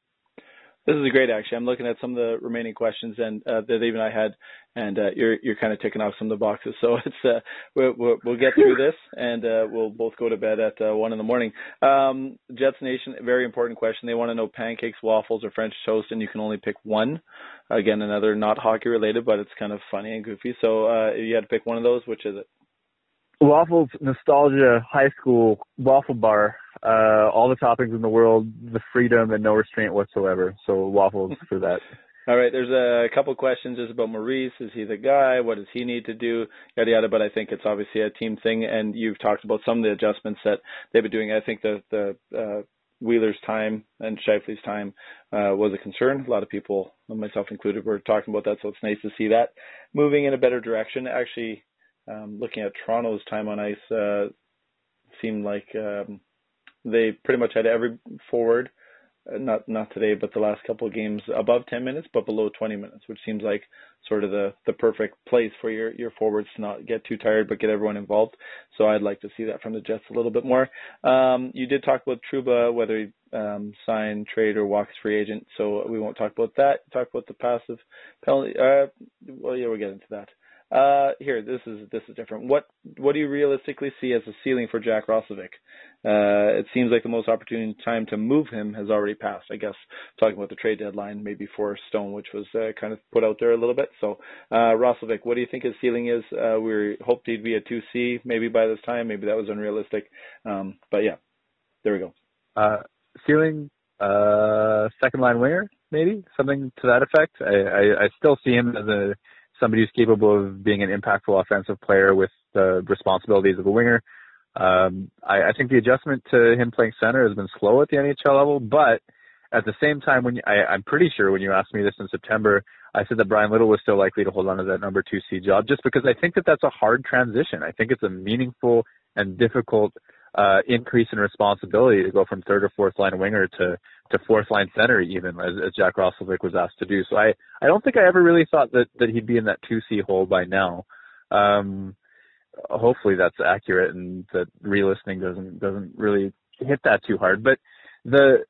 This 0.86 0.96
is 0.96 1.12
great, 1.12 1.30
actually. 1.30 1.56
I'm 1.56 1.64
looking 1.64 1.86
at 1.86 1.96
some 1.98 2.10
of 2.10 2.16
the 2.16 2.36
remaining 2.42 2.74
questions 2.74 3.16
and 3.18 3.40
uh, 3.46 3.62
that 3.66 3.82
even 3.82 4.02
I 4.02 4.10
had, 4.10 4.34
and 4.76 4.98
uh, 4.98 5.10
you're 5.16 5.36
you're 5.42 5.56
kind 5.56 5.72
of 5.72 5.80
ticking 5.80 6.02
off 6.02 6.12
some 6.18 6.30
of 6.30 6.38
the 6.38 6.44
boxes. 6.44 6.74
So 6.82 6.96
it's 7.04 7.16
uh, 7.24 7.40
we'll, 7.74 7.94
we'll, 7.96 8.16
we'll 8.22 8.36
get 8.36 8.54
through 8.54 8.76
this, 8.76 8.94
and 9.16 9.42
uh, 9.44 9.66
we'll 9.70 9.88
both 9.88 10.14
go 10.18 10.28
to 10.28 10.36
bed 10.36 10.60
at 10.60 10.74
uh, 10.82 10.94
one 10.94 11.12
in 11.12 11.18
the 11.18 11.24
morning. 11.24 11.52
Um, 11.80 12.38
Jets 12.52 12.76
Nation, 12.82 13.14
very 13.22 13.46
important 13.46 13.78
question. 13.78 14.06
They 14.06 14.14
want 14.14 14.28
to 14.30 14.34
know 14.34 14.46
pancakes, 14.46 14.98
waffles, 15.02 15.42
or 15.42 15.50
French 15.52 15.72
toast, 15.86 16.08
and 16.10 16.20
you 16.20 16.28
can 16.28 16.42
only 16.42 16.58
pick 16.58 16.76
one. 16.82 17.22
Again, 17.70 18.02
another 18.02 18.34
not 18.34 18.58
hockey 18.58 18.90
related, 18.90 19.24
but 19.24 19.38
it's 19.38 19.50
kind 19.58 19.72
of 19.72 19.80
funny 19.90 20.14
and 20.14 20.22
goofy. 20.22 20.54
So 20.60 20.86
uh, 20.86 21.10
if 21.14 21.26
you 21.26 21.34
had 21.34 21.42
to 21.42 21.48
pick 21.48 21.64
one 21.64 21.78
of 21.78 21.82
those, 21.82 22.02
which 22.06 22.26
is 22.26 22.36
it? 22.36 22.48
Waffles, 23.48 23.88
nostalgia, 24.00 24.84
high 24.90 25.10
school, 25.20 25.58
waffle 25.78 26.14
bar, 26.14 26.56
uh, 26.82 27.30
all 27.32 27.48
the 27.48 27.56
toppings 27.56 27.94
in 27.94 28.02
the 28.02 28.08
world, 28.08 28.46
the 28.72 28.80
freedom 28.92 29.30
and 29.32 29.42
no 29.42 29.54
restraint 29.54 29.92
whatsoever. 29.92 30.54
So 30.66 30.86
waffles 30.88 31.32
for 31.48 31.58
that. 31.60 31.80
All 32.26 32.38
right, 32.38 32.50
there's 32.50 32.70
a 32.70 33.14
couple 33.14 33.34
questions 33.34 33.76
just 33.76 33.90
about 33.90 34.08
Maurice. 34.08 34.52
Is 34.58 34.70
he 34.72 34.84
the 34.84 34.96
guy? 34.96 35.40
What 35.40 35.56
does 35.56 35.66
he 35.74 35.84
need 35.84 36.06
to 36.06 36.14
do? 36.14 36.46
Yada 36.74 36.90
yada. 36.90 37.08
But 37.08 37.20
I 37.20 37.28
think 37.28 37.50
it's 37.52 37.66
obviously 37.66 38.00
a 38.00 38.08
team 38.08 38.38
thing, 38.42 38.64
and 38.64 38.94
you've 38.96 39.18
talked 39.18 39.44
about 39.44 39.60
some 39.66 39.78
of 39.78 39.84
the 39.84 39.90
adjustments 39.90 40.40
that 40.42 40.60
they've 40.90 41.02
been 41.02 41.12
doing. 41.12 41.32
I 41.32 41.42
think 41.42 41.60
the 41.60 41.82
the 41.90 42.16
uh, 42.34 42.62
Wheeler's 43.02 43.36
time 43.46 43.84
and 44.00 44.18
Scheifele's 44.26 44.62
time 44.64 44.94
uh, 45.34 45.52
was 45.54 45.72
a 45.74 45.82
concern. 45.82 46.24
A 46.26 46.30
lot 46.30 46.42
of 46.42 46.48
people, 46.48 46.94
myself 47.08 47.48
included, 47.50 47.84
were 47.84 47.98
talking 47.98 48.32
about 48.32 48.44
that. 48.44 48.56
So 48.62 48.68
it's 48.68 48.78
nice 48.82 49.02
to 49.02 49.10
see 49.18 49.28
that 49.28 49.50
moving 49.92 50.24
in 50.24 50.32
a 50.32 50.38
better 50.38 50.62
direction. 50.62 51.06
Actually, 51.06 51.62
um, 52.08 52.38
looking 52.40 52.62
at 52.62 52.72
Toronto's 52.84 53.24
time 53.28 53.48
on 53.48 53.58
ice, 53.58 53.90
uh, 53.90 54.26
seemed 55.22 55.44
like 55.44 55.66
um, 55.74 56.20
they 56.84 57.12
pretty 57.24 57.40
much 57.40 57.52
had 57.54 57.66
every 57.66 57.98
forward, 58.30 58.70
uh, 59.32 59.38
not 59.38 59.66
not 59.68 59.92
today, 59.94 60.14
but 60.14 60.32
the 60.34 60.40
last 60.40 60.62
couple 60.66 60.86
of 60.86 60.92
games 60.94 61.22
above 61.34 61.62
10 61.66 61.82
minutes, 61.82 62.08
but 62.12 62.26
below 62.26 62.50
20 62.58 62.76
minutes, 62.76 63.04
which 63.06 63.18
seems 63.24 63.42
like 63.42 63.62
sort 64.06 64.22
of 64.22 64.30
the 64.30 64.52
the 64.66 64.72
perfect 64.74 65.16
place 65.26 65.52
for 65.60 65.70
your 65.70 65.94
your 65.94 66.10
forwards 66.18 66.48
to 66.54 66.60
not 66.60 66.86
get 66.86 67.04
too 67.06 67.16
tired, 67.16 67.48
but 67.48 67.58
get 67.58 67.70
everyone 67.70 67.96
involved. 67.96 68.36
So 68.76 68.86
I'd 68.86 69.02
like 69.02 69.20
to 69.22 69.30
see 69.36 69.44
that 69.44 69.62
from 69.62 69.72
the 69.72 69.80
Jets 69.80 70.04
a 70.10 70.14
little 70.14 70.30
bit 70.30 70.44
more. 70.44 70.68
Um, 71.04 71.52
you 71.54 71.66
did 71.66 71.84
talk 71.84 72.02
about 72.06 72.20
Trouba, 72.30 72.72
whether 72.72 72.98
he 72.98 73.12
um, 73.32 73.72
sign, 73.86 74.24
trade, 74.32 74.56
or 74.56 74.66
walks 74.66 74.92
free 75.02 75.20
agent. 75.20 75.46
So 75.56 75.86
we 75.88 75.98
won't 75.98 76.16
talk 76.16 76.32
about 76.32 76.54
that. 76.56 76.80
Talk 76.92 77.08
about 77.10 77.26
the 77.26 77.34
passive 77.34 77.78
penalty. 78.24 78.52
Uh, 78.58 78.86
well, 79.26 79.56
yeah, 79.56 79.68
we'll 79.68 79.78
get 79.78 79.90
into 79.90 80.06
that. 80.10 80.28
Uh, 80.74 81.12
here, 81.20 81.40
this 81.40 81.60
is 81.66 81.88
this 81.92 82.02
is 82.08 82.16
different. 82.16 82.48
What 82.48 82.66
what 82.98 83.12
do 83.12 83.20
you 83.20 83.28
realistically 83.28 83.92
see 84.00 84.12
as 84.12 84.22
a 84.26 84.32
ceiling 84.42 84.66
for 84.68 84.80
Jack 84.80 85.06
Roslovic? 85.06 85.50
Uh, 86.04 86.58
it 86.58 86.66
seems 86.74 86.90
like 86.90 87.04
the 87.04 87.08
most 87.08 87.28
opportune 87.28 87.76
time 87.84 88.06
to 88.06 88.16
move 88.16 88.48
him 88.48 88.74
has 88.74 88.90
already 88.90 89.14
passed. 89.14 89.46
I 89.52 89.56
guess 89.56 89.74
talking 90.18 90.36
about 90.36 90.48
the 90.48 90.56
trade 90.56 90.80
deadline, 90.80 91.22
maybe 91.22 91.46
for 91.56 91.78
Stone, 91.90 92.10
which 92.10 92.26
was 92.34 92.46
uh, 92.56 92.72
kind 92.78 92.92
of 92.92 92.98
put 93.12 93.22
out 93.22 93.36
there 93.38 93.52
a 93.52 93.56
little 93.56 93.74
bit. 93.74 93.88
So, 94.00 94.18
uh, 94.50 94.74
Roslovic, 94.74 95.20
what 95.22 95.36
do 95.36 95.42
you 95.42 95.46
think 95.48 95.62
his 95.62 95.74
ceiling 95.80 96.08
is? 96.08 96.24
Uh, 96.32 96.58
we 96.60 96.96
hoped 97.04 97.28
he'd 97.28 97.44
be 97.44 97.54
a 97.54 97.60
2C 97.60 98.22
maybe 98.24 98.48
by 98.48 98.66
this 98.66 98.80
time. 98.84 99.06
Maybe 99.06 99.26
that 99.26 99.36
was 99.36 99.48
unrealistic. 99.48 100.10
Um, 100.44 100.78
but 100.90 101.04
yeah, 101.04 101.16
there 101.84 101.92
we 101.92 102.00
go. 102.00 102.14
Uh, 102.56 102.78
ceiling, 103.28 103.70
uh, 104.00 104.88
second 105.00 105.20
line 105.20 105.38
winger, 105.38 105.70
maybe 105.92 106.24
something 106.36 106.72
to 106.80 106.88
that 106.88 107.02
effect. 107.02 107.36
I, 107.40 107.54
I, 107.54 108.04
I 108.04 108.08
still 108.18 108.36
see 108.44 108.54
him 108.54 108.76
as 108.76 108.88
a 108.88 109.14
somebody 109.60 109.82
who's 109.82 109.90
capable 109.94 110.46
of 110.46 110.64
being 110.64 110.82
an 110.82 110.90
impactful 110.90 111.40
offensive 111.40 111.80
player 111.80 112.14
with 112.14 112.30
the 112.52 112.82
responsibilities 112.86 113.58
of 113.58 113.66
a 113.66 113.70
winger. 113.70 114.02
Um, 114.56 115.10
I, 115.22 115.42
I 115.42 115.52
think 115.56 115.70
the 115.70 115.78
adjustment 115.78 116.22
to 116.30 116.52
him 116.52 116.70
playing 116.70 116.92
center 117.00 117.26
has 117.26 117.36
been 117.36 117.48
slow 117.58 117.82
at 117.82 117.88
the 117.88 117.96
NHL 117.96 118.36
level, 118.36 118.60
but 118.60 119.00
at 119.52 119.64
the 119.64 119.74
same 119.80 120.00
time, 120.00 120.24
when 120.24 120.36
you, 120.36 120.42
I, 120.46 120.72
I'm 120.72 120.82
pretty 120.82 121.12
sure 121.16 121.30
when 121.30 121.42
you 121.42 121.52
asked 121.52 121.74
me 121.74 121.82
this 121.82 121.94
in 121.98 122.08
September, 122.08 122.64
I 122.94 123.04
said 123.06 123.18
that 123.18 123.28
Bryan 123.28 123.50
Little 123.50 123.68
was 123.68 123.80
still 123.82 123.98
likely 123.98 124.24
to 124.24 124.30
hold 124.30 124.48
on 124.48 124.58
to 124.58 124.64
that 124.64 124.80
number 124.80 125.02
two 125.02 125.18
C 125.30 125.40
job, 125.40 125.66
just 125.66 125.82
because 125.82 126.02
I 126.06 126.18
think 126.20 126.34
that 126.34 126.44
that's 126.46 126.62
a 126.62 126.70
hard 126.70 127.04
transition. 127.04 127.62
I 127.62 127.72
think 127.72 127.90
it's 127.90 128.02
a 128.02 128.08
meaningful 128.08 128.84
and 129.16 129.38
difficult 129.38 129.92
uh, 130.34 130.58
increase 130.66 131.08
in 131.12 131.18
responsibility 131.18 132.02
to 132.02 132.10
go 132.10 132.24
from 132.28 132.42
third 132.42 132.64
or 132.64 132.72
fourth 132.76 132.98
line 132.98 133.18
winger 133.18 133.46
to 133.58 133.76
to 134.10 134.18
fourth 134.26 134.50
line 134.50 134.70
center 134.76 135.00
even 135.00 135.40
as, 135.40 135.54
as 135.66 135.72
Jack 135.76 135.96
Roslovic 135.96 136.42
was 136.42 136.54
asked 136.54 136.78
to 136.78 136.86
do. 136.86 137.02
So 137.08 137.16
I 137.16 137.32
I 137.62 137.66
don't 137.66 137.82
think 137.82 137.96
I 137.96 138.06
ever 138.06 138.22
really 138.22 138.46
thought 138.50 138.72
that 138.72 138.86
that 138.98 139.10
he'd 139.10 139.26
be 139.26 139.38
in 139.38 139.44
that 139.44 139.60
two 139.68 139.80
C 139.88 140.00
hole 140.06 140.26
by 140.26 140.44
now. 140.44 140.84
Um, 141.30 141.96
hopefully 142.70 143.14
that's 143.16 143.36
accurate 143.44 143.94
and 143.94 144.24
that 144.32 144.46
re-listening 144.60 145.20
doesn't 145.20 145.58
doesn't 145.58 145.92
really 145.96 146.32
hit 146.60 146.80
that 146.84 147.00
too 147.06 147.18
hard. 147.18 147.42
But 147.42 147.58
the 148.04 148.44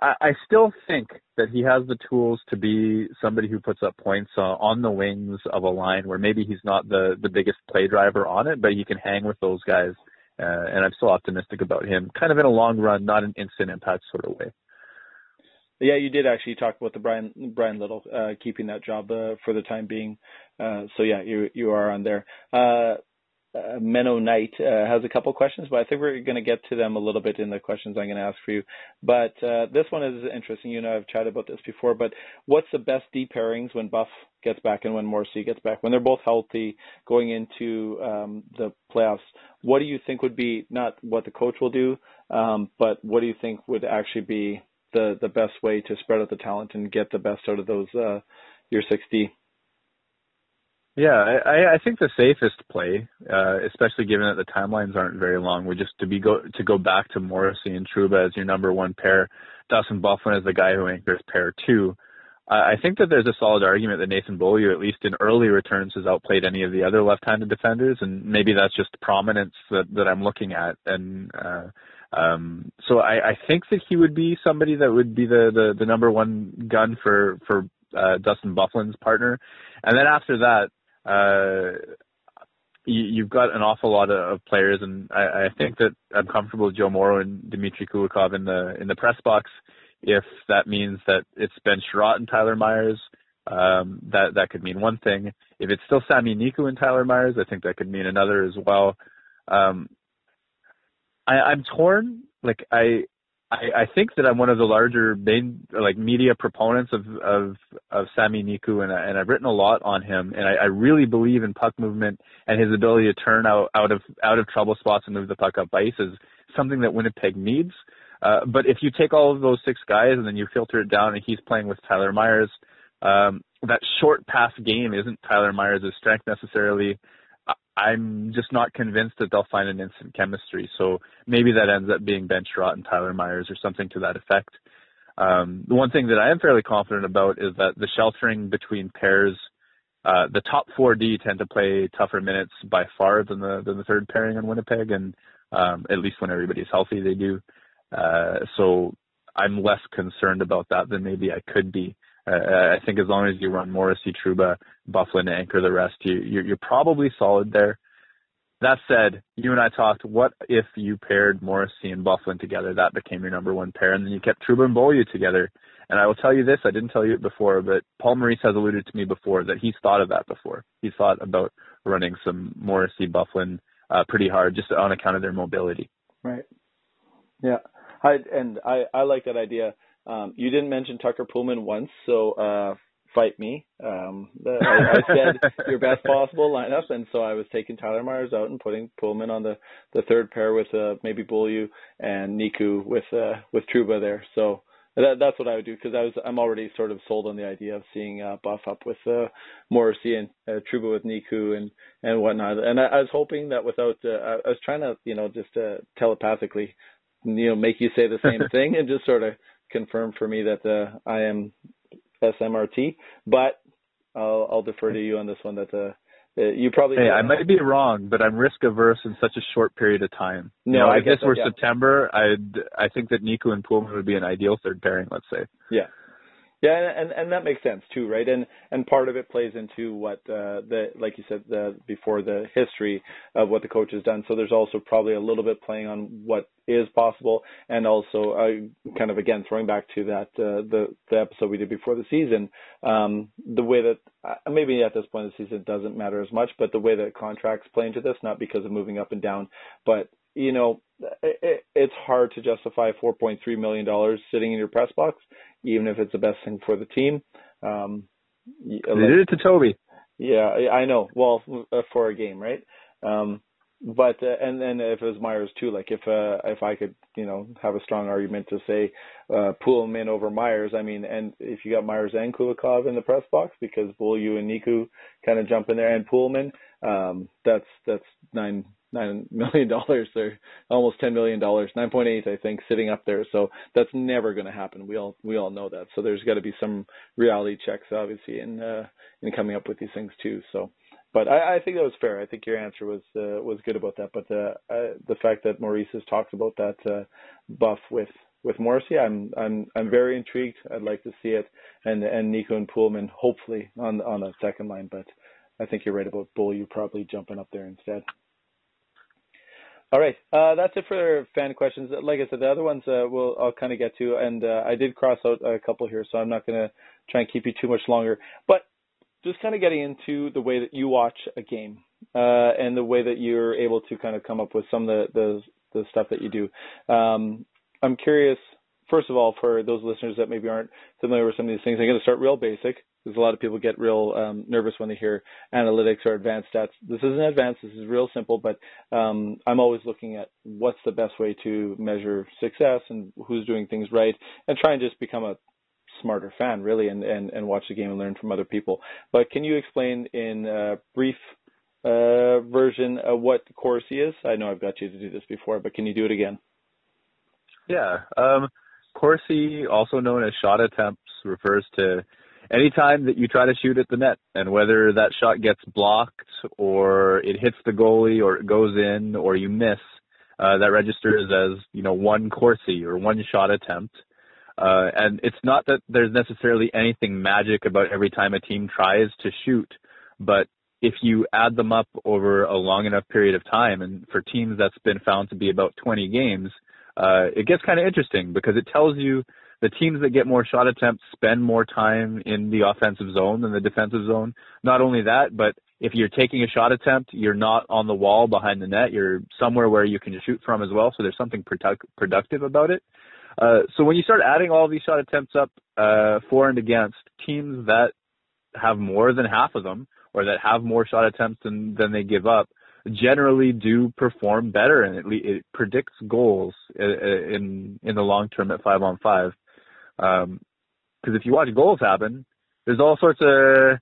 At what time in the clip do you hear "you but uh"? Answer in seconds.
28.52-29.66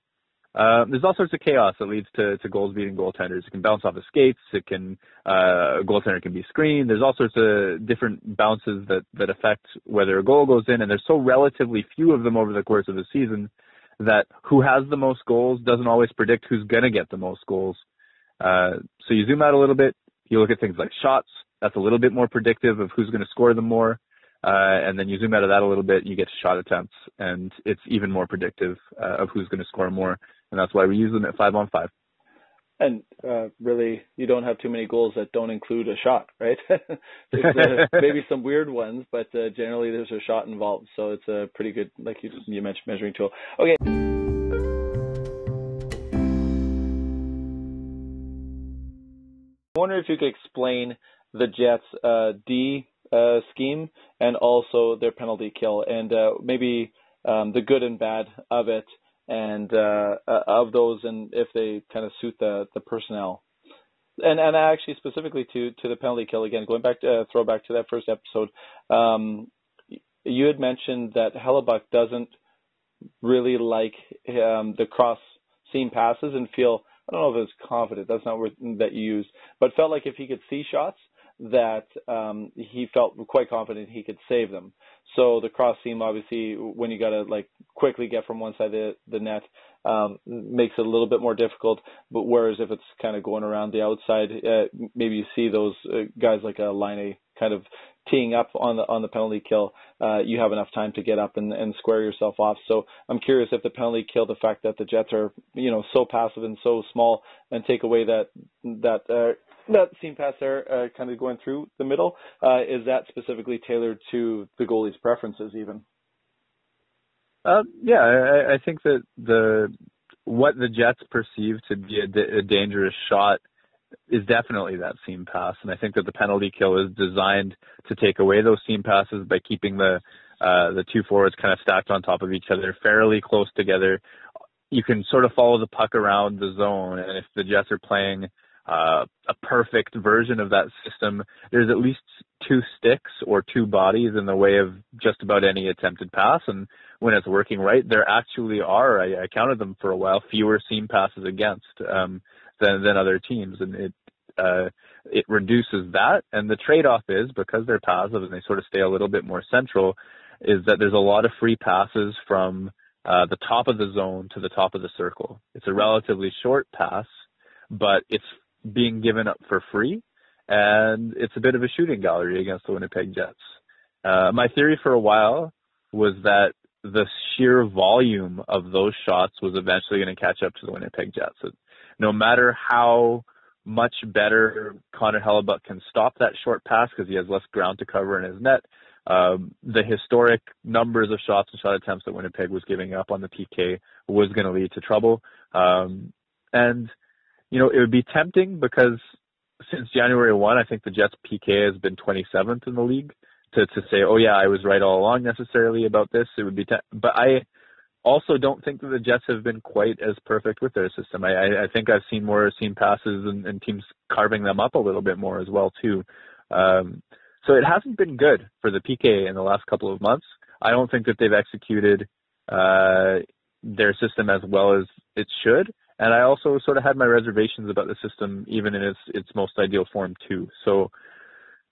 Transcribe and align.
uh, 0.55 0.84
there's 0.88 1.02
all 1.02 1.14
sorts 1.16 1.32
of 1.32 1.40
chaos 1.40 1.74
that 1.80 1.86
leads 1.86 2.07
to, 2.14 2.38
to 2.38 2.48
goals 2.48 2.74
beating 2.74 2.94
goaltenders. 2.94 3.44
It 3.44 3.50
can 3.50 3.61
bounce 3.61 3.84
off 3.84 3.96
of 3.96 4.05
skates. 4.07 4.38
It 4.52 4.64
can 4.66 4.96
uh, 5.26 5.80
a 5.80 5.84
goaltender 5.84 6.22
can 6.22 6.32
be 6.32 6.44
screened. 6.48 6.88
There's 6.88 7.02
all 7.02 7.14
sorts 7.16 7.34
of 7.36 7.86
different 7.86 8.36
bounces 8.36 8.86
that 8.86 9.02
that 9.14 9.30
affect 9.30 9.66
whether 9.84 10.18
a 10.18 10.24
goal 10.24 10.46
goes 10.46 10.64
in, 10.68 10.80
and 10.80 10.90
there's 10.90 11.05
so 11.07 11.16
relatively 11.16 11.84
few 11.96 12.12
of 12.12 12.22
them 12.22 12.36
over 12.36 12.52
the 12.52 12.62
course 12.62 12.86
of 12.88 12.94
the 12.94 13.05
season 13.12 13.50
that 13.98 14.26
who 14.44 14.61
has 14.61 14.84
the 14.88 14.96
most 14.96 15.24
goals 15.26 15.61
doesn't 15.61 15.86
always 15.86 16.12
predict 16.12 16.46
who's 16.48 16.64
gonna 16.66 16.90
get 16.90 17.11
the 17.11 17.16
most 17.16 17.40
goals. 17.46 17.76
Uh, 18.45 18.80
so 19.09 19.14
you 19.14 19.26
zoom 19.26 19.42
out 19.42 19.55
a 19.55 19.59
little 19.59 19.74
bit, 19.74 19.97
you 20.28 20.38
look 20.38 20.51
at 20.51 20.61
things 20.61 20.76
like 20.78 20.90
shots. 21.03 21.28
That's 21.61 21.76
a 21.76 21.80
little 21.80 21.99
bit 21.99 22.12
more 22.12 22.28
predictive 22.28 22.78
of 22.78 22.90
who's 22.95 23.09
going 23.09 23.22
to 23.22 23.30
score 23.30 23.55
them 23.55 23.66
more. 23.66 23.99
Uh, 24.45 24.84
and 24.84 24.99
then 24.99 25.09
you 25.09 25.18
zoom 25.18 25.32
out 25.32 25.42
of 25.42 25.49
that 25.49 25.62
a 25.62 25.66
little 25.66 25.82
bit, 25.82 26.07
you 26.07 26.14
get 26.16 26.26
to 26.26 26.34
shot 26.42 26.59
attempts, 26.59 26.92
and 27.18 27.51
it's 27.64 27.80
even 27.86 28.11
more 28.11 28.26
predictive 28.26 28.76
uh, 29.03 29.16
of 29.22 29.30
who's 29.32 29.49
going 29.49 29.61
to 29.61 29.66
score 29.68 29.90
more. 29.90 30.18
And 30.53 30.61
that's 30.61 30.74
why 30.74 30.84
we 30.84 30.97
use 30.97 31.12
them 31.12 31.24
at 31.24 31.36
five 31.36 31.55
on 31.55 31.70
five. 31.70 31.88
And 32.78 33.03
uh, 33.26 33.47
really, 33.62 34.03
you 34.16 34.26
don't 34.26 34.42
have 34.42 34.59
too 34.59 34.68
many 34.68 34.86
goals 34.86 35.14
that 35.16 35.32
don't 35.32 35.49
include 35.49 35.88
a 35.88 35.97
shot, 36.03 36.28
right? 36.38 36.59
uh, 36.70 36.76
maybe 37.95 38.26
some 38.28 38.42
weird 38.42 38.68
ones, 38.68 39.07
but 39.11 39.34
uh, 39.34 39.49
generally 39.57 39.90
there's 39.90 40.11
a 40.11 40.20
shot 40.26 40.47
involved. 40.47 40.88
So 40.95 41.12
it's 41.12 41.28
a 41.28 41.49
pretty 41.55 41.72
good, 41.72 41.90
like 41.99 42.18
you, 42.22 42.30
you 42.47 42.61
mentioned, 42.61 42.86
measuring 42.86 43.14
tool. 43.16 43.30
Okay. 43.59 44.03
Wonder 49.85 49.99
if 49.99 50.09
you 50.09 50.16
could 50.16 50.28
explain 50.28 50.97
the 51.35 51.47
Jets' 51.47 51.85
uh, 52.03 52.32
D 52.47 52.89
uh, 53.12 53.41
scheme 53.51 53.91
and 54.18 54.35
also 54.35 54.97
their 54.99 55.12
penalty 55.12 55.53
kill, 55.55 55.85
and 55.87 56.11
uh, 56.11 56.30
maybe 56.43 56.91
um, 57.28 57.53
the 57.53 57.61
good 57.61 57.82
and 57.82 57.99
bad 57.99 58.24
of 58.51 58.70
it, 58.70 58.87
and 59.28 59.70
uh, 59.74 60.14
uh, 60.26 60.41
of 60.47 60.72
those, 60.72 61.01
and 61.03 61.35
if 61.35 61.49
they 61.53 61.82
kind 61.93 62.07
of 62.07 62.12
suit 62.22 62.35
the 62.41 62.64
the 62.72 62.80
personnel. 62.80 63.43
And 64.16 64.41
and 64.41 64.57
actually 64.57 64.95
specifically 64.95 65.47
to 65.53 65.72
to 65.72 65.89
the 65.91 65.97
penalty 65.97 66.26
kill 66.30 66.45
again, 66.45 66.64
going 66.66 66.80
back 66.80 67.03
to 67.03 67.20
uh, 67.20 67.24
throw 67.30 67.45
back 67.45 67.66
to 67.66 67.74
that 67.74 67.91
first 67.91 68.09
episode, 68.09 68.49
um, 68.89 69.49
you 70.24 70.47
had 70.47 70.59
mentioned 70.59 71.12
that 71.16 71.35
Hellebuyck 71.35 71.82
doesn't 71.93 72.30
really 73.20 73.59
like 73.59 73.97
um, 74.30 74.74
the 74.78 74.87
cross 74.91 75.18
seam 75.72 75.91
passes 75.91 76.32
and 76.32 76.49
feel 76.57 76.85
I 77.09 77.12
don't 77.12 77.20
know 77.20 77.30
if 77.30 77.36
it 77.36 77.40
was 77.40 77.68
confident. 77.68 78.09
That's 78.09 78.24
not 78.24 78.38
word 78.38 78.52
that 78.78 78.92
you 78.92 79.02
used, 79.02 79.28
but 79.61 79.74
felt 79.74 79.90
like 79.90 80.07
if 80.07 80.16
he 80.16 80.26
could 80.26 80.40
see 80.48 80.64
shots, 80.70 80.98
that 81.40 81.86
um, 82.07 82.52
he 82.55 82.88
felt 82.94 83.16
quite 83.26 83.50
confident 83.50 83.88
he 83.88 84.05
could 84.05 84.18
save 84.28 84.50
them. 84.50 84.72
So 85.16 85.40
the 85.40 85.48
cross 85.48 85.76
seam, 85.82 86.00
obviously, 86.00 86.55
when 86.55 86.90
you 86.90 86.98
got 86.98 87.11
to 87.11 87.22
like 87.22 87.48
quickly 87.74 88.09
get 88.09 88.26
from 88.26 88.40
one 88.40 88.55
side 88.57 88.66
of 88.66 88.72
the, 88.72 88.96
the 89.09 89.18
net, 89.18 89.42
um, 89.84 90.18
makes 90.26 90.74
it 90.78 90.86
a 90.86 90.88
little 90.88 91.09
bit 91.09 91.20
more 91.20 91.34
difficult. 91.34 91.80
But 92.11 92.22
whereas 92.22 92.59
if 92.61 92.70
it's 92.70 92.82
kind 93.02 93.16
of 93.16 93.22
going 93.22 93.44
around 93.44 93.72
the 93.72 93.82
outside, 93.82 94.30
uh, 94.30 94.64
maybe 94.94 95.16
you 95.16 95.24
see 95.34 95.48
those 95.48 95.74
uh, 95.92 96.05
guys 96.18 96.40
like 96.42 96.59
a 96.59 96.70
Laine 96.70 97.16
kind 97.39 97.53
of 97.53 97.62
teeing 98.11 98.35
up 98.35 98.51
on 98.55 98.76
the 98.76 98.82
on 98.82 99.03
the 99.03 99.09
penalty 99.09 99.43
kill, 99.47 99.72
uh, 100.01 100.18
you 100.18 100.39
have 100.39 100.53
enough 100.53 100.68
time 100.74 100.93
to 100.93 101.03
get 101.03 101.18
up 101.18 101.37
and, 101.37 101.53
and 101.53 101.74
square 101.78 102.03
yourself 102.03 102.35
off. 102.39 102.57
So 102.68 102.87
I'm 103.09 103.18
curious 103.18 103.49
if 103.53 103.62
the 103.62 103.70
penalty 103.70 104.07
kill, 104.12 104.26
the 104.26 104.37
fact 104.41 104.62
that 104.64 104.76
the 104.78 104.85
Jets 104.85 105.12
are 105.12 105.32
you 105.55 105.70
know 105.70 105.82
so 105.93 106.05
passive 106.09 106.45
and 106.45 106.59
so 106.62 106.82
small, 106.93 107.22
and 107.51 107.64
take 107.64 107.82
away 107.82 108.05
that 108.05 108.28
that 108.64 109.01
uh, 109.09 109.72
that 109.72 109.91
seam 110.01 110.14
pass 110.16 110.35
there, 110.41 110.70
uh, 110.70 110.89
kind 110.97 111.11
of 111.11 111.18
going 111.18 111.39
through 111.43 111.68
the 111.78 111.85
middle, 111.85 112.16
uh, 112.43 112.61
is 112.62 112.85
that 112.87 113.05
specifically 113.09 113.61
tailored 113.66 113.99
to 114.11 114.49
the 114.59 114.64
goalie's 114.64 114.97
preferences 114.99 115.53
even? 115.57 115.82
Uh, 117.45 117.62
yeah, 117.82 118.01
I, 118.01 118.55
I 118.55 118.59
think 118.64 118.82
that 118.82 119.03
the 119.18 119.68
what 120.24 120.57
the 120.57 120.68
Jets 120.68 121.01
perceive 121.11 121.57
to 121.68 121.76
be 121.76 122.01
a, 122.01 122.39
a 122.39 122.43
dangerous 122.43 122.95
shot 123.09 123.41
is 124.09 124.24
definitely 124.26 124.76
that 124.76 124.95
seam 125.07 125.26
pass, 125.30 125.55
and 125.62 125.70
I 125.70 125.76
think 125.76 125.95
that 125.95 126.07
the 126.07 126.12
penalty 126.12 126.51
kill 126.57 126.78
is 126.78 126.95
designed 126.97 127.57
to 127.88 127.95
take 127.95 128.18
away 128.18 128.42
those 128.42 128.59
seam 128.66 128.82
passes 128.82 129.26
by 129.26 129.38
keeping 129.38 129.76
the 129.76 130.01
uh, 130.40 130.72
the 130.72 130.84
two 130.92 131.03
forwards 131.09 131.34
kind 131.40 131.53
of 131.53 131.61
stacked 131.62 131.90
on 131.90 132.03
top 132.03 132.22
of 132.22 132.32
each 132.32 132.47
other, 132.51 132.76
fairly 132.82 133.20
close 133.20 133.49
together. 133.57 134.01
You 134.70 134.82
can 134.82 135.05
sort 135.11 135.24
of 135.24 135.32
follow 135.32 135.59
the 135.59 135.68
puck 135.68 135.95
around 135.95 136.38
the 136.38 136.55
zone, 136.57 136.99
and 136.99 137.16
if 137.16 137.24
the 137.36 137.45
Jets 137.45 137.70
are 137.70 137.78
playing 137.78 138.26
uh, 138.66 139.05
a 139.28 139.34
perfect 139.42 139.95
version 139.95 140.40
of 140.40 140.51
that 140.51 140.66
system, 140.84 141.22
there's 141.53 141.70
at 141.70 141.78
least 141.78 142.01
two 142.49 142.61
sticks 142.78 143.11
or 143.26 143.42
two 143.42 143.66
bodies 143.66 144.12
in 144.18 144.26
the 144.26 144.36
way 144.36 144.59
of 144.59 144.74
just 145.01 145.22
about 145.22 145.45
any 145.45 145.68
attempted 145.68 146.11
pass. 146.12 146.40
And 146.47 146.66
when 146.99 147.14
it's 147.14 147.26
working 147.26 147.61
right, 147.61 147.86
there 147.86 148.09
actually 148.09 148.61
are, 148.61 149.01
I, 149.01 149.24
I 149.24 149.26
counted 149.26 149.59
them 149.59 149.76
for 149.80 149.90
a 149.90 149.97
while, 149.97 150.22
fewer 150.30 150.61
seam 150.68 150.88
passes 150.88 151.24
against. 151.24 151.66
Um, 151.88 152.22
than 152.61 152.82
than 152.82 152.96
other 152.96 153.18
teams, 153.18 153.61
and 153.61 153.74
it 153.74 153.94
uh, 154.38 154.68
it 155.07 155.24
reduces 155.28 155.92
that. 155.92 156.22
And 156.32 156.48
the 156.48 156.57
trade-off 156.57 157.02
is 157.09 157.30
because 157.36 157.66
they're 157.66 157.80
passive 157.80 158.22
and 158.22 158.32
they 158.32 158.42
sort 158.46 158.59
of 158.59 158.64
stay 158.66 158.80
a 158.80 158.88
little 158.88 159.09
bit 159.09 159.24
more 159.24 159.42
central, 159.50 159.96
is 160.40 160.64
that 160.66 160.78
there's 160.78 160.92
a 160.92 160.96
lot 160.96 161.24
of 161.24 161.30
free 161.38 161.57
passes 161.57 162.14
from 162.26 162.70
uh, 163.05 163.26
the 163.26 163.36
top 163.48 163.68
of 163.68 163.78
the 163.78 163.92
zone 163.94 164.28
to 164.34 164.40
the 164.40 164.48
top 164.48 164.74
of 164.74 164.82
the 164.82 164.88
circle. 164.96 165.40
It's 165.55 165.68
a 165.68 165.74
relatively 165.74 166.32
short 166.42 166.66
pass, 166.74 167.07
but 167.70 168.02
it's 168.09 168.24
being 168.72 169.02
given 169.02 169.28
up 169.28 169.38
for 169.48 169.62
free, 169.70 170.02
and 170.48 171.14
it's 171.16 171.36
a 171.36 171.40
bit 171.40 171.55
of 171.55 171.62
a 171.62 171.68
shooting 171.68 172.00
gallery 172.00 172.40
against 172.40 172.66
the 172.66 172.72
Winnipeg 172.72 173.14
Jets. 173.14 173.38
Uh, 174.05 174.32
my 174.32 174.48
theory 174.48 174.78
for 174.82 174.92
a 174.92 175.00
while 175.00 175.52
was 175.92 176.14
that 176.22 176.52
the 176.82 177.07
sheer 177.36 177.64
volume 177.64 178.42
of 178.48 178.70
those 178.70 178.94
shots 179.07 179.34
was 179.40 179.55
eventually 179.55 180.00
going 180.00 180.14
to 180.14 180.20
catch 180.20 180.42
up 180.42 180.52
to 180.55 180.66
the 180.66 180.72
Winnipeg 180.72 181.14
Jets 181.14 181.38
no 181.99 182.12
matter 182.12 182.57
how 182.68 183.24
much 183.64 183.95
better 184.07 184.76
Connor 184.95 185.20
Hellebuyck 185.20 185.64
can 185.64 185.80
stop 185.88 186.14
that 186.18 186.32
short 186.45 186.64
pass 186.64 186.90
because 186.90 187.09
he 187.09 187.16
has 187.16 187.26
less 187.28 187.42
ground 187.53 187.78
to 187.78 187.86
cover 187.86 188.22
in 188.22 188.30
his 188.30 188.42
net. 188.42 188.61
Um, 189.07 189.55
the 189.62 189.82
historic 189.82 190.40
numbers 190.64 191.11
of 191.11 191.18
shots 191.26 191.51
and 191.53 191.61
shot 191.61 191.74
attempts 191.74 192.05
that 192.07 192.14
Winnipeg 192.14 192.49
was 192.49 192.62
giving 192.66 192.95
up 192.95 193.11
on 193.11 193.20
the 193.20 193.28
PK 193.28 193.78
was 194.09 194.30
going 194.32 194.47
to 194.47 194.53
lead 194.53 194.72
to 194.72 194.80
trouble. 194.80 195.22
Um, 195.53 196.12
and 196.53 196.90
you 197.51 197.59
know, 197.59 197.70
it 197.70 197.78
would 197.78 197.90
be 197.90 198.03
tempting 198.03 198.61
because 198.61 198.99
since 199.70 199.88
January 199.95 200.32
1, 200.32 200.59
I 200.59 200.64
think 200.64 200.82
the 200.82 200.90
Jets 200.90 201.14
PK 201.30 201.70
has 201.70 201.80
been 201.80 201.97
27th 201.97 202.66
in 202.66 202.74
the 202.74 202.82
league. 202.82 203.12
To 203.55 203.66
to 203.66 203.82
say, 203.82 203.99
oh 204.05 204.16
yeah, 204.16 204.34
I 204.36 204.49
was 204.49 204.64
right 204.64 204.82
all 204.82 204.99
along 204.99 205.22
necessarily 205.22 205.86
about 205.86 206.11
this, 206.11 206.26
it 206.36 206.42
would 206.42 206.57
be. 206.57 206.64
Te- 206.64 206.74
but 206.92 207.12
I 207.14 207.45
also 208.05 208.36
don't 208.36 208.64
think 208.64 208.80
that 208.80 208.88
the 208.88 208.98
Jets 208.98 209.24
have 209.28 209.42
been 209.42 209.61
quite 209.61 209.98
as 210.00 210.14
perfect 210.26 210.61
with 210.61 210.74
their 210.74 210.90
system. 210.90 211.24
I 211.24 211.64
I, 211.64 211.66
think 211.72 211.90
I've 211.90 212.02
seen 212.11 212.24
more 212.24 212.52
seam 212.61 212.74
passes 212.74 213.24
and, 213.26 213.46
and 213.46 213.61
teams 213.62 213.82
carving 214.12 214.42
them 214.42 214.61
up 214.61 214.74
a 214.74 214.78
little 214.78 215.02
bit 215.02 215.18
more 215.18 215.40
as 215.40 215.48
well 215.48 215.72
too. 215.82 216.05
Um, 216.50 217.02
so 217.46 217.55
it 217.55 217.64
hasn't 217.64 217.96
been 217.96 218.16
good 218.16 218.48
for 218.61 218.70
the 218.70 218.80
PK 218.80 219.28
in 219.28 219.34
the 219.34 219.42
last 219.42 219.66
couple 219.66 219.92
of 219.92 220.00
months. 220.00 220.26
I 220.62 220.70
don't 220.70 220.90
think 220.90 221.07
that 221.07 221.16
they've 221.18 221.32
executed 221.32 222.09
uh, 222.48 223.18
their 223.62 223.94
system 223.94 224.30
as 224.30 224.40
well 224.46 224.78
as 224.78 224.84
it 225.16 225.26
should. 225.42 225.72
And 225.98 226.12
I 226.12 226.22
also 226.22 226.59
sort 226.64 226.76
of 226.76 226.84
had 226.84 226.96
my 226.96 227.07
reservations 227.07 227.70
about 227.70 227.86
the 227.86 227.96
system, 228.02 228.44
even 228.48 228.74
in 228.74 228.82
its 228.82 228.98
its 229.09 229.28
most 229.34 229.52
ideal 229.59 229.86
form 229.92 230.14
too. 230.28 230.48
So, 230.64 230.90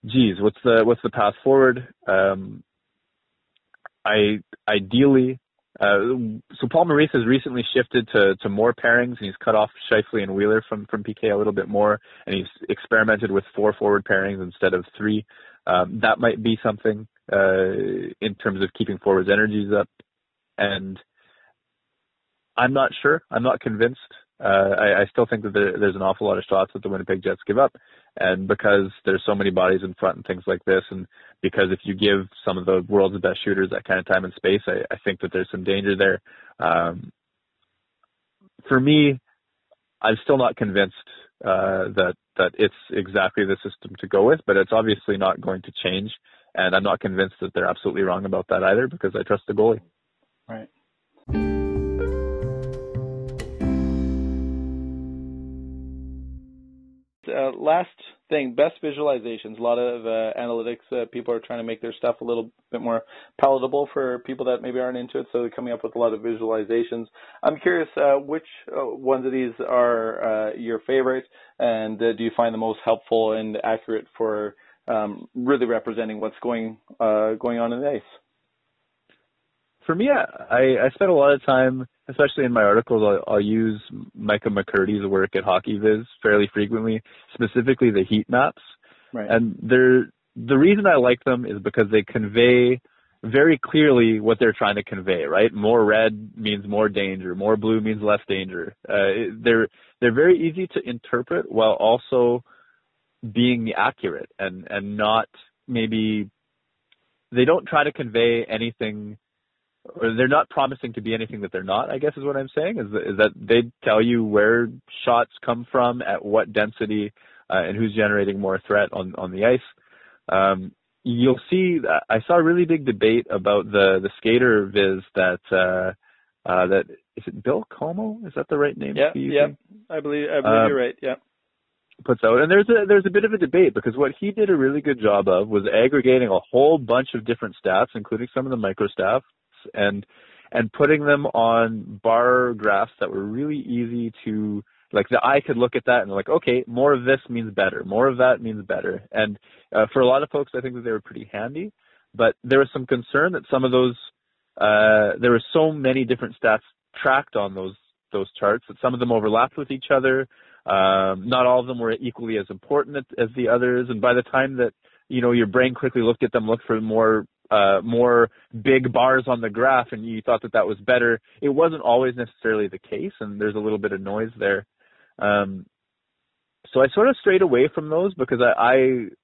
geez, 0.05 0.37
what's 0.39 0.57
the 0.63 0.83
what's 0.85 1.01
the 1.03 1.09
path 1.09 1.33
forward? 1.43 1.87
Um, 2.07 2.63
I 4.05 4.39
ideally, 4.67 5.39
uh, 5.79 5.97
so 6.59 6.67
Paul 6.71 6.85
Maurice 6.85 7.09
has 7.13 7.25
recently 7.25 7.63
shifted 7.73 8.07
to 8.13 8.35
to 8.37 8.49
more 8.49 8.73
pairings, 8.73 9.17
and 9.17 9.25
he's 9.25 9.35
cut 9.43 9.55
off 9.55 9.71
Scheifele 9.91 10.21
and 10.21 10.35
Wheeler 10.35 10.63
from 10.69 10.85
from 10.85 11.03
PK 11.03 11.33
a 11.33 11.35
little 11.35 11.53
bit 11.53 11.67
more, 11.67 11.99
and 12.25 12.35
he's 12.35 12.69
experimented 12.69 13.31
with 13.31 13.43
four 13.55 13.73
forward 13.73 14.05
pairings 14.05 14.41
instead 14.41 14.73
of 14.73 14.85
three. 14.97 15.25
Um, 15.65 15.99
that 16.01 16.19
might 16.19 16.43
be 16.43 16.59
something 16.61 17.07
uh, 17.31 17.71
in 18.21 18.35
terms 18.41 18.61
of 18.61 18.69
keeping 18.77 18.99
forwards' 18.99 19.29
energies 19.31 19.71
up, 19.73 19.89
and 20.57 20.99
I'm 22.55 22.73
not 22.73 22.91
sure. 23.01 23.23
I'm 23.31 23.43
not 23.43 23.59
convinced. 23.59 23.99
Uh, 24.39 24.75
I, 24.77 25.01
I 25.01 25.05
still 25.11 25.25
think 25.25 25.43
that 25.43 25.53
there, 25.53 25.77
there's 25.77 25.95
an 25.95 26.01
awful 26.01 26.27
lot 26.27 26.37
of 26.37 26.43
shots 26.49 26.71
that 26.73 26.83
the 26.83 26.89
Winnipeg 26.89 27.23
Jets 27.23 27.41
give 27.45 27.57
up, 27.57 27.75
and 28.19 28.47
because 28.47 28.91
there's 29.05 29.23
so 29.25 29.35
many 29.35 29.51
bodies 29.51 29.81
in 29.83 29.93
front 29.93 30.17
and 30.17 30.25
things 30.25 30.43
like 30.47 30.63
this, 30.65 30.83
and 30.91 31.07
because 31.41 31.71
if 31.71 31.79
you 31.83 31.93
give 31.95 32.27
some 32.45 32.57
of 32.57 32.65
the 32.65 32.83
world's 32.89 33.19
best 33.21 33.43
shooters 33.43 33.69
that 33.71 33.85
kind 33.85 33.99
of 33.99 34.05
time 34.05 34.25
and 34.25 34.33
space, 34.33 34.61
I, 34.67 34.93
I 34.93 34.97
think 35.03 35.21
that 35.21 35.31
there's 35.31 35.49
some 35.51 35.63
danger 35.63 35.95
there. 35.95 36.21
Um, 36.59 37.11
for 38.67 38.79
me, 38.79 39.19
I'm 40.01 40.17
still 40.23 40.37
not 40.37 40.55
convinced 40.55 40.95
uh, 41.43 41.89
that 41.95 42.13
that 42.37 42.51
it's 42.57 42.73
exactly 42.91 43.45
the 43.45 43.57
system 43.63 43.95
to 43.99 44.07
go 44.07 44.23
with, 44.23 44.41
but 44.47 44.57
it's 44.57 44.71
obviously 44.71 45.17
not 45.17 45.39
going 45.39 45.61
to 45.61 45.71
change, 45.83 46.11
and 46.55 46.75
I'm 46.75 46.83
not 46.83 46.99
convinced 46.99 47.35
that 47.41 47.53
they're 47.53 47.69
absolutely 47.69 48.01
wrong 48.01 48.25
about 48.25 48.47
that 48.49 48.63
either 48.63 48.87
because 48.87 49.15
I 49.15 49.23
trust 49.23 49.43
the 49.47 49.53
goalie. 49.53 49.81
Right. 50.49 51.62
Uh, 57.33 57.51
last 57.57 57.89
thing, 58.29 58.55
best 58.55 58.75
visualizations. 58.83 59.59
A 59.59 59.61
lot 59.61 59.77
of 59.77 60.05
uh, 60.05 60.39
analytics 60.39 60.79
uh, 60.91 61.05
people 61.11 61.33
are 61.33 61.39
trying 61.39 61.59
to 61.59 61.63
make 61.63 61.81
their 61.81 61.93
stuff 61.97 62.21
a 62.21 62.23
little 62.23 62.51
bit 62.71 62.81
more 62.81 63.03
palatable 63.39 63.89
for 63.93 64.19
people 64.19 64.45
that 64.45 64.61
maybe 64.61 64.79
aren't 64.79 64.97
into 64.97 65.19
it, 65.19 65.27
so 65.31 65.39
they're 65.39 65.49
coming 65.49 65.73
up 65.73 65.83
with 65.83 65.95
a 65.95 65.99
lot 65.99 66.13
of 66.13 66.21
visualizations. 66.21 67.05
I'm 67.41 67.57
curious, 67.59 67.89
uh, 67.97 68.13
which 68.19 68.45
uh, 68.69 68.85
ones 68.85 69.25
of 69.25 69.31
these 69.31 69.53
are 69.59 70.49
uh, 70.49 70.53
your 70.55 70.79
favorite, 70.87 71.25
and 71.59 71.99
do 71.99 72.23
you 72.23 72.31
find 72.35 72.53
the 72.53 72.59
most 72.59 72.79
helpful 72.85 73.33
and 73.33 73.57
accurate 73.63 74.07
for 74.17 74.55
um, 74.87 75.27
really 75.33 75.65
representing 75.65 76.19
what's 76.19 76.35
going 76.41 76.77
going 76.99 77.59
on 77.59 77.73
in 77.73 77.81
the 77.81 77.89
ice? 77.89 78.22
For 79.85 79.95
me, 79.95 80.09
I, 80.09 80.85
I 80.85 80.89
spend 80.93 81.11
a 81.11 81.13
lot 81.13 81.33
of 81.33 81.45
time 81.45 81.87
especially 82.09 82.45
in 82.45 82.51
my 82.51 82.63
articles, 82.63 83.01
I'll, 83.03 83.35
I'll 83.35 83.41
use 83.41 83.81
Micah 84.13 84.49
McCurdy's 84.49 85.05
work 85.05 85.35
at 85.35 85.43
HockeyViz 85.43 86.05
fairly 86.21 86.49
frequently, 86.53 87.01
specifically 87.33 87.91
the 87.91 88.03
heat 88.03 88.29
maps. 88.29 88.61
Right. 89.13 89.29
And 89.29 89.57
they're, 89.61 90.09
the 90.35 90.57
reason 90.57 90.85
I 90.85 90.95
like 90.95 91.23
them 91.23 91.45
is 91.45 91.59
because 91.61 91.85
they 91.91 92.03
convey 92.03 92.81
very 93.23 93.57
clearly 93.57 94.19
what 94.19 94.37
they're 94.39 94.53
trying 94.57 94.75
to 94.75 94.83
convey, 94.83 95.23
right? 95.23 95.53
More 95.53 95.83
red 95.85 96.31
means 96.35 96.67
more 96.67 96.89
danger, 96.89 97.35
more 97.35 97.55
blue 97.55 97.79
means 97.79 98.01
less 98.01 98.19
danger. 98.27 98.75
Uh, 98.89 99.31
they're 99.39 99.67
they're 100.01 100.13
very 100.13 100.49
easy 100.49 100.67
to 100.67 100.81
interpret 100.83 101.49
while 101.49 101.71
also 101.79 102.43
being 103.31 103.71
accurate 103.77 104.29
and 104.37 104.67
and 104.69 104.97
not 104.97 105.29
maybe 105.69 106.29
they 107.31 107.45
don't 107.45 107.65
try 107.65 107.85
to 107.85 107.93
convey 107.93 108.43
anything 108.43 109.17
or 109.85 110.13
they're 110.13 110.27
not 110.27 110.49
promising 110.49 110.93
to 110.93 111.01
be 111.01 111.13
anything 111.13 111.41
that 111.41 111.51
they're 111.51 111.63
not. 111.63 111.89
I 111.89 111.97
guess 111.97 112.13
is 112.15 112.23
what 112.23 112.37
I'm 112.37 112.49
saying 112.55 112.79
is 112.79 112.91
that, 112.91 113.09
is 113.11 113.17
that 113.17 113.31
they 113.35 113.71
tell 113.83 114.01
you 114.01 114.23
where 114.23 114.69
shots 115.05 115.31
come 115.45 115.67
from, 115.71 116.01
at 116.01 116.23
what 116.23 116.53
density, 116.53 117.11
uh, 117.49 117.63
and 117.63 117.77
who's 117.77 117.95
generating 117.95 118.39
more 118.39 118.61
threat 118.65 118.89
on 118.93 119.13
on 119.17 119.31
the 119.31 119.45
ice. 119.45 119.59
Um, 120.29 120.71
you'll 121.03 121.39
see. 121.49 121.79
I 122.09 122.19
saw 122.27 122.37
a 122.37 122.43
really 122.43 122.65
big 122.65 122.85
debate 122.85 123.27
about 123.29 123.65
the 123.65 123.99
the 124.01 124.09
skater 124.17 124.65
viz 124.65 125.03
that 125.15 125.39
uh, 125.51 125.93
uh, 126.49 126.67
that 126.67 126.85
is 127.17 127.23
it 127.27 127.43
Bill 127.43 127.65
Comeau? 127.69 128.25
Is 128.25 128.33
that 128.35 128.47
the 128.49 128.57
right 128.57 128.77
name? 128.77 128.95
Yeah, 128.95 129.11
yeah. 129.15 129.47
I 129.89 129.99
believe 129.99 130.27
I 130.29 130.41
believe 130.41 130.61
um, 130.61 130.67
you're 130.67 130.79
right. 130.79 130.95
Yeah. 131.01 131.15
Puts 132.05 132.23
out, 132.23 132.39
and 132.39 132.49
there's 132.49 132.67
a 132.69 132.85
there's 132.87 133.05
a 133.05 133.11
bit 133.11 133.23
of 133.23 133.33
a 133.33 133.37
debate 133.37 133.73
because 133.73 133.95
what 133.95 134.13
he 134.19 134.31
did 134.31 134.49
a 134.49 134.55
really 134.55 134.81
good 134.81 134.99
job 134.99 135.27
of 135.27 135.47
was 135.47 135.63
aggregating 135.71 136.27
a 136.27 136.39
whole 136.51 136.77
bunch 136.77 137.09
of 137.13 137.23
different 137.23 137.55
stats, 137.63 137.89
including 137.95 138.27
some 138.33 138.45
of 138.45 138.49
the 138.49 138.57
micro 138.57 138.87
stats, 138.87 139.21
and 139.73 140.05
and 140.51 140.71
putting 140.71 141.03
them 141.03 141.25
on 141.27 141.99
bar 142.03 142.53
graphs 142.53 142.91
that 142.99 143.09
were 143.09 143.23
really 143.23 143.57
easy 143.57 144.11
to 144.25 144.63
like 144.91 145.09
the 145.09 145.19
eye 145.25 145.41
could 145.45 145.57
look 145.57 145.75
at 145.75 145.85
that 145.85 146.01
and 146.03 146.11
like 146.11 146.29
okay 146.29 146.63
more 146.67 146.93
of 146.93 147.03
this 147.05 147.19
means 147.29 147.53
better. 147.53 147.83
More 147.83 148.07
of 148.07 148.17
that 148.17 148.41
means 148.41 148.65
better. 148.65 149.03
And 149.11 149.37
uh, 149.75 149.87
for 149.91 150.01
a 150.01 150.07
lot 150.07 150.23
of 150.23 150.29
folks 150.29 150.51
i 150.55 150.61
think 150.61 150.75
that 150.75 150.83
they 150.83 150.91
were 150.91 151.01
pretty 151.01 151.29
handy 151.31 151.71
but 152.15 152.35
there 152.43 152.59
was 152.59 152.69
some 152.71 152.85
concern 152.85 153.33
that 153.33 153.43
some 153.49 153.63
of 153.63 153.71
those 153.71 153.95
uh, 154.59 155.17
there 155.19 155.31
were 155.31 155.43
so 155.51 155.71
many 155.71 156.05
different 156.05 156.35
stats 156.41 156.61
tracked 157.01 157.35
on 157.35 157.55
those 157.55 157.75
those 158.11 158.31
charts 158.39 158.65
that 158.67 158.77
some 158.81 158.93
of 158.93 158.99
them 158.99 159.11
overlapped 159.11 159.57
with 159.57 159.71
each 159.71 159.85
other. 159.89 160.27
Um, 160.67 161.27
not 161.27 161.47
all 161.47 161.59
of 161.59 161.67
them 161.67 161.79
were 161.79 161.91
equally 161.93 162.37
as 162.37 162.45
important 162.49 162.95
as 163.17 163.29
the 163.35 163.49
others. 163.49 163.87
And 163.89 163.99
by 163.99 164.13
the 164.13 164.21
time 164.21 164.57
that 164.57 164.73
you 165.09 165.21
know 165.21 165.31
your 165.31 165.47
brain 165.47 165.73
quickly 165.73 166.01
looked 166.01 166.23
at 166.23 166.31
them 166.31 166.45
looked 166.45 166.65
for 166.65 166.79
more 166.79 167.25
uh, 167.53 167.81
more 167.83 168.31
big 168.63 168.91
bars 168.91 169.25
on 169.27 169.41
the 169.41 169.49
graph 169.49 169.89
and 169.91 170.03
you 170.03 170.21
thought 170.21 170.41
that 170.41 170.53
that 170.53 170.67
was 170.67 170.77
better. 170.79 171.21
It 171.41 171.49
wasn't 171.49 171.81
always 171.81 172.15
necessarily 172.15 172.67
the 172.67 172.79
case, 172.79 173.13
and 173.19 173.39
there's 173.39 173.55
a 173.55 173.59
little 173.59 173.77
bit 173.77 173.91
of 173.91 174.01
noise 174.01 174.31
there. 174.37 174.65
Um, 175.19 175.65
so 176.73 176.81
I 176.81 176.87
sort 176.95 177.09
of 177.09 177.17
strayed 177.17 177.43
away 177.43 177.69
from 177.73 177.89
those 177.89 178.13
because 178.15 178.39
I, 178.41 178.53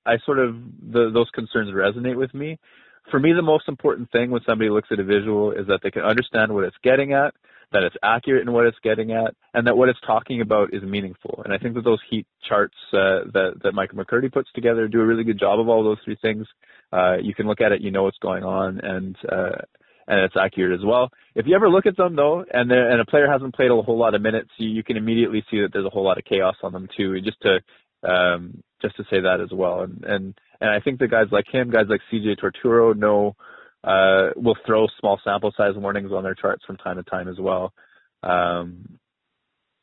I, 0.06 0.14
I 0.14 0.18
sort 0.26 0.40
of 0.40 0.56
the, 0.92 1.10
those 1.12 1.30
concerns 1.34 1.72
resonate 1.72 2.18
with 2.18 2.34
me. 2.34 2.60
For 3.10 3.20
me, 3.20 3.34
the 3.34 3.42
most 3.42 3.68
important 3.68 4.12
thing 4.12 4.30
when 4.30 4.42
somebody 4.46 4.70
looks 4.70 4.90
at 4.92 5.00
a 5.00 5.04
visual 5.04 5.52
is 5.52 5.66
that 5.68 5.80
they 5.82 5.90
can 5.90 6.04
understand 6.04 6.54
what 6.54 6.66
it's 6.66 6.78
getting 6.84 7.14
at, 7.14 7.34
that 7.72 7.82
it's 7.82 7.96
accurate 8.04 8.48
in 8.48 8.54
what 8.54 8.68
it's 8.68 8.78
getting 8.84 9.12
at, 9.12 9.34
and 9.56 9.66
that 9.66 9.78
what 9.78 9.90
it's 9.90 10.00
talking 10.06 10.42
about 10.42 10.74
is 10.74 10.84
meaningful. 10.84 11.42
And 11.44 11.54
I 11.54 11.58
think 11.58 11.74
that 11.74 11.84
those 11.84 12.02
heat 12.10 12.28
charts 12.48 12.78
uh, 12.94 13.26
that 13.34 13.62
that 13.64 13.74
Mike 13.74 13.94
McCurdy 13.94 14.32
puts 14.32 14.52
together 14.54 14.88
do 14.88 15.02
a 15.02 15.06
really 15.06 15.24
good 15.24 15.40
job 15.40 15.60
of 15.60 15.70
all 15.70 15.84
those 15.84 15.98
three 16.06 16.18
things. 16.22 16.46
Uh, 16.92 17.18
you 17.22 17.36
can 17.36 17.48
look 17.48 17.62
at 17.62 17.72
it, 17.72 17.82
you 17.82 17.92
know 17.92 18.04
what's 18.04 18.18
going 18.18 18.44
on, 18.44 18.80
and 18.82 19.16
uh, 19.32 19.62
and 20.08 20.22
it's 20.22 20.36
accurate 20.36 20.78
as 20.78 20.84
well. 20.84 21.10
If 21.36 21.46
you 21.46 21.56
ever 21.56 21.70
look 21.70 21.86
at 21.86 21.96
them 21.96 22.16
though, 22.16 22.44
and 22.52 22.72
and 22.72 23.00
a 23.00 23.06
player 23.06 23.32
hasn't 23.32 23.56
played 23.56 23.70
a 23.72 23.82
whole 23.82 23.98
lot 23.98 24.16
of 24.16 24.22
minutes, 24.22 24.50
you, 24.58 24.70
you 24.70 24.84
can 24.84 24.98
immediately 24.98 25.44
see 25.52 25.62
that 25.62 25.70
there's 25.72 25.86
a 25.86 25.90
whole 25.90 26.04
lot 26.04 26.18
of 26.18 26.26
chaos 26.26 26.56
on 26.64 26.74
them 26.74 26.88
too. 26.98 27.22
Just 27.22 27.38
to 27.42 27.60
um, 28.10 28.64
just 28.82 28.96
to 28.98 29.04
say 29.04 29.22
that 29.22 29.40
as 29.42 29.52
well, 29.52 29.82
and 29.82 30.04
and 30.04 30.40
and 30.60 30.70
I 30.70 30.80
think 30.80 31.00
that 31.00 31.12
guys 31.12 31.28
like 31.32 31.46
him, 31.52 31.70
guys 31.70 31.86
like 31.90 32.02
CJ 32.12 32.40
Turtoro, 32.42 32.98
know 32.98 33.36
uh, 33.84 34.30
will 34.36 34.58
throw 34.66 34.88
small 35.00 35.20
sample 35.24 35.54
size 35.56 35.74
warnings 35.76 36.12
on 36.12 36.24
their 36.24 36.36
charts 36.36 36.66
from 36.66 36.78
time 36.78 36.98
to 36.98 37.04
time 37.04 37.28
as 37.28 37.40
well. 37.40 37.72
Um, 38.24 39.00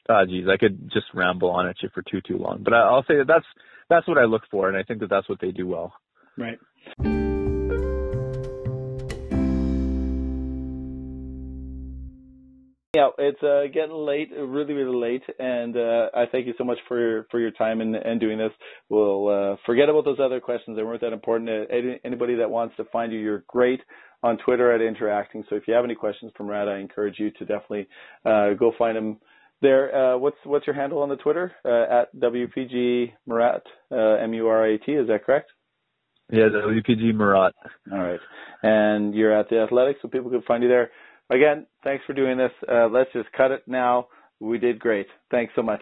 ah, 0.08 0.24
geez, 0.26 0.46
I 0.52 0.56
could 0.56 0.90
just 0.92 1.06
ramble 1.14 1.50
on 1.50 1.68
at 1.68 1.76
you 1.82 1.88
for 1.94 2.02
too 2.02 2.20
too 2.20 2.36
long, 2.36 2.62
but 2.64 2.74
I, 2.74 2.80
I'll 2.80 3.04
say 3.04 3.16
that 3.18 3.28
that's 3.28 3.46
that's 3.88 4.08
what 4.08 4.18
I 4.18 4.24
look 4.24 4.42
for, 4.50 4.68
and 4.68 4.76
I 4.76 4.82
think 4.82 5.00
that 5.00 5.10
that's 5.10 5.28
what 5.28 5.40
they 5.40 5.52
do 5.52 5.68
well. 5.68 5.94
Right. 6.36 6.58
Yeah, 12.96 13.10
it's 13.18 13.42
uh, 13.42 13.64
getting 13.74 13.94
late, 13.94 14.30
really, 14.34 14.72
really 14.72 14.96
late, 14.96 15.22
and 15.38 15.76
uh, 15.76 16.06
I 16.14 16.24
thank 16.32 16.46
you 16.46 16.54
so 16.56 16.64
much 16.64 16.78
for 16.88 16.98
your 16.98 17.26
for 17.30 17.38
your 17.38 17.50
time 17.50 17.82
and, 17.82 17.94
and 17.94 18.18
doing 18.18 18.38
this. 18.38 18.52
We'll 18.88 19.28
uh, 19.28 19.56
forget 19.66 19.90
about 19.90 20.06
those 20.06 20.18
other 20.18 20.40
questions; 20.40 20.78
they 20.78 20.82
weren't 20.82 21.02
that 21.02 21.12
important. 21.12 21.50
Uh, 21.50 21.74
anybody 22.06 22.36
that 22.36 22.48
wants 22.48 22.74
to 22.78 22.86
find 22.86 23.12
you, 23.12 23.18
you're 23.18 23.44
great 23.48 23.82
on 24.22 24.38
Twitter 24.38 24.72
at 24.72 24.80
Interacting. 24.80 25.44
So 25.50 25.56
if 25.56 25.64
you 25.68 25.74
have 25.74 25.84
any 25.84 25.94
questions 25.94 26.32
from 26.38 26.46
Rad, 26.46 26.68
I 26.68 26.78
encourage 26.78 27.18
you 27.18 27.30
to 27.32 27.40
definitely 27.40 27.86
uh, 28.24 28.54
go 28.58 28.72
find 28.78 28.96
him 28.96 29.18
there. 29.60 30.14
Uh, 30.14 30.16
what's 30.16 30.38
what's 30.44 30.66
your 30.66 30.74
handle 30.74 31.02
on 31.02 31.10
the 31.10 31.16
Twitter 31.16 31.52
at 31.66 32.18
WPG 32.18 33.12
Murat 33.26 33.62
M 33.92 34.32
U 34.32 34.48
R 34.48 34.68
A 34.68 34.78
T? 34.78 34.92
Is 34.92 35.08
that 35.08 35.22
correct? 35.26 35.50
Yeah, 36.30 36.48
the 36.48 36.58
WPG 36.58 37.14
Murat. 37.14 37.54
All 37.92 37.98
right, 37.98 38.20
and 38.62 39.14
you're 39.14 39.38
at 39.38 39.48
the 39.48 39.60
Athletics, 39.60 40.00
so 40.02 40.08
people 40.08 40.30
can 40.30 40.42
find 40.42 40.62
you 40.62 40.68
there. 40.68 40.90
Again, 41.30 41.66
thanks 41.84 42.04
for 42.06 42.14
doing 42.14 42.36
this. 42.36 42.52
Uh, 42.70 42.88
let's 42.88 43.12
just 43.12 43.30
cut 43.32 43.50
it 43.50 43.62
now. 43.66 44.08
We 44.40 44.58
did 44.58 44.78
great. 44.78 45.06
Thanks 45.30 45.52
so 45.56 45.62
much. 45.62 45.80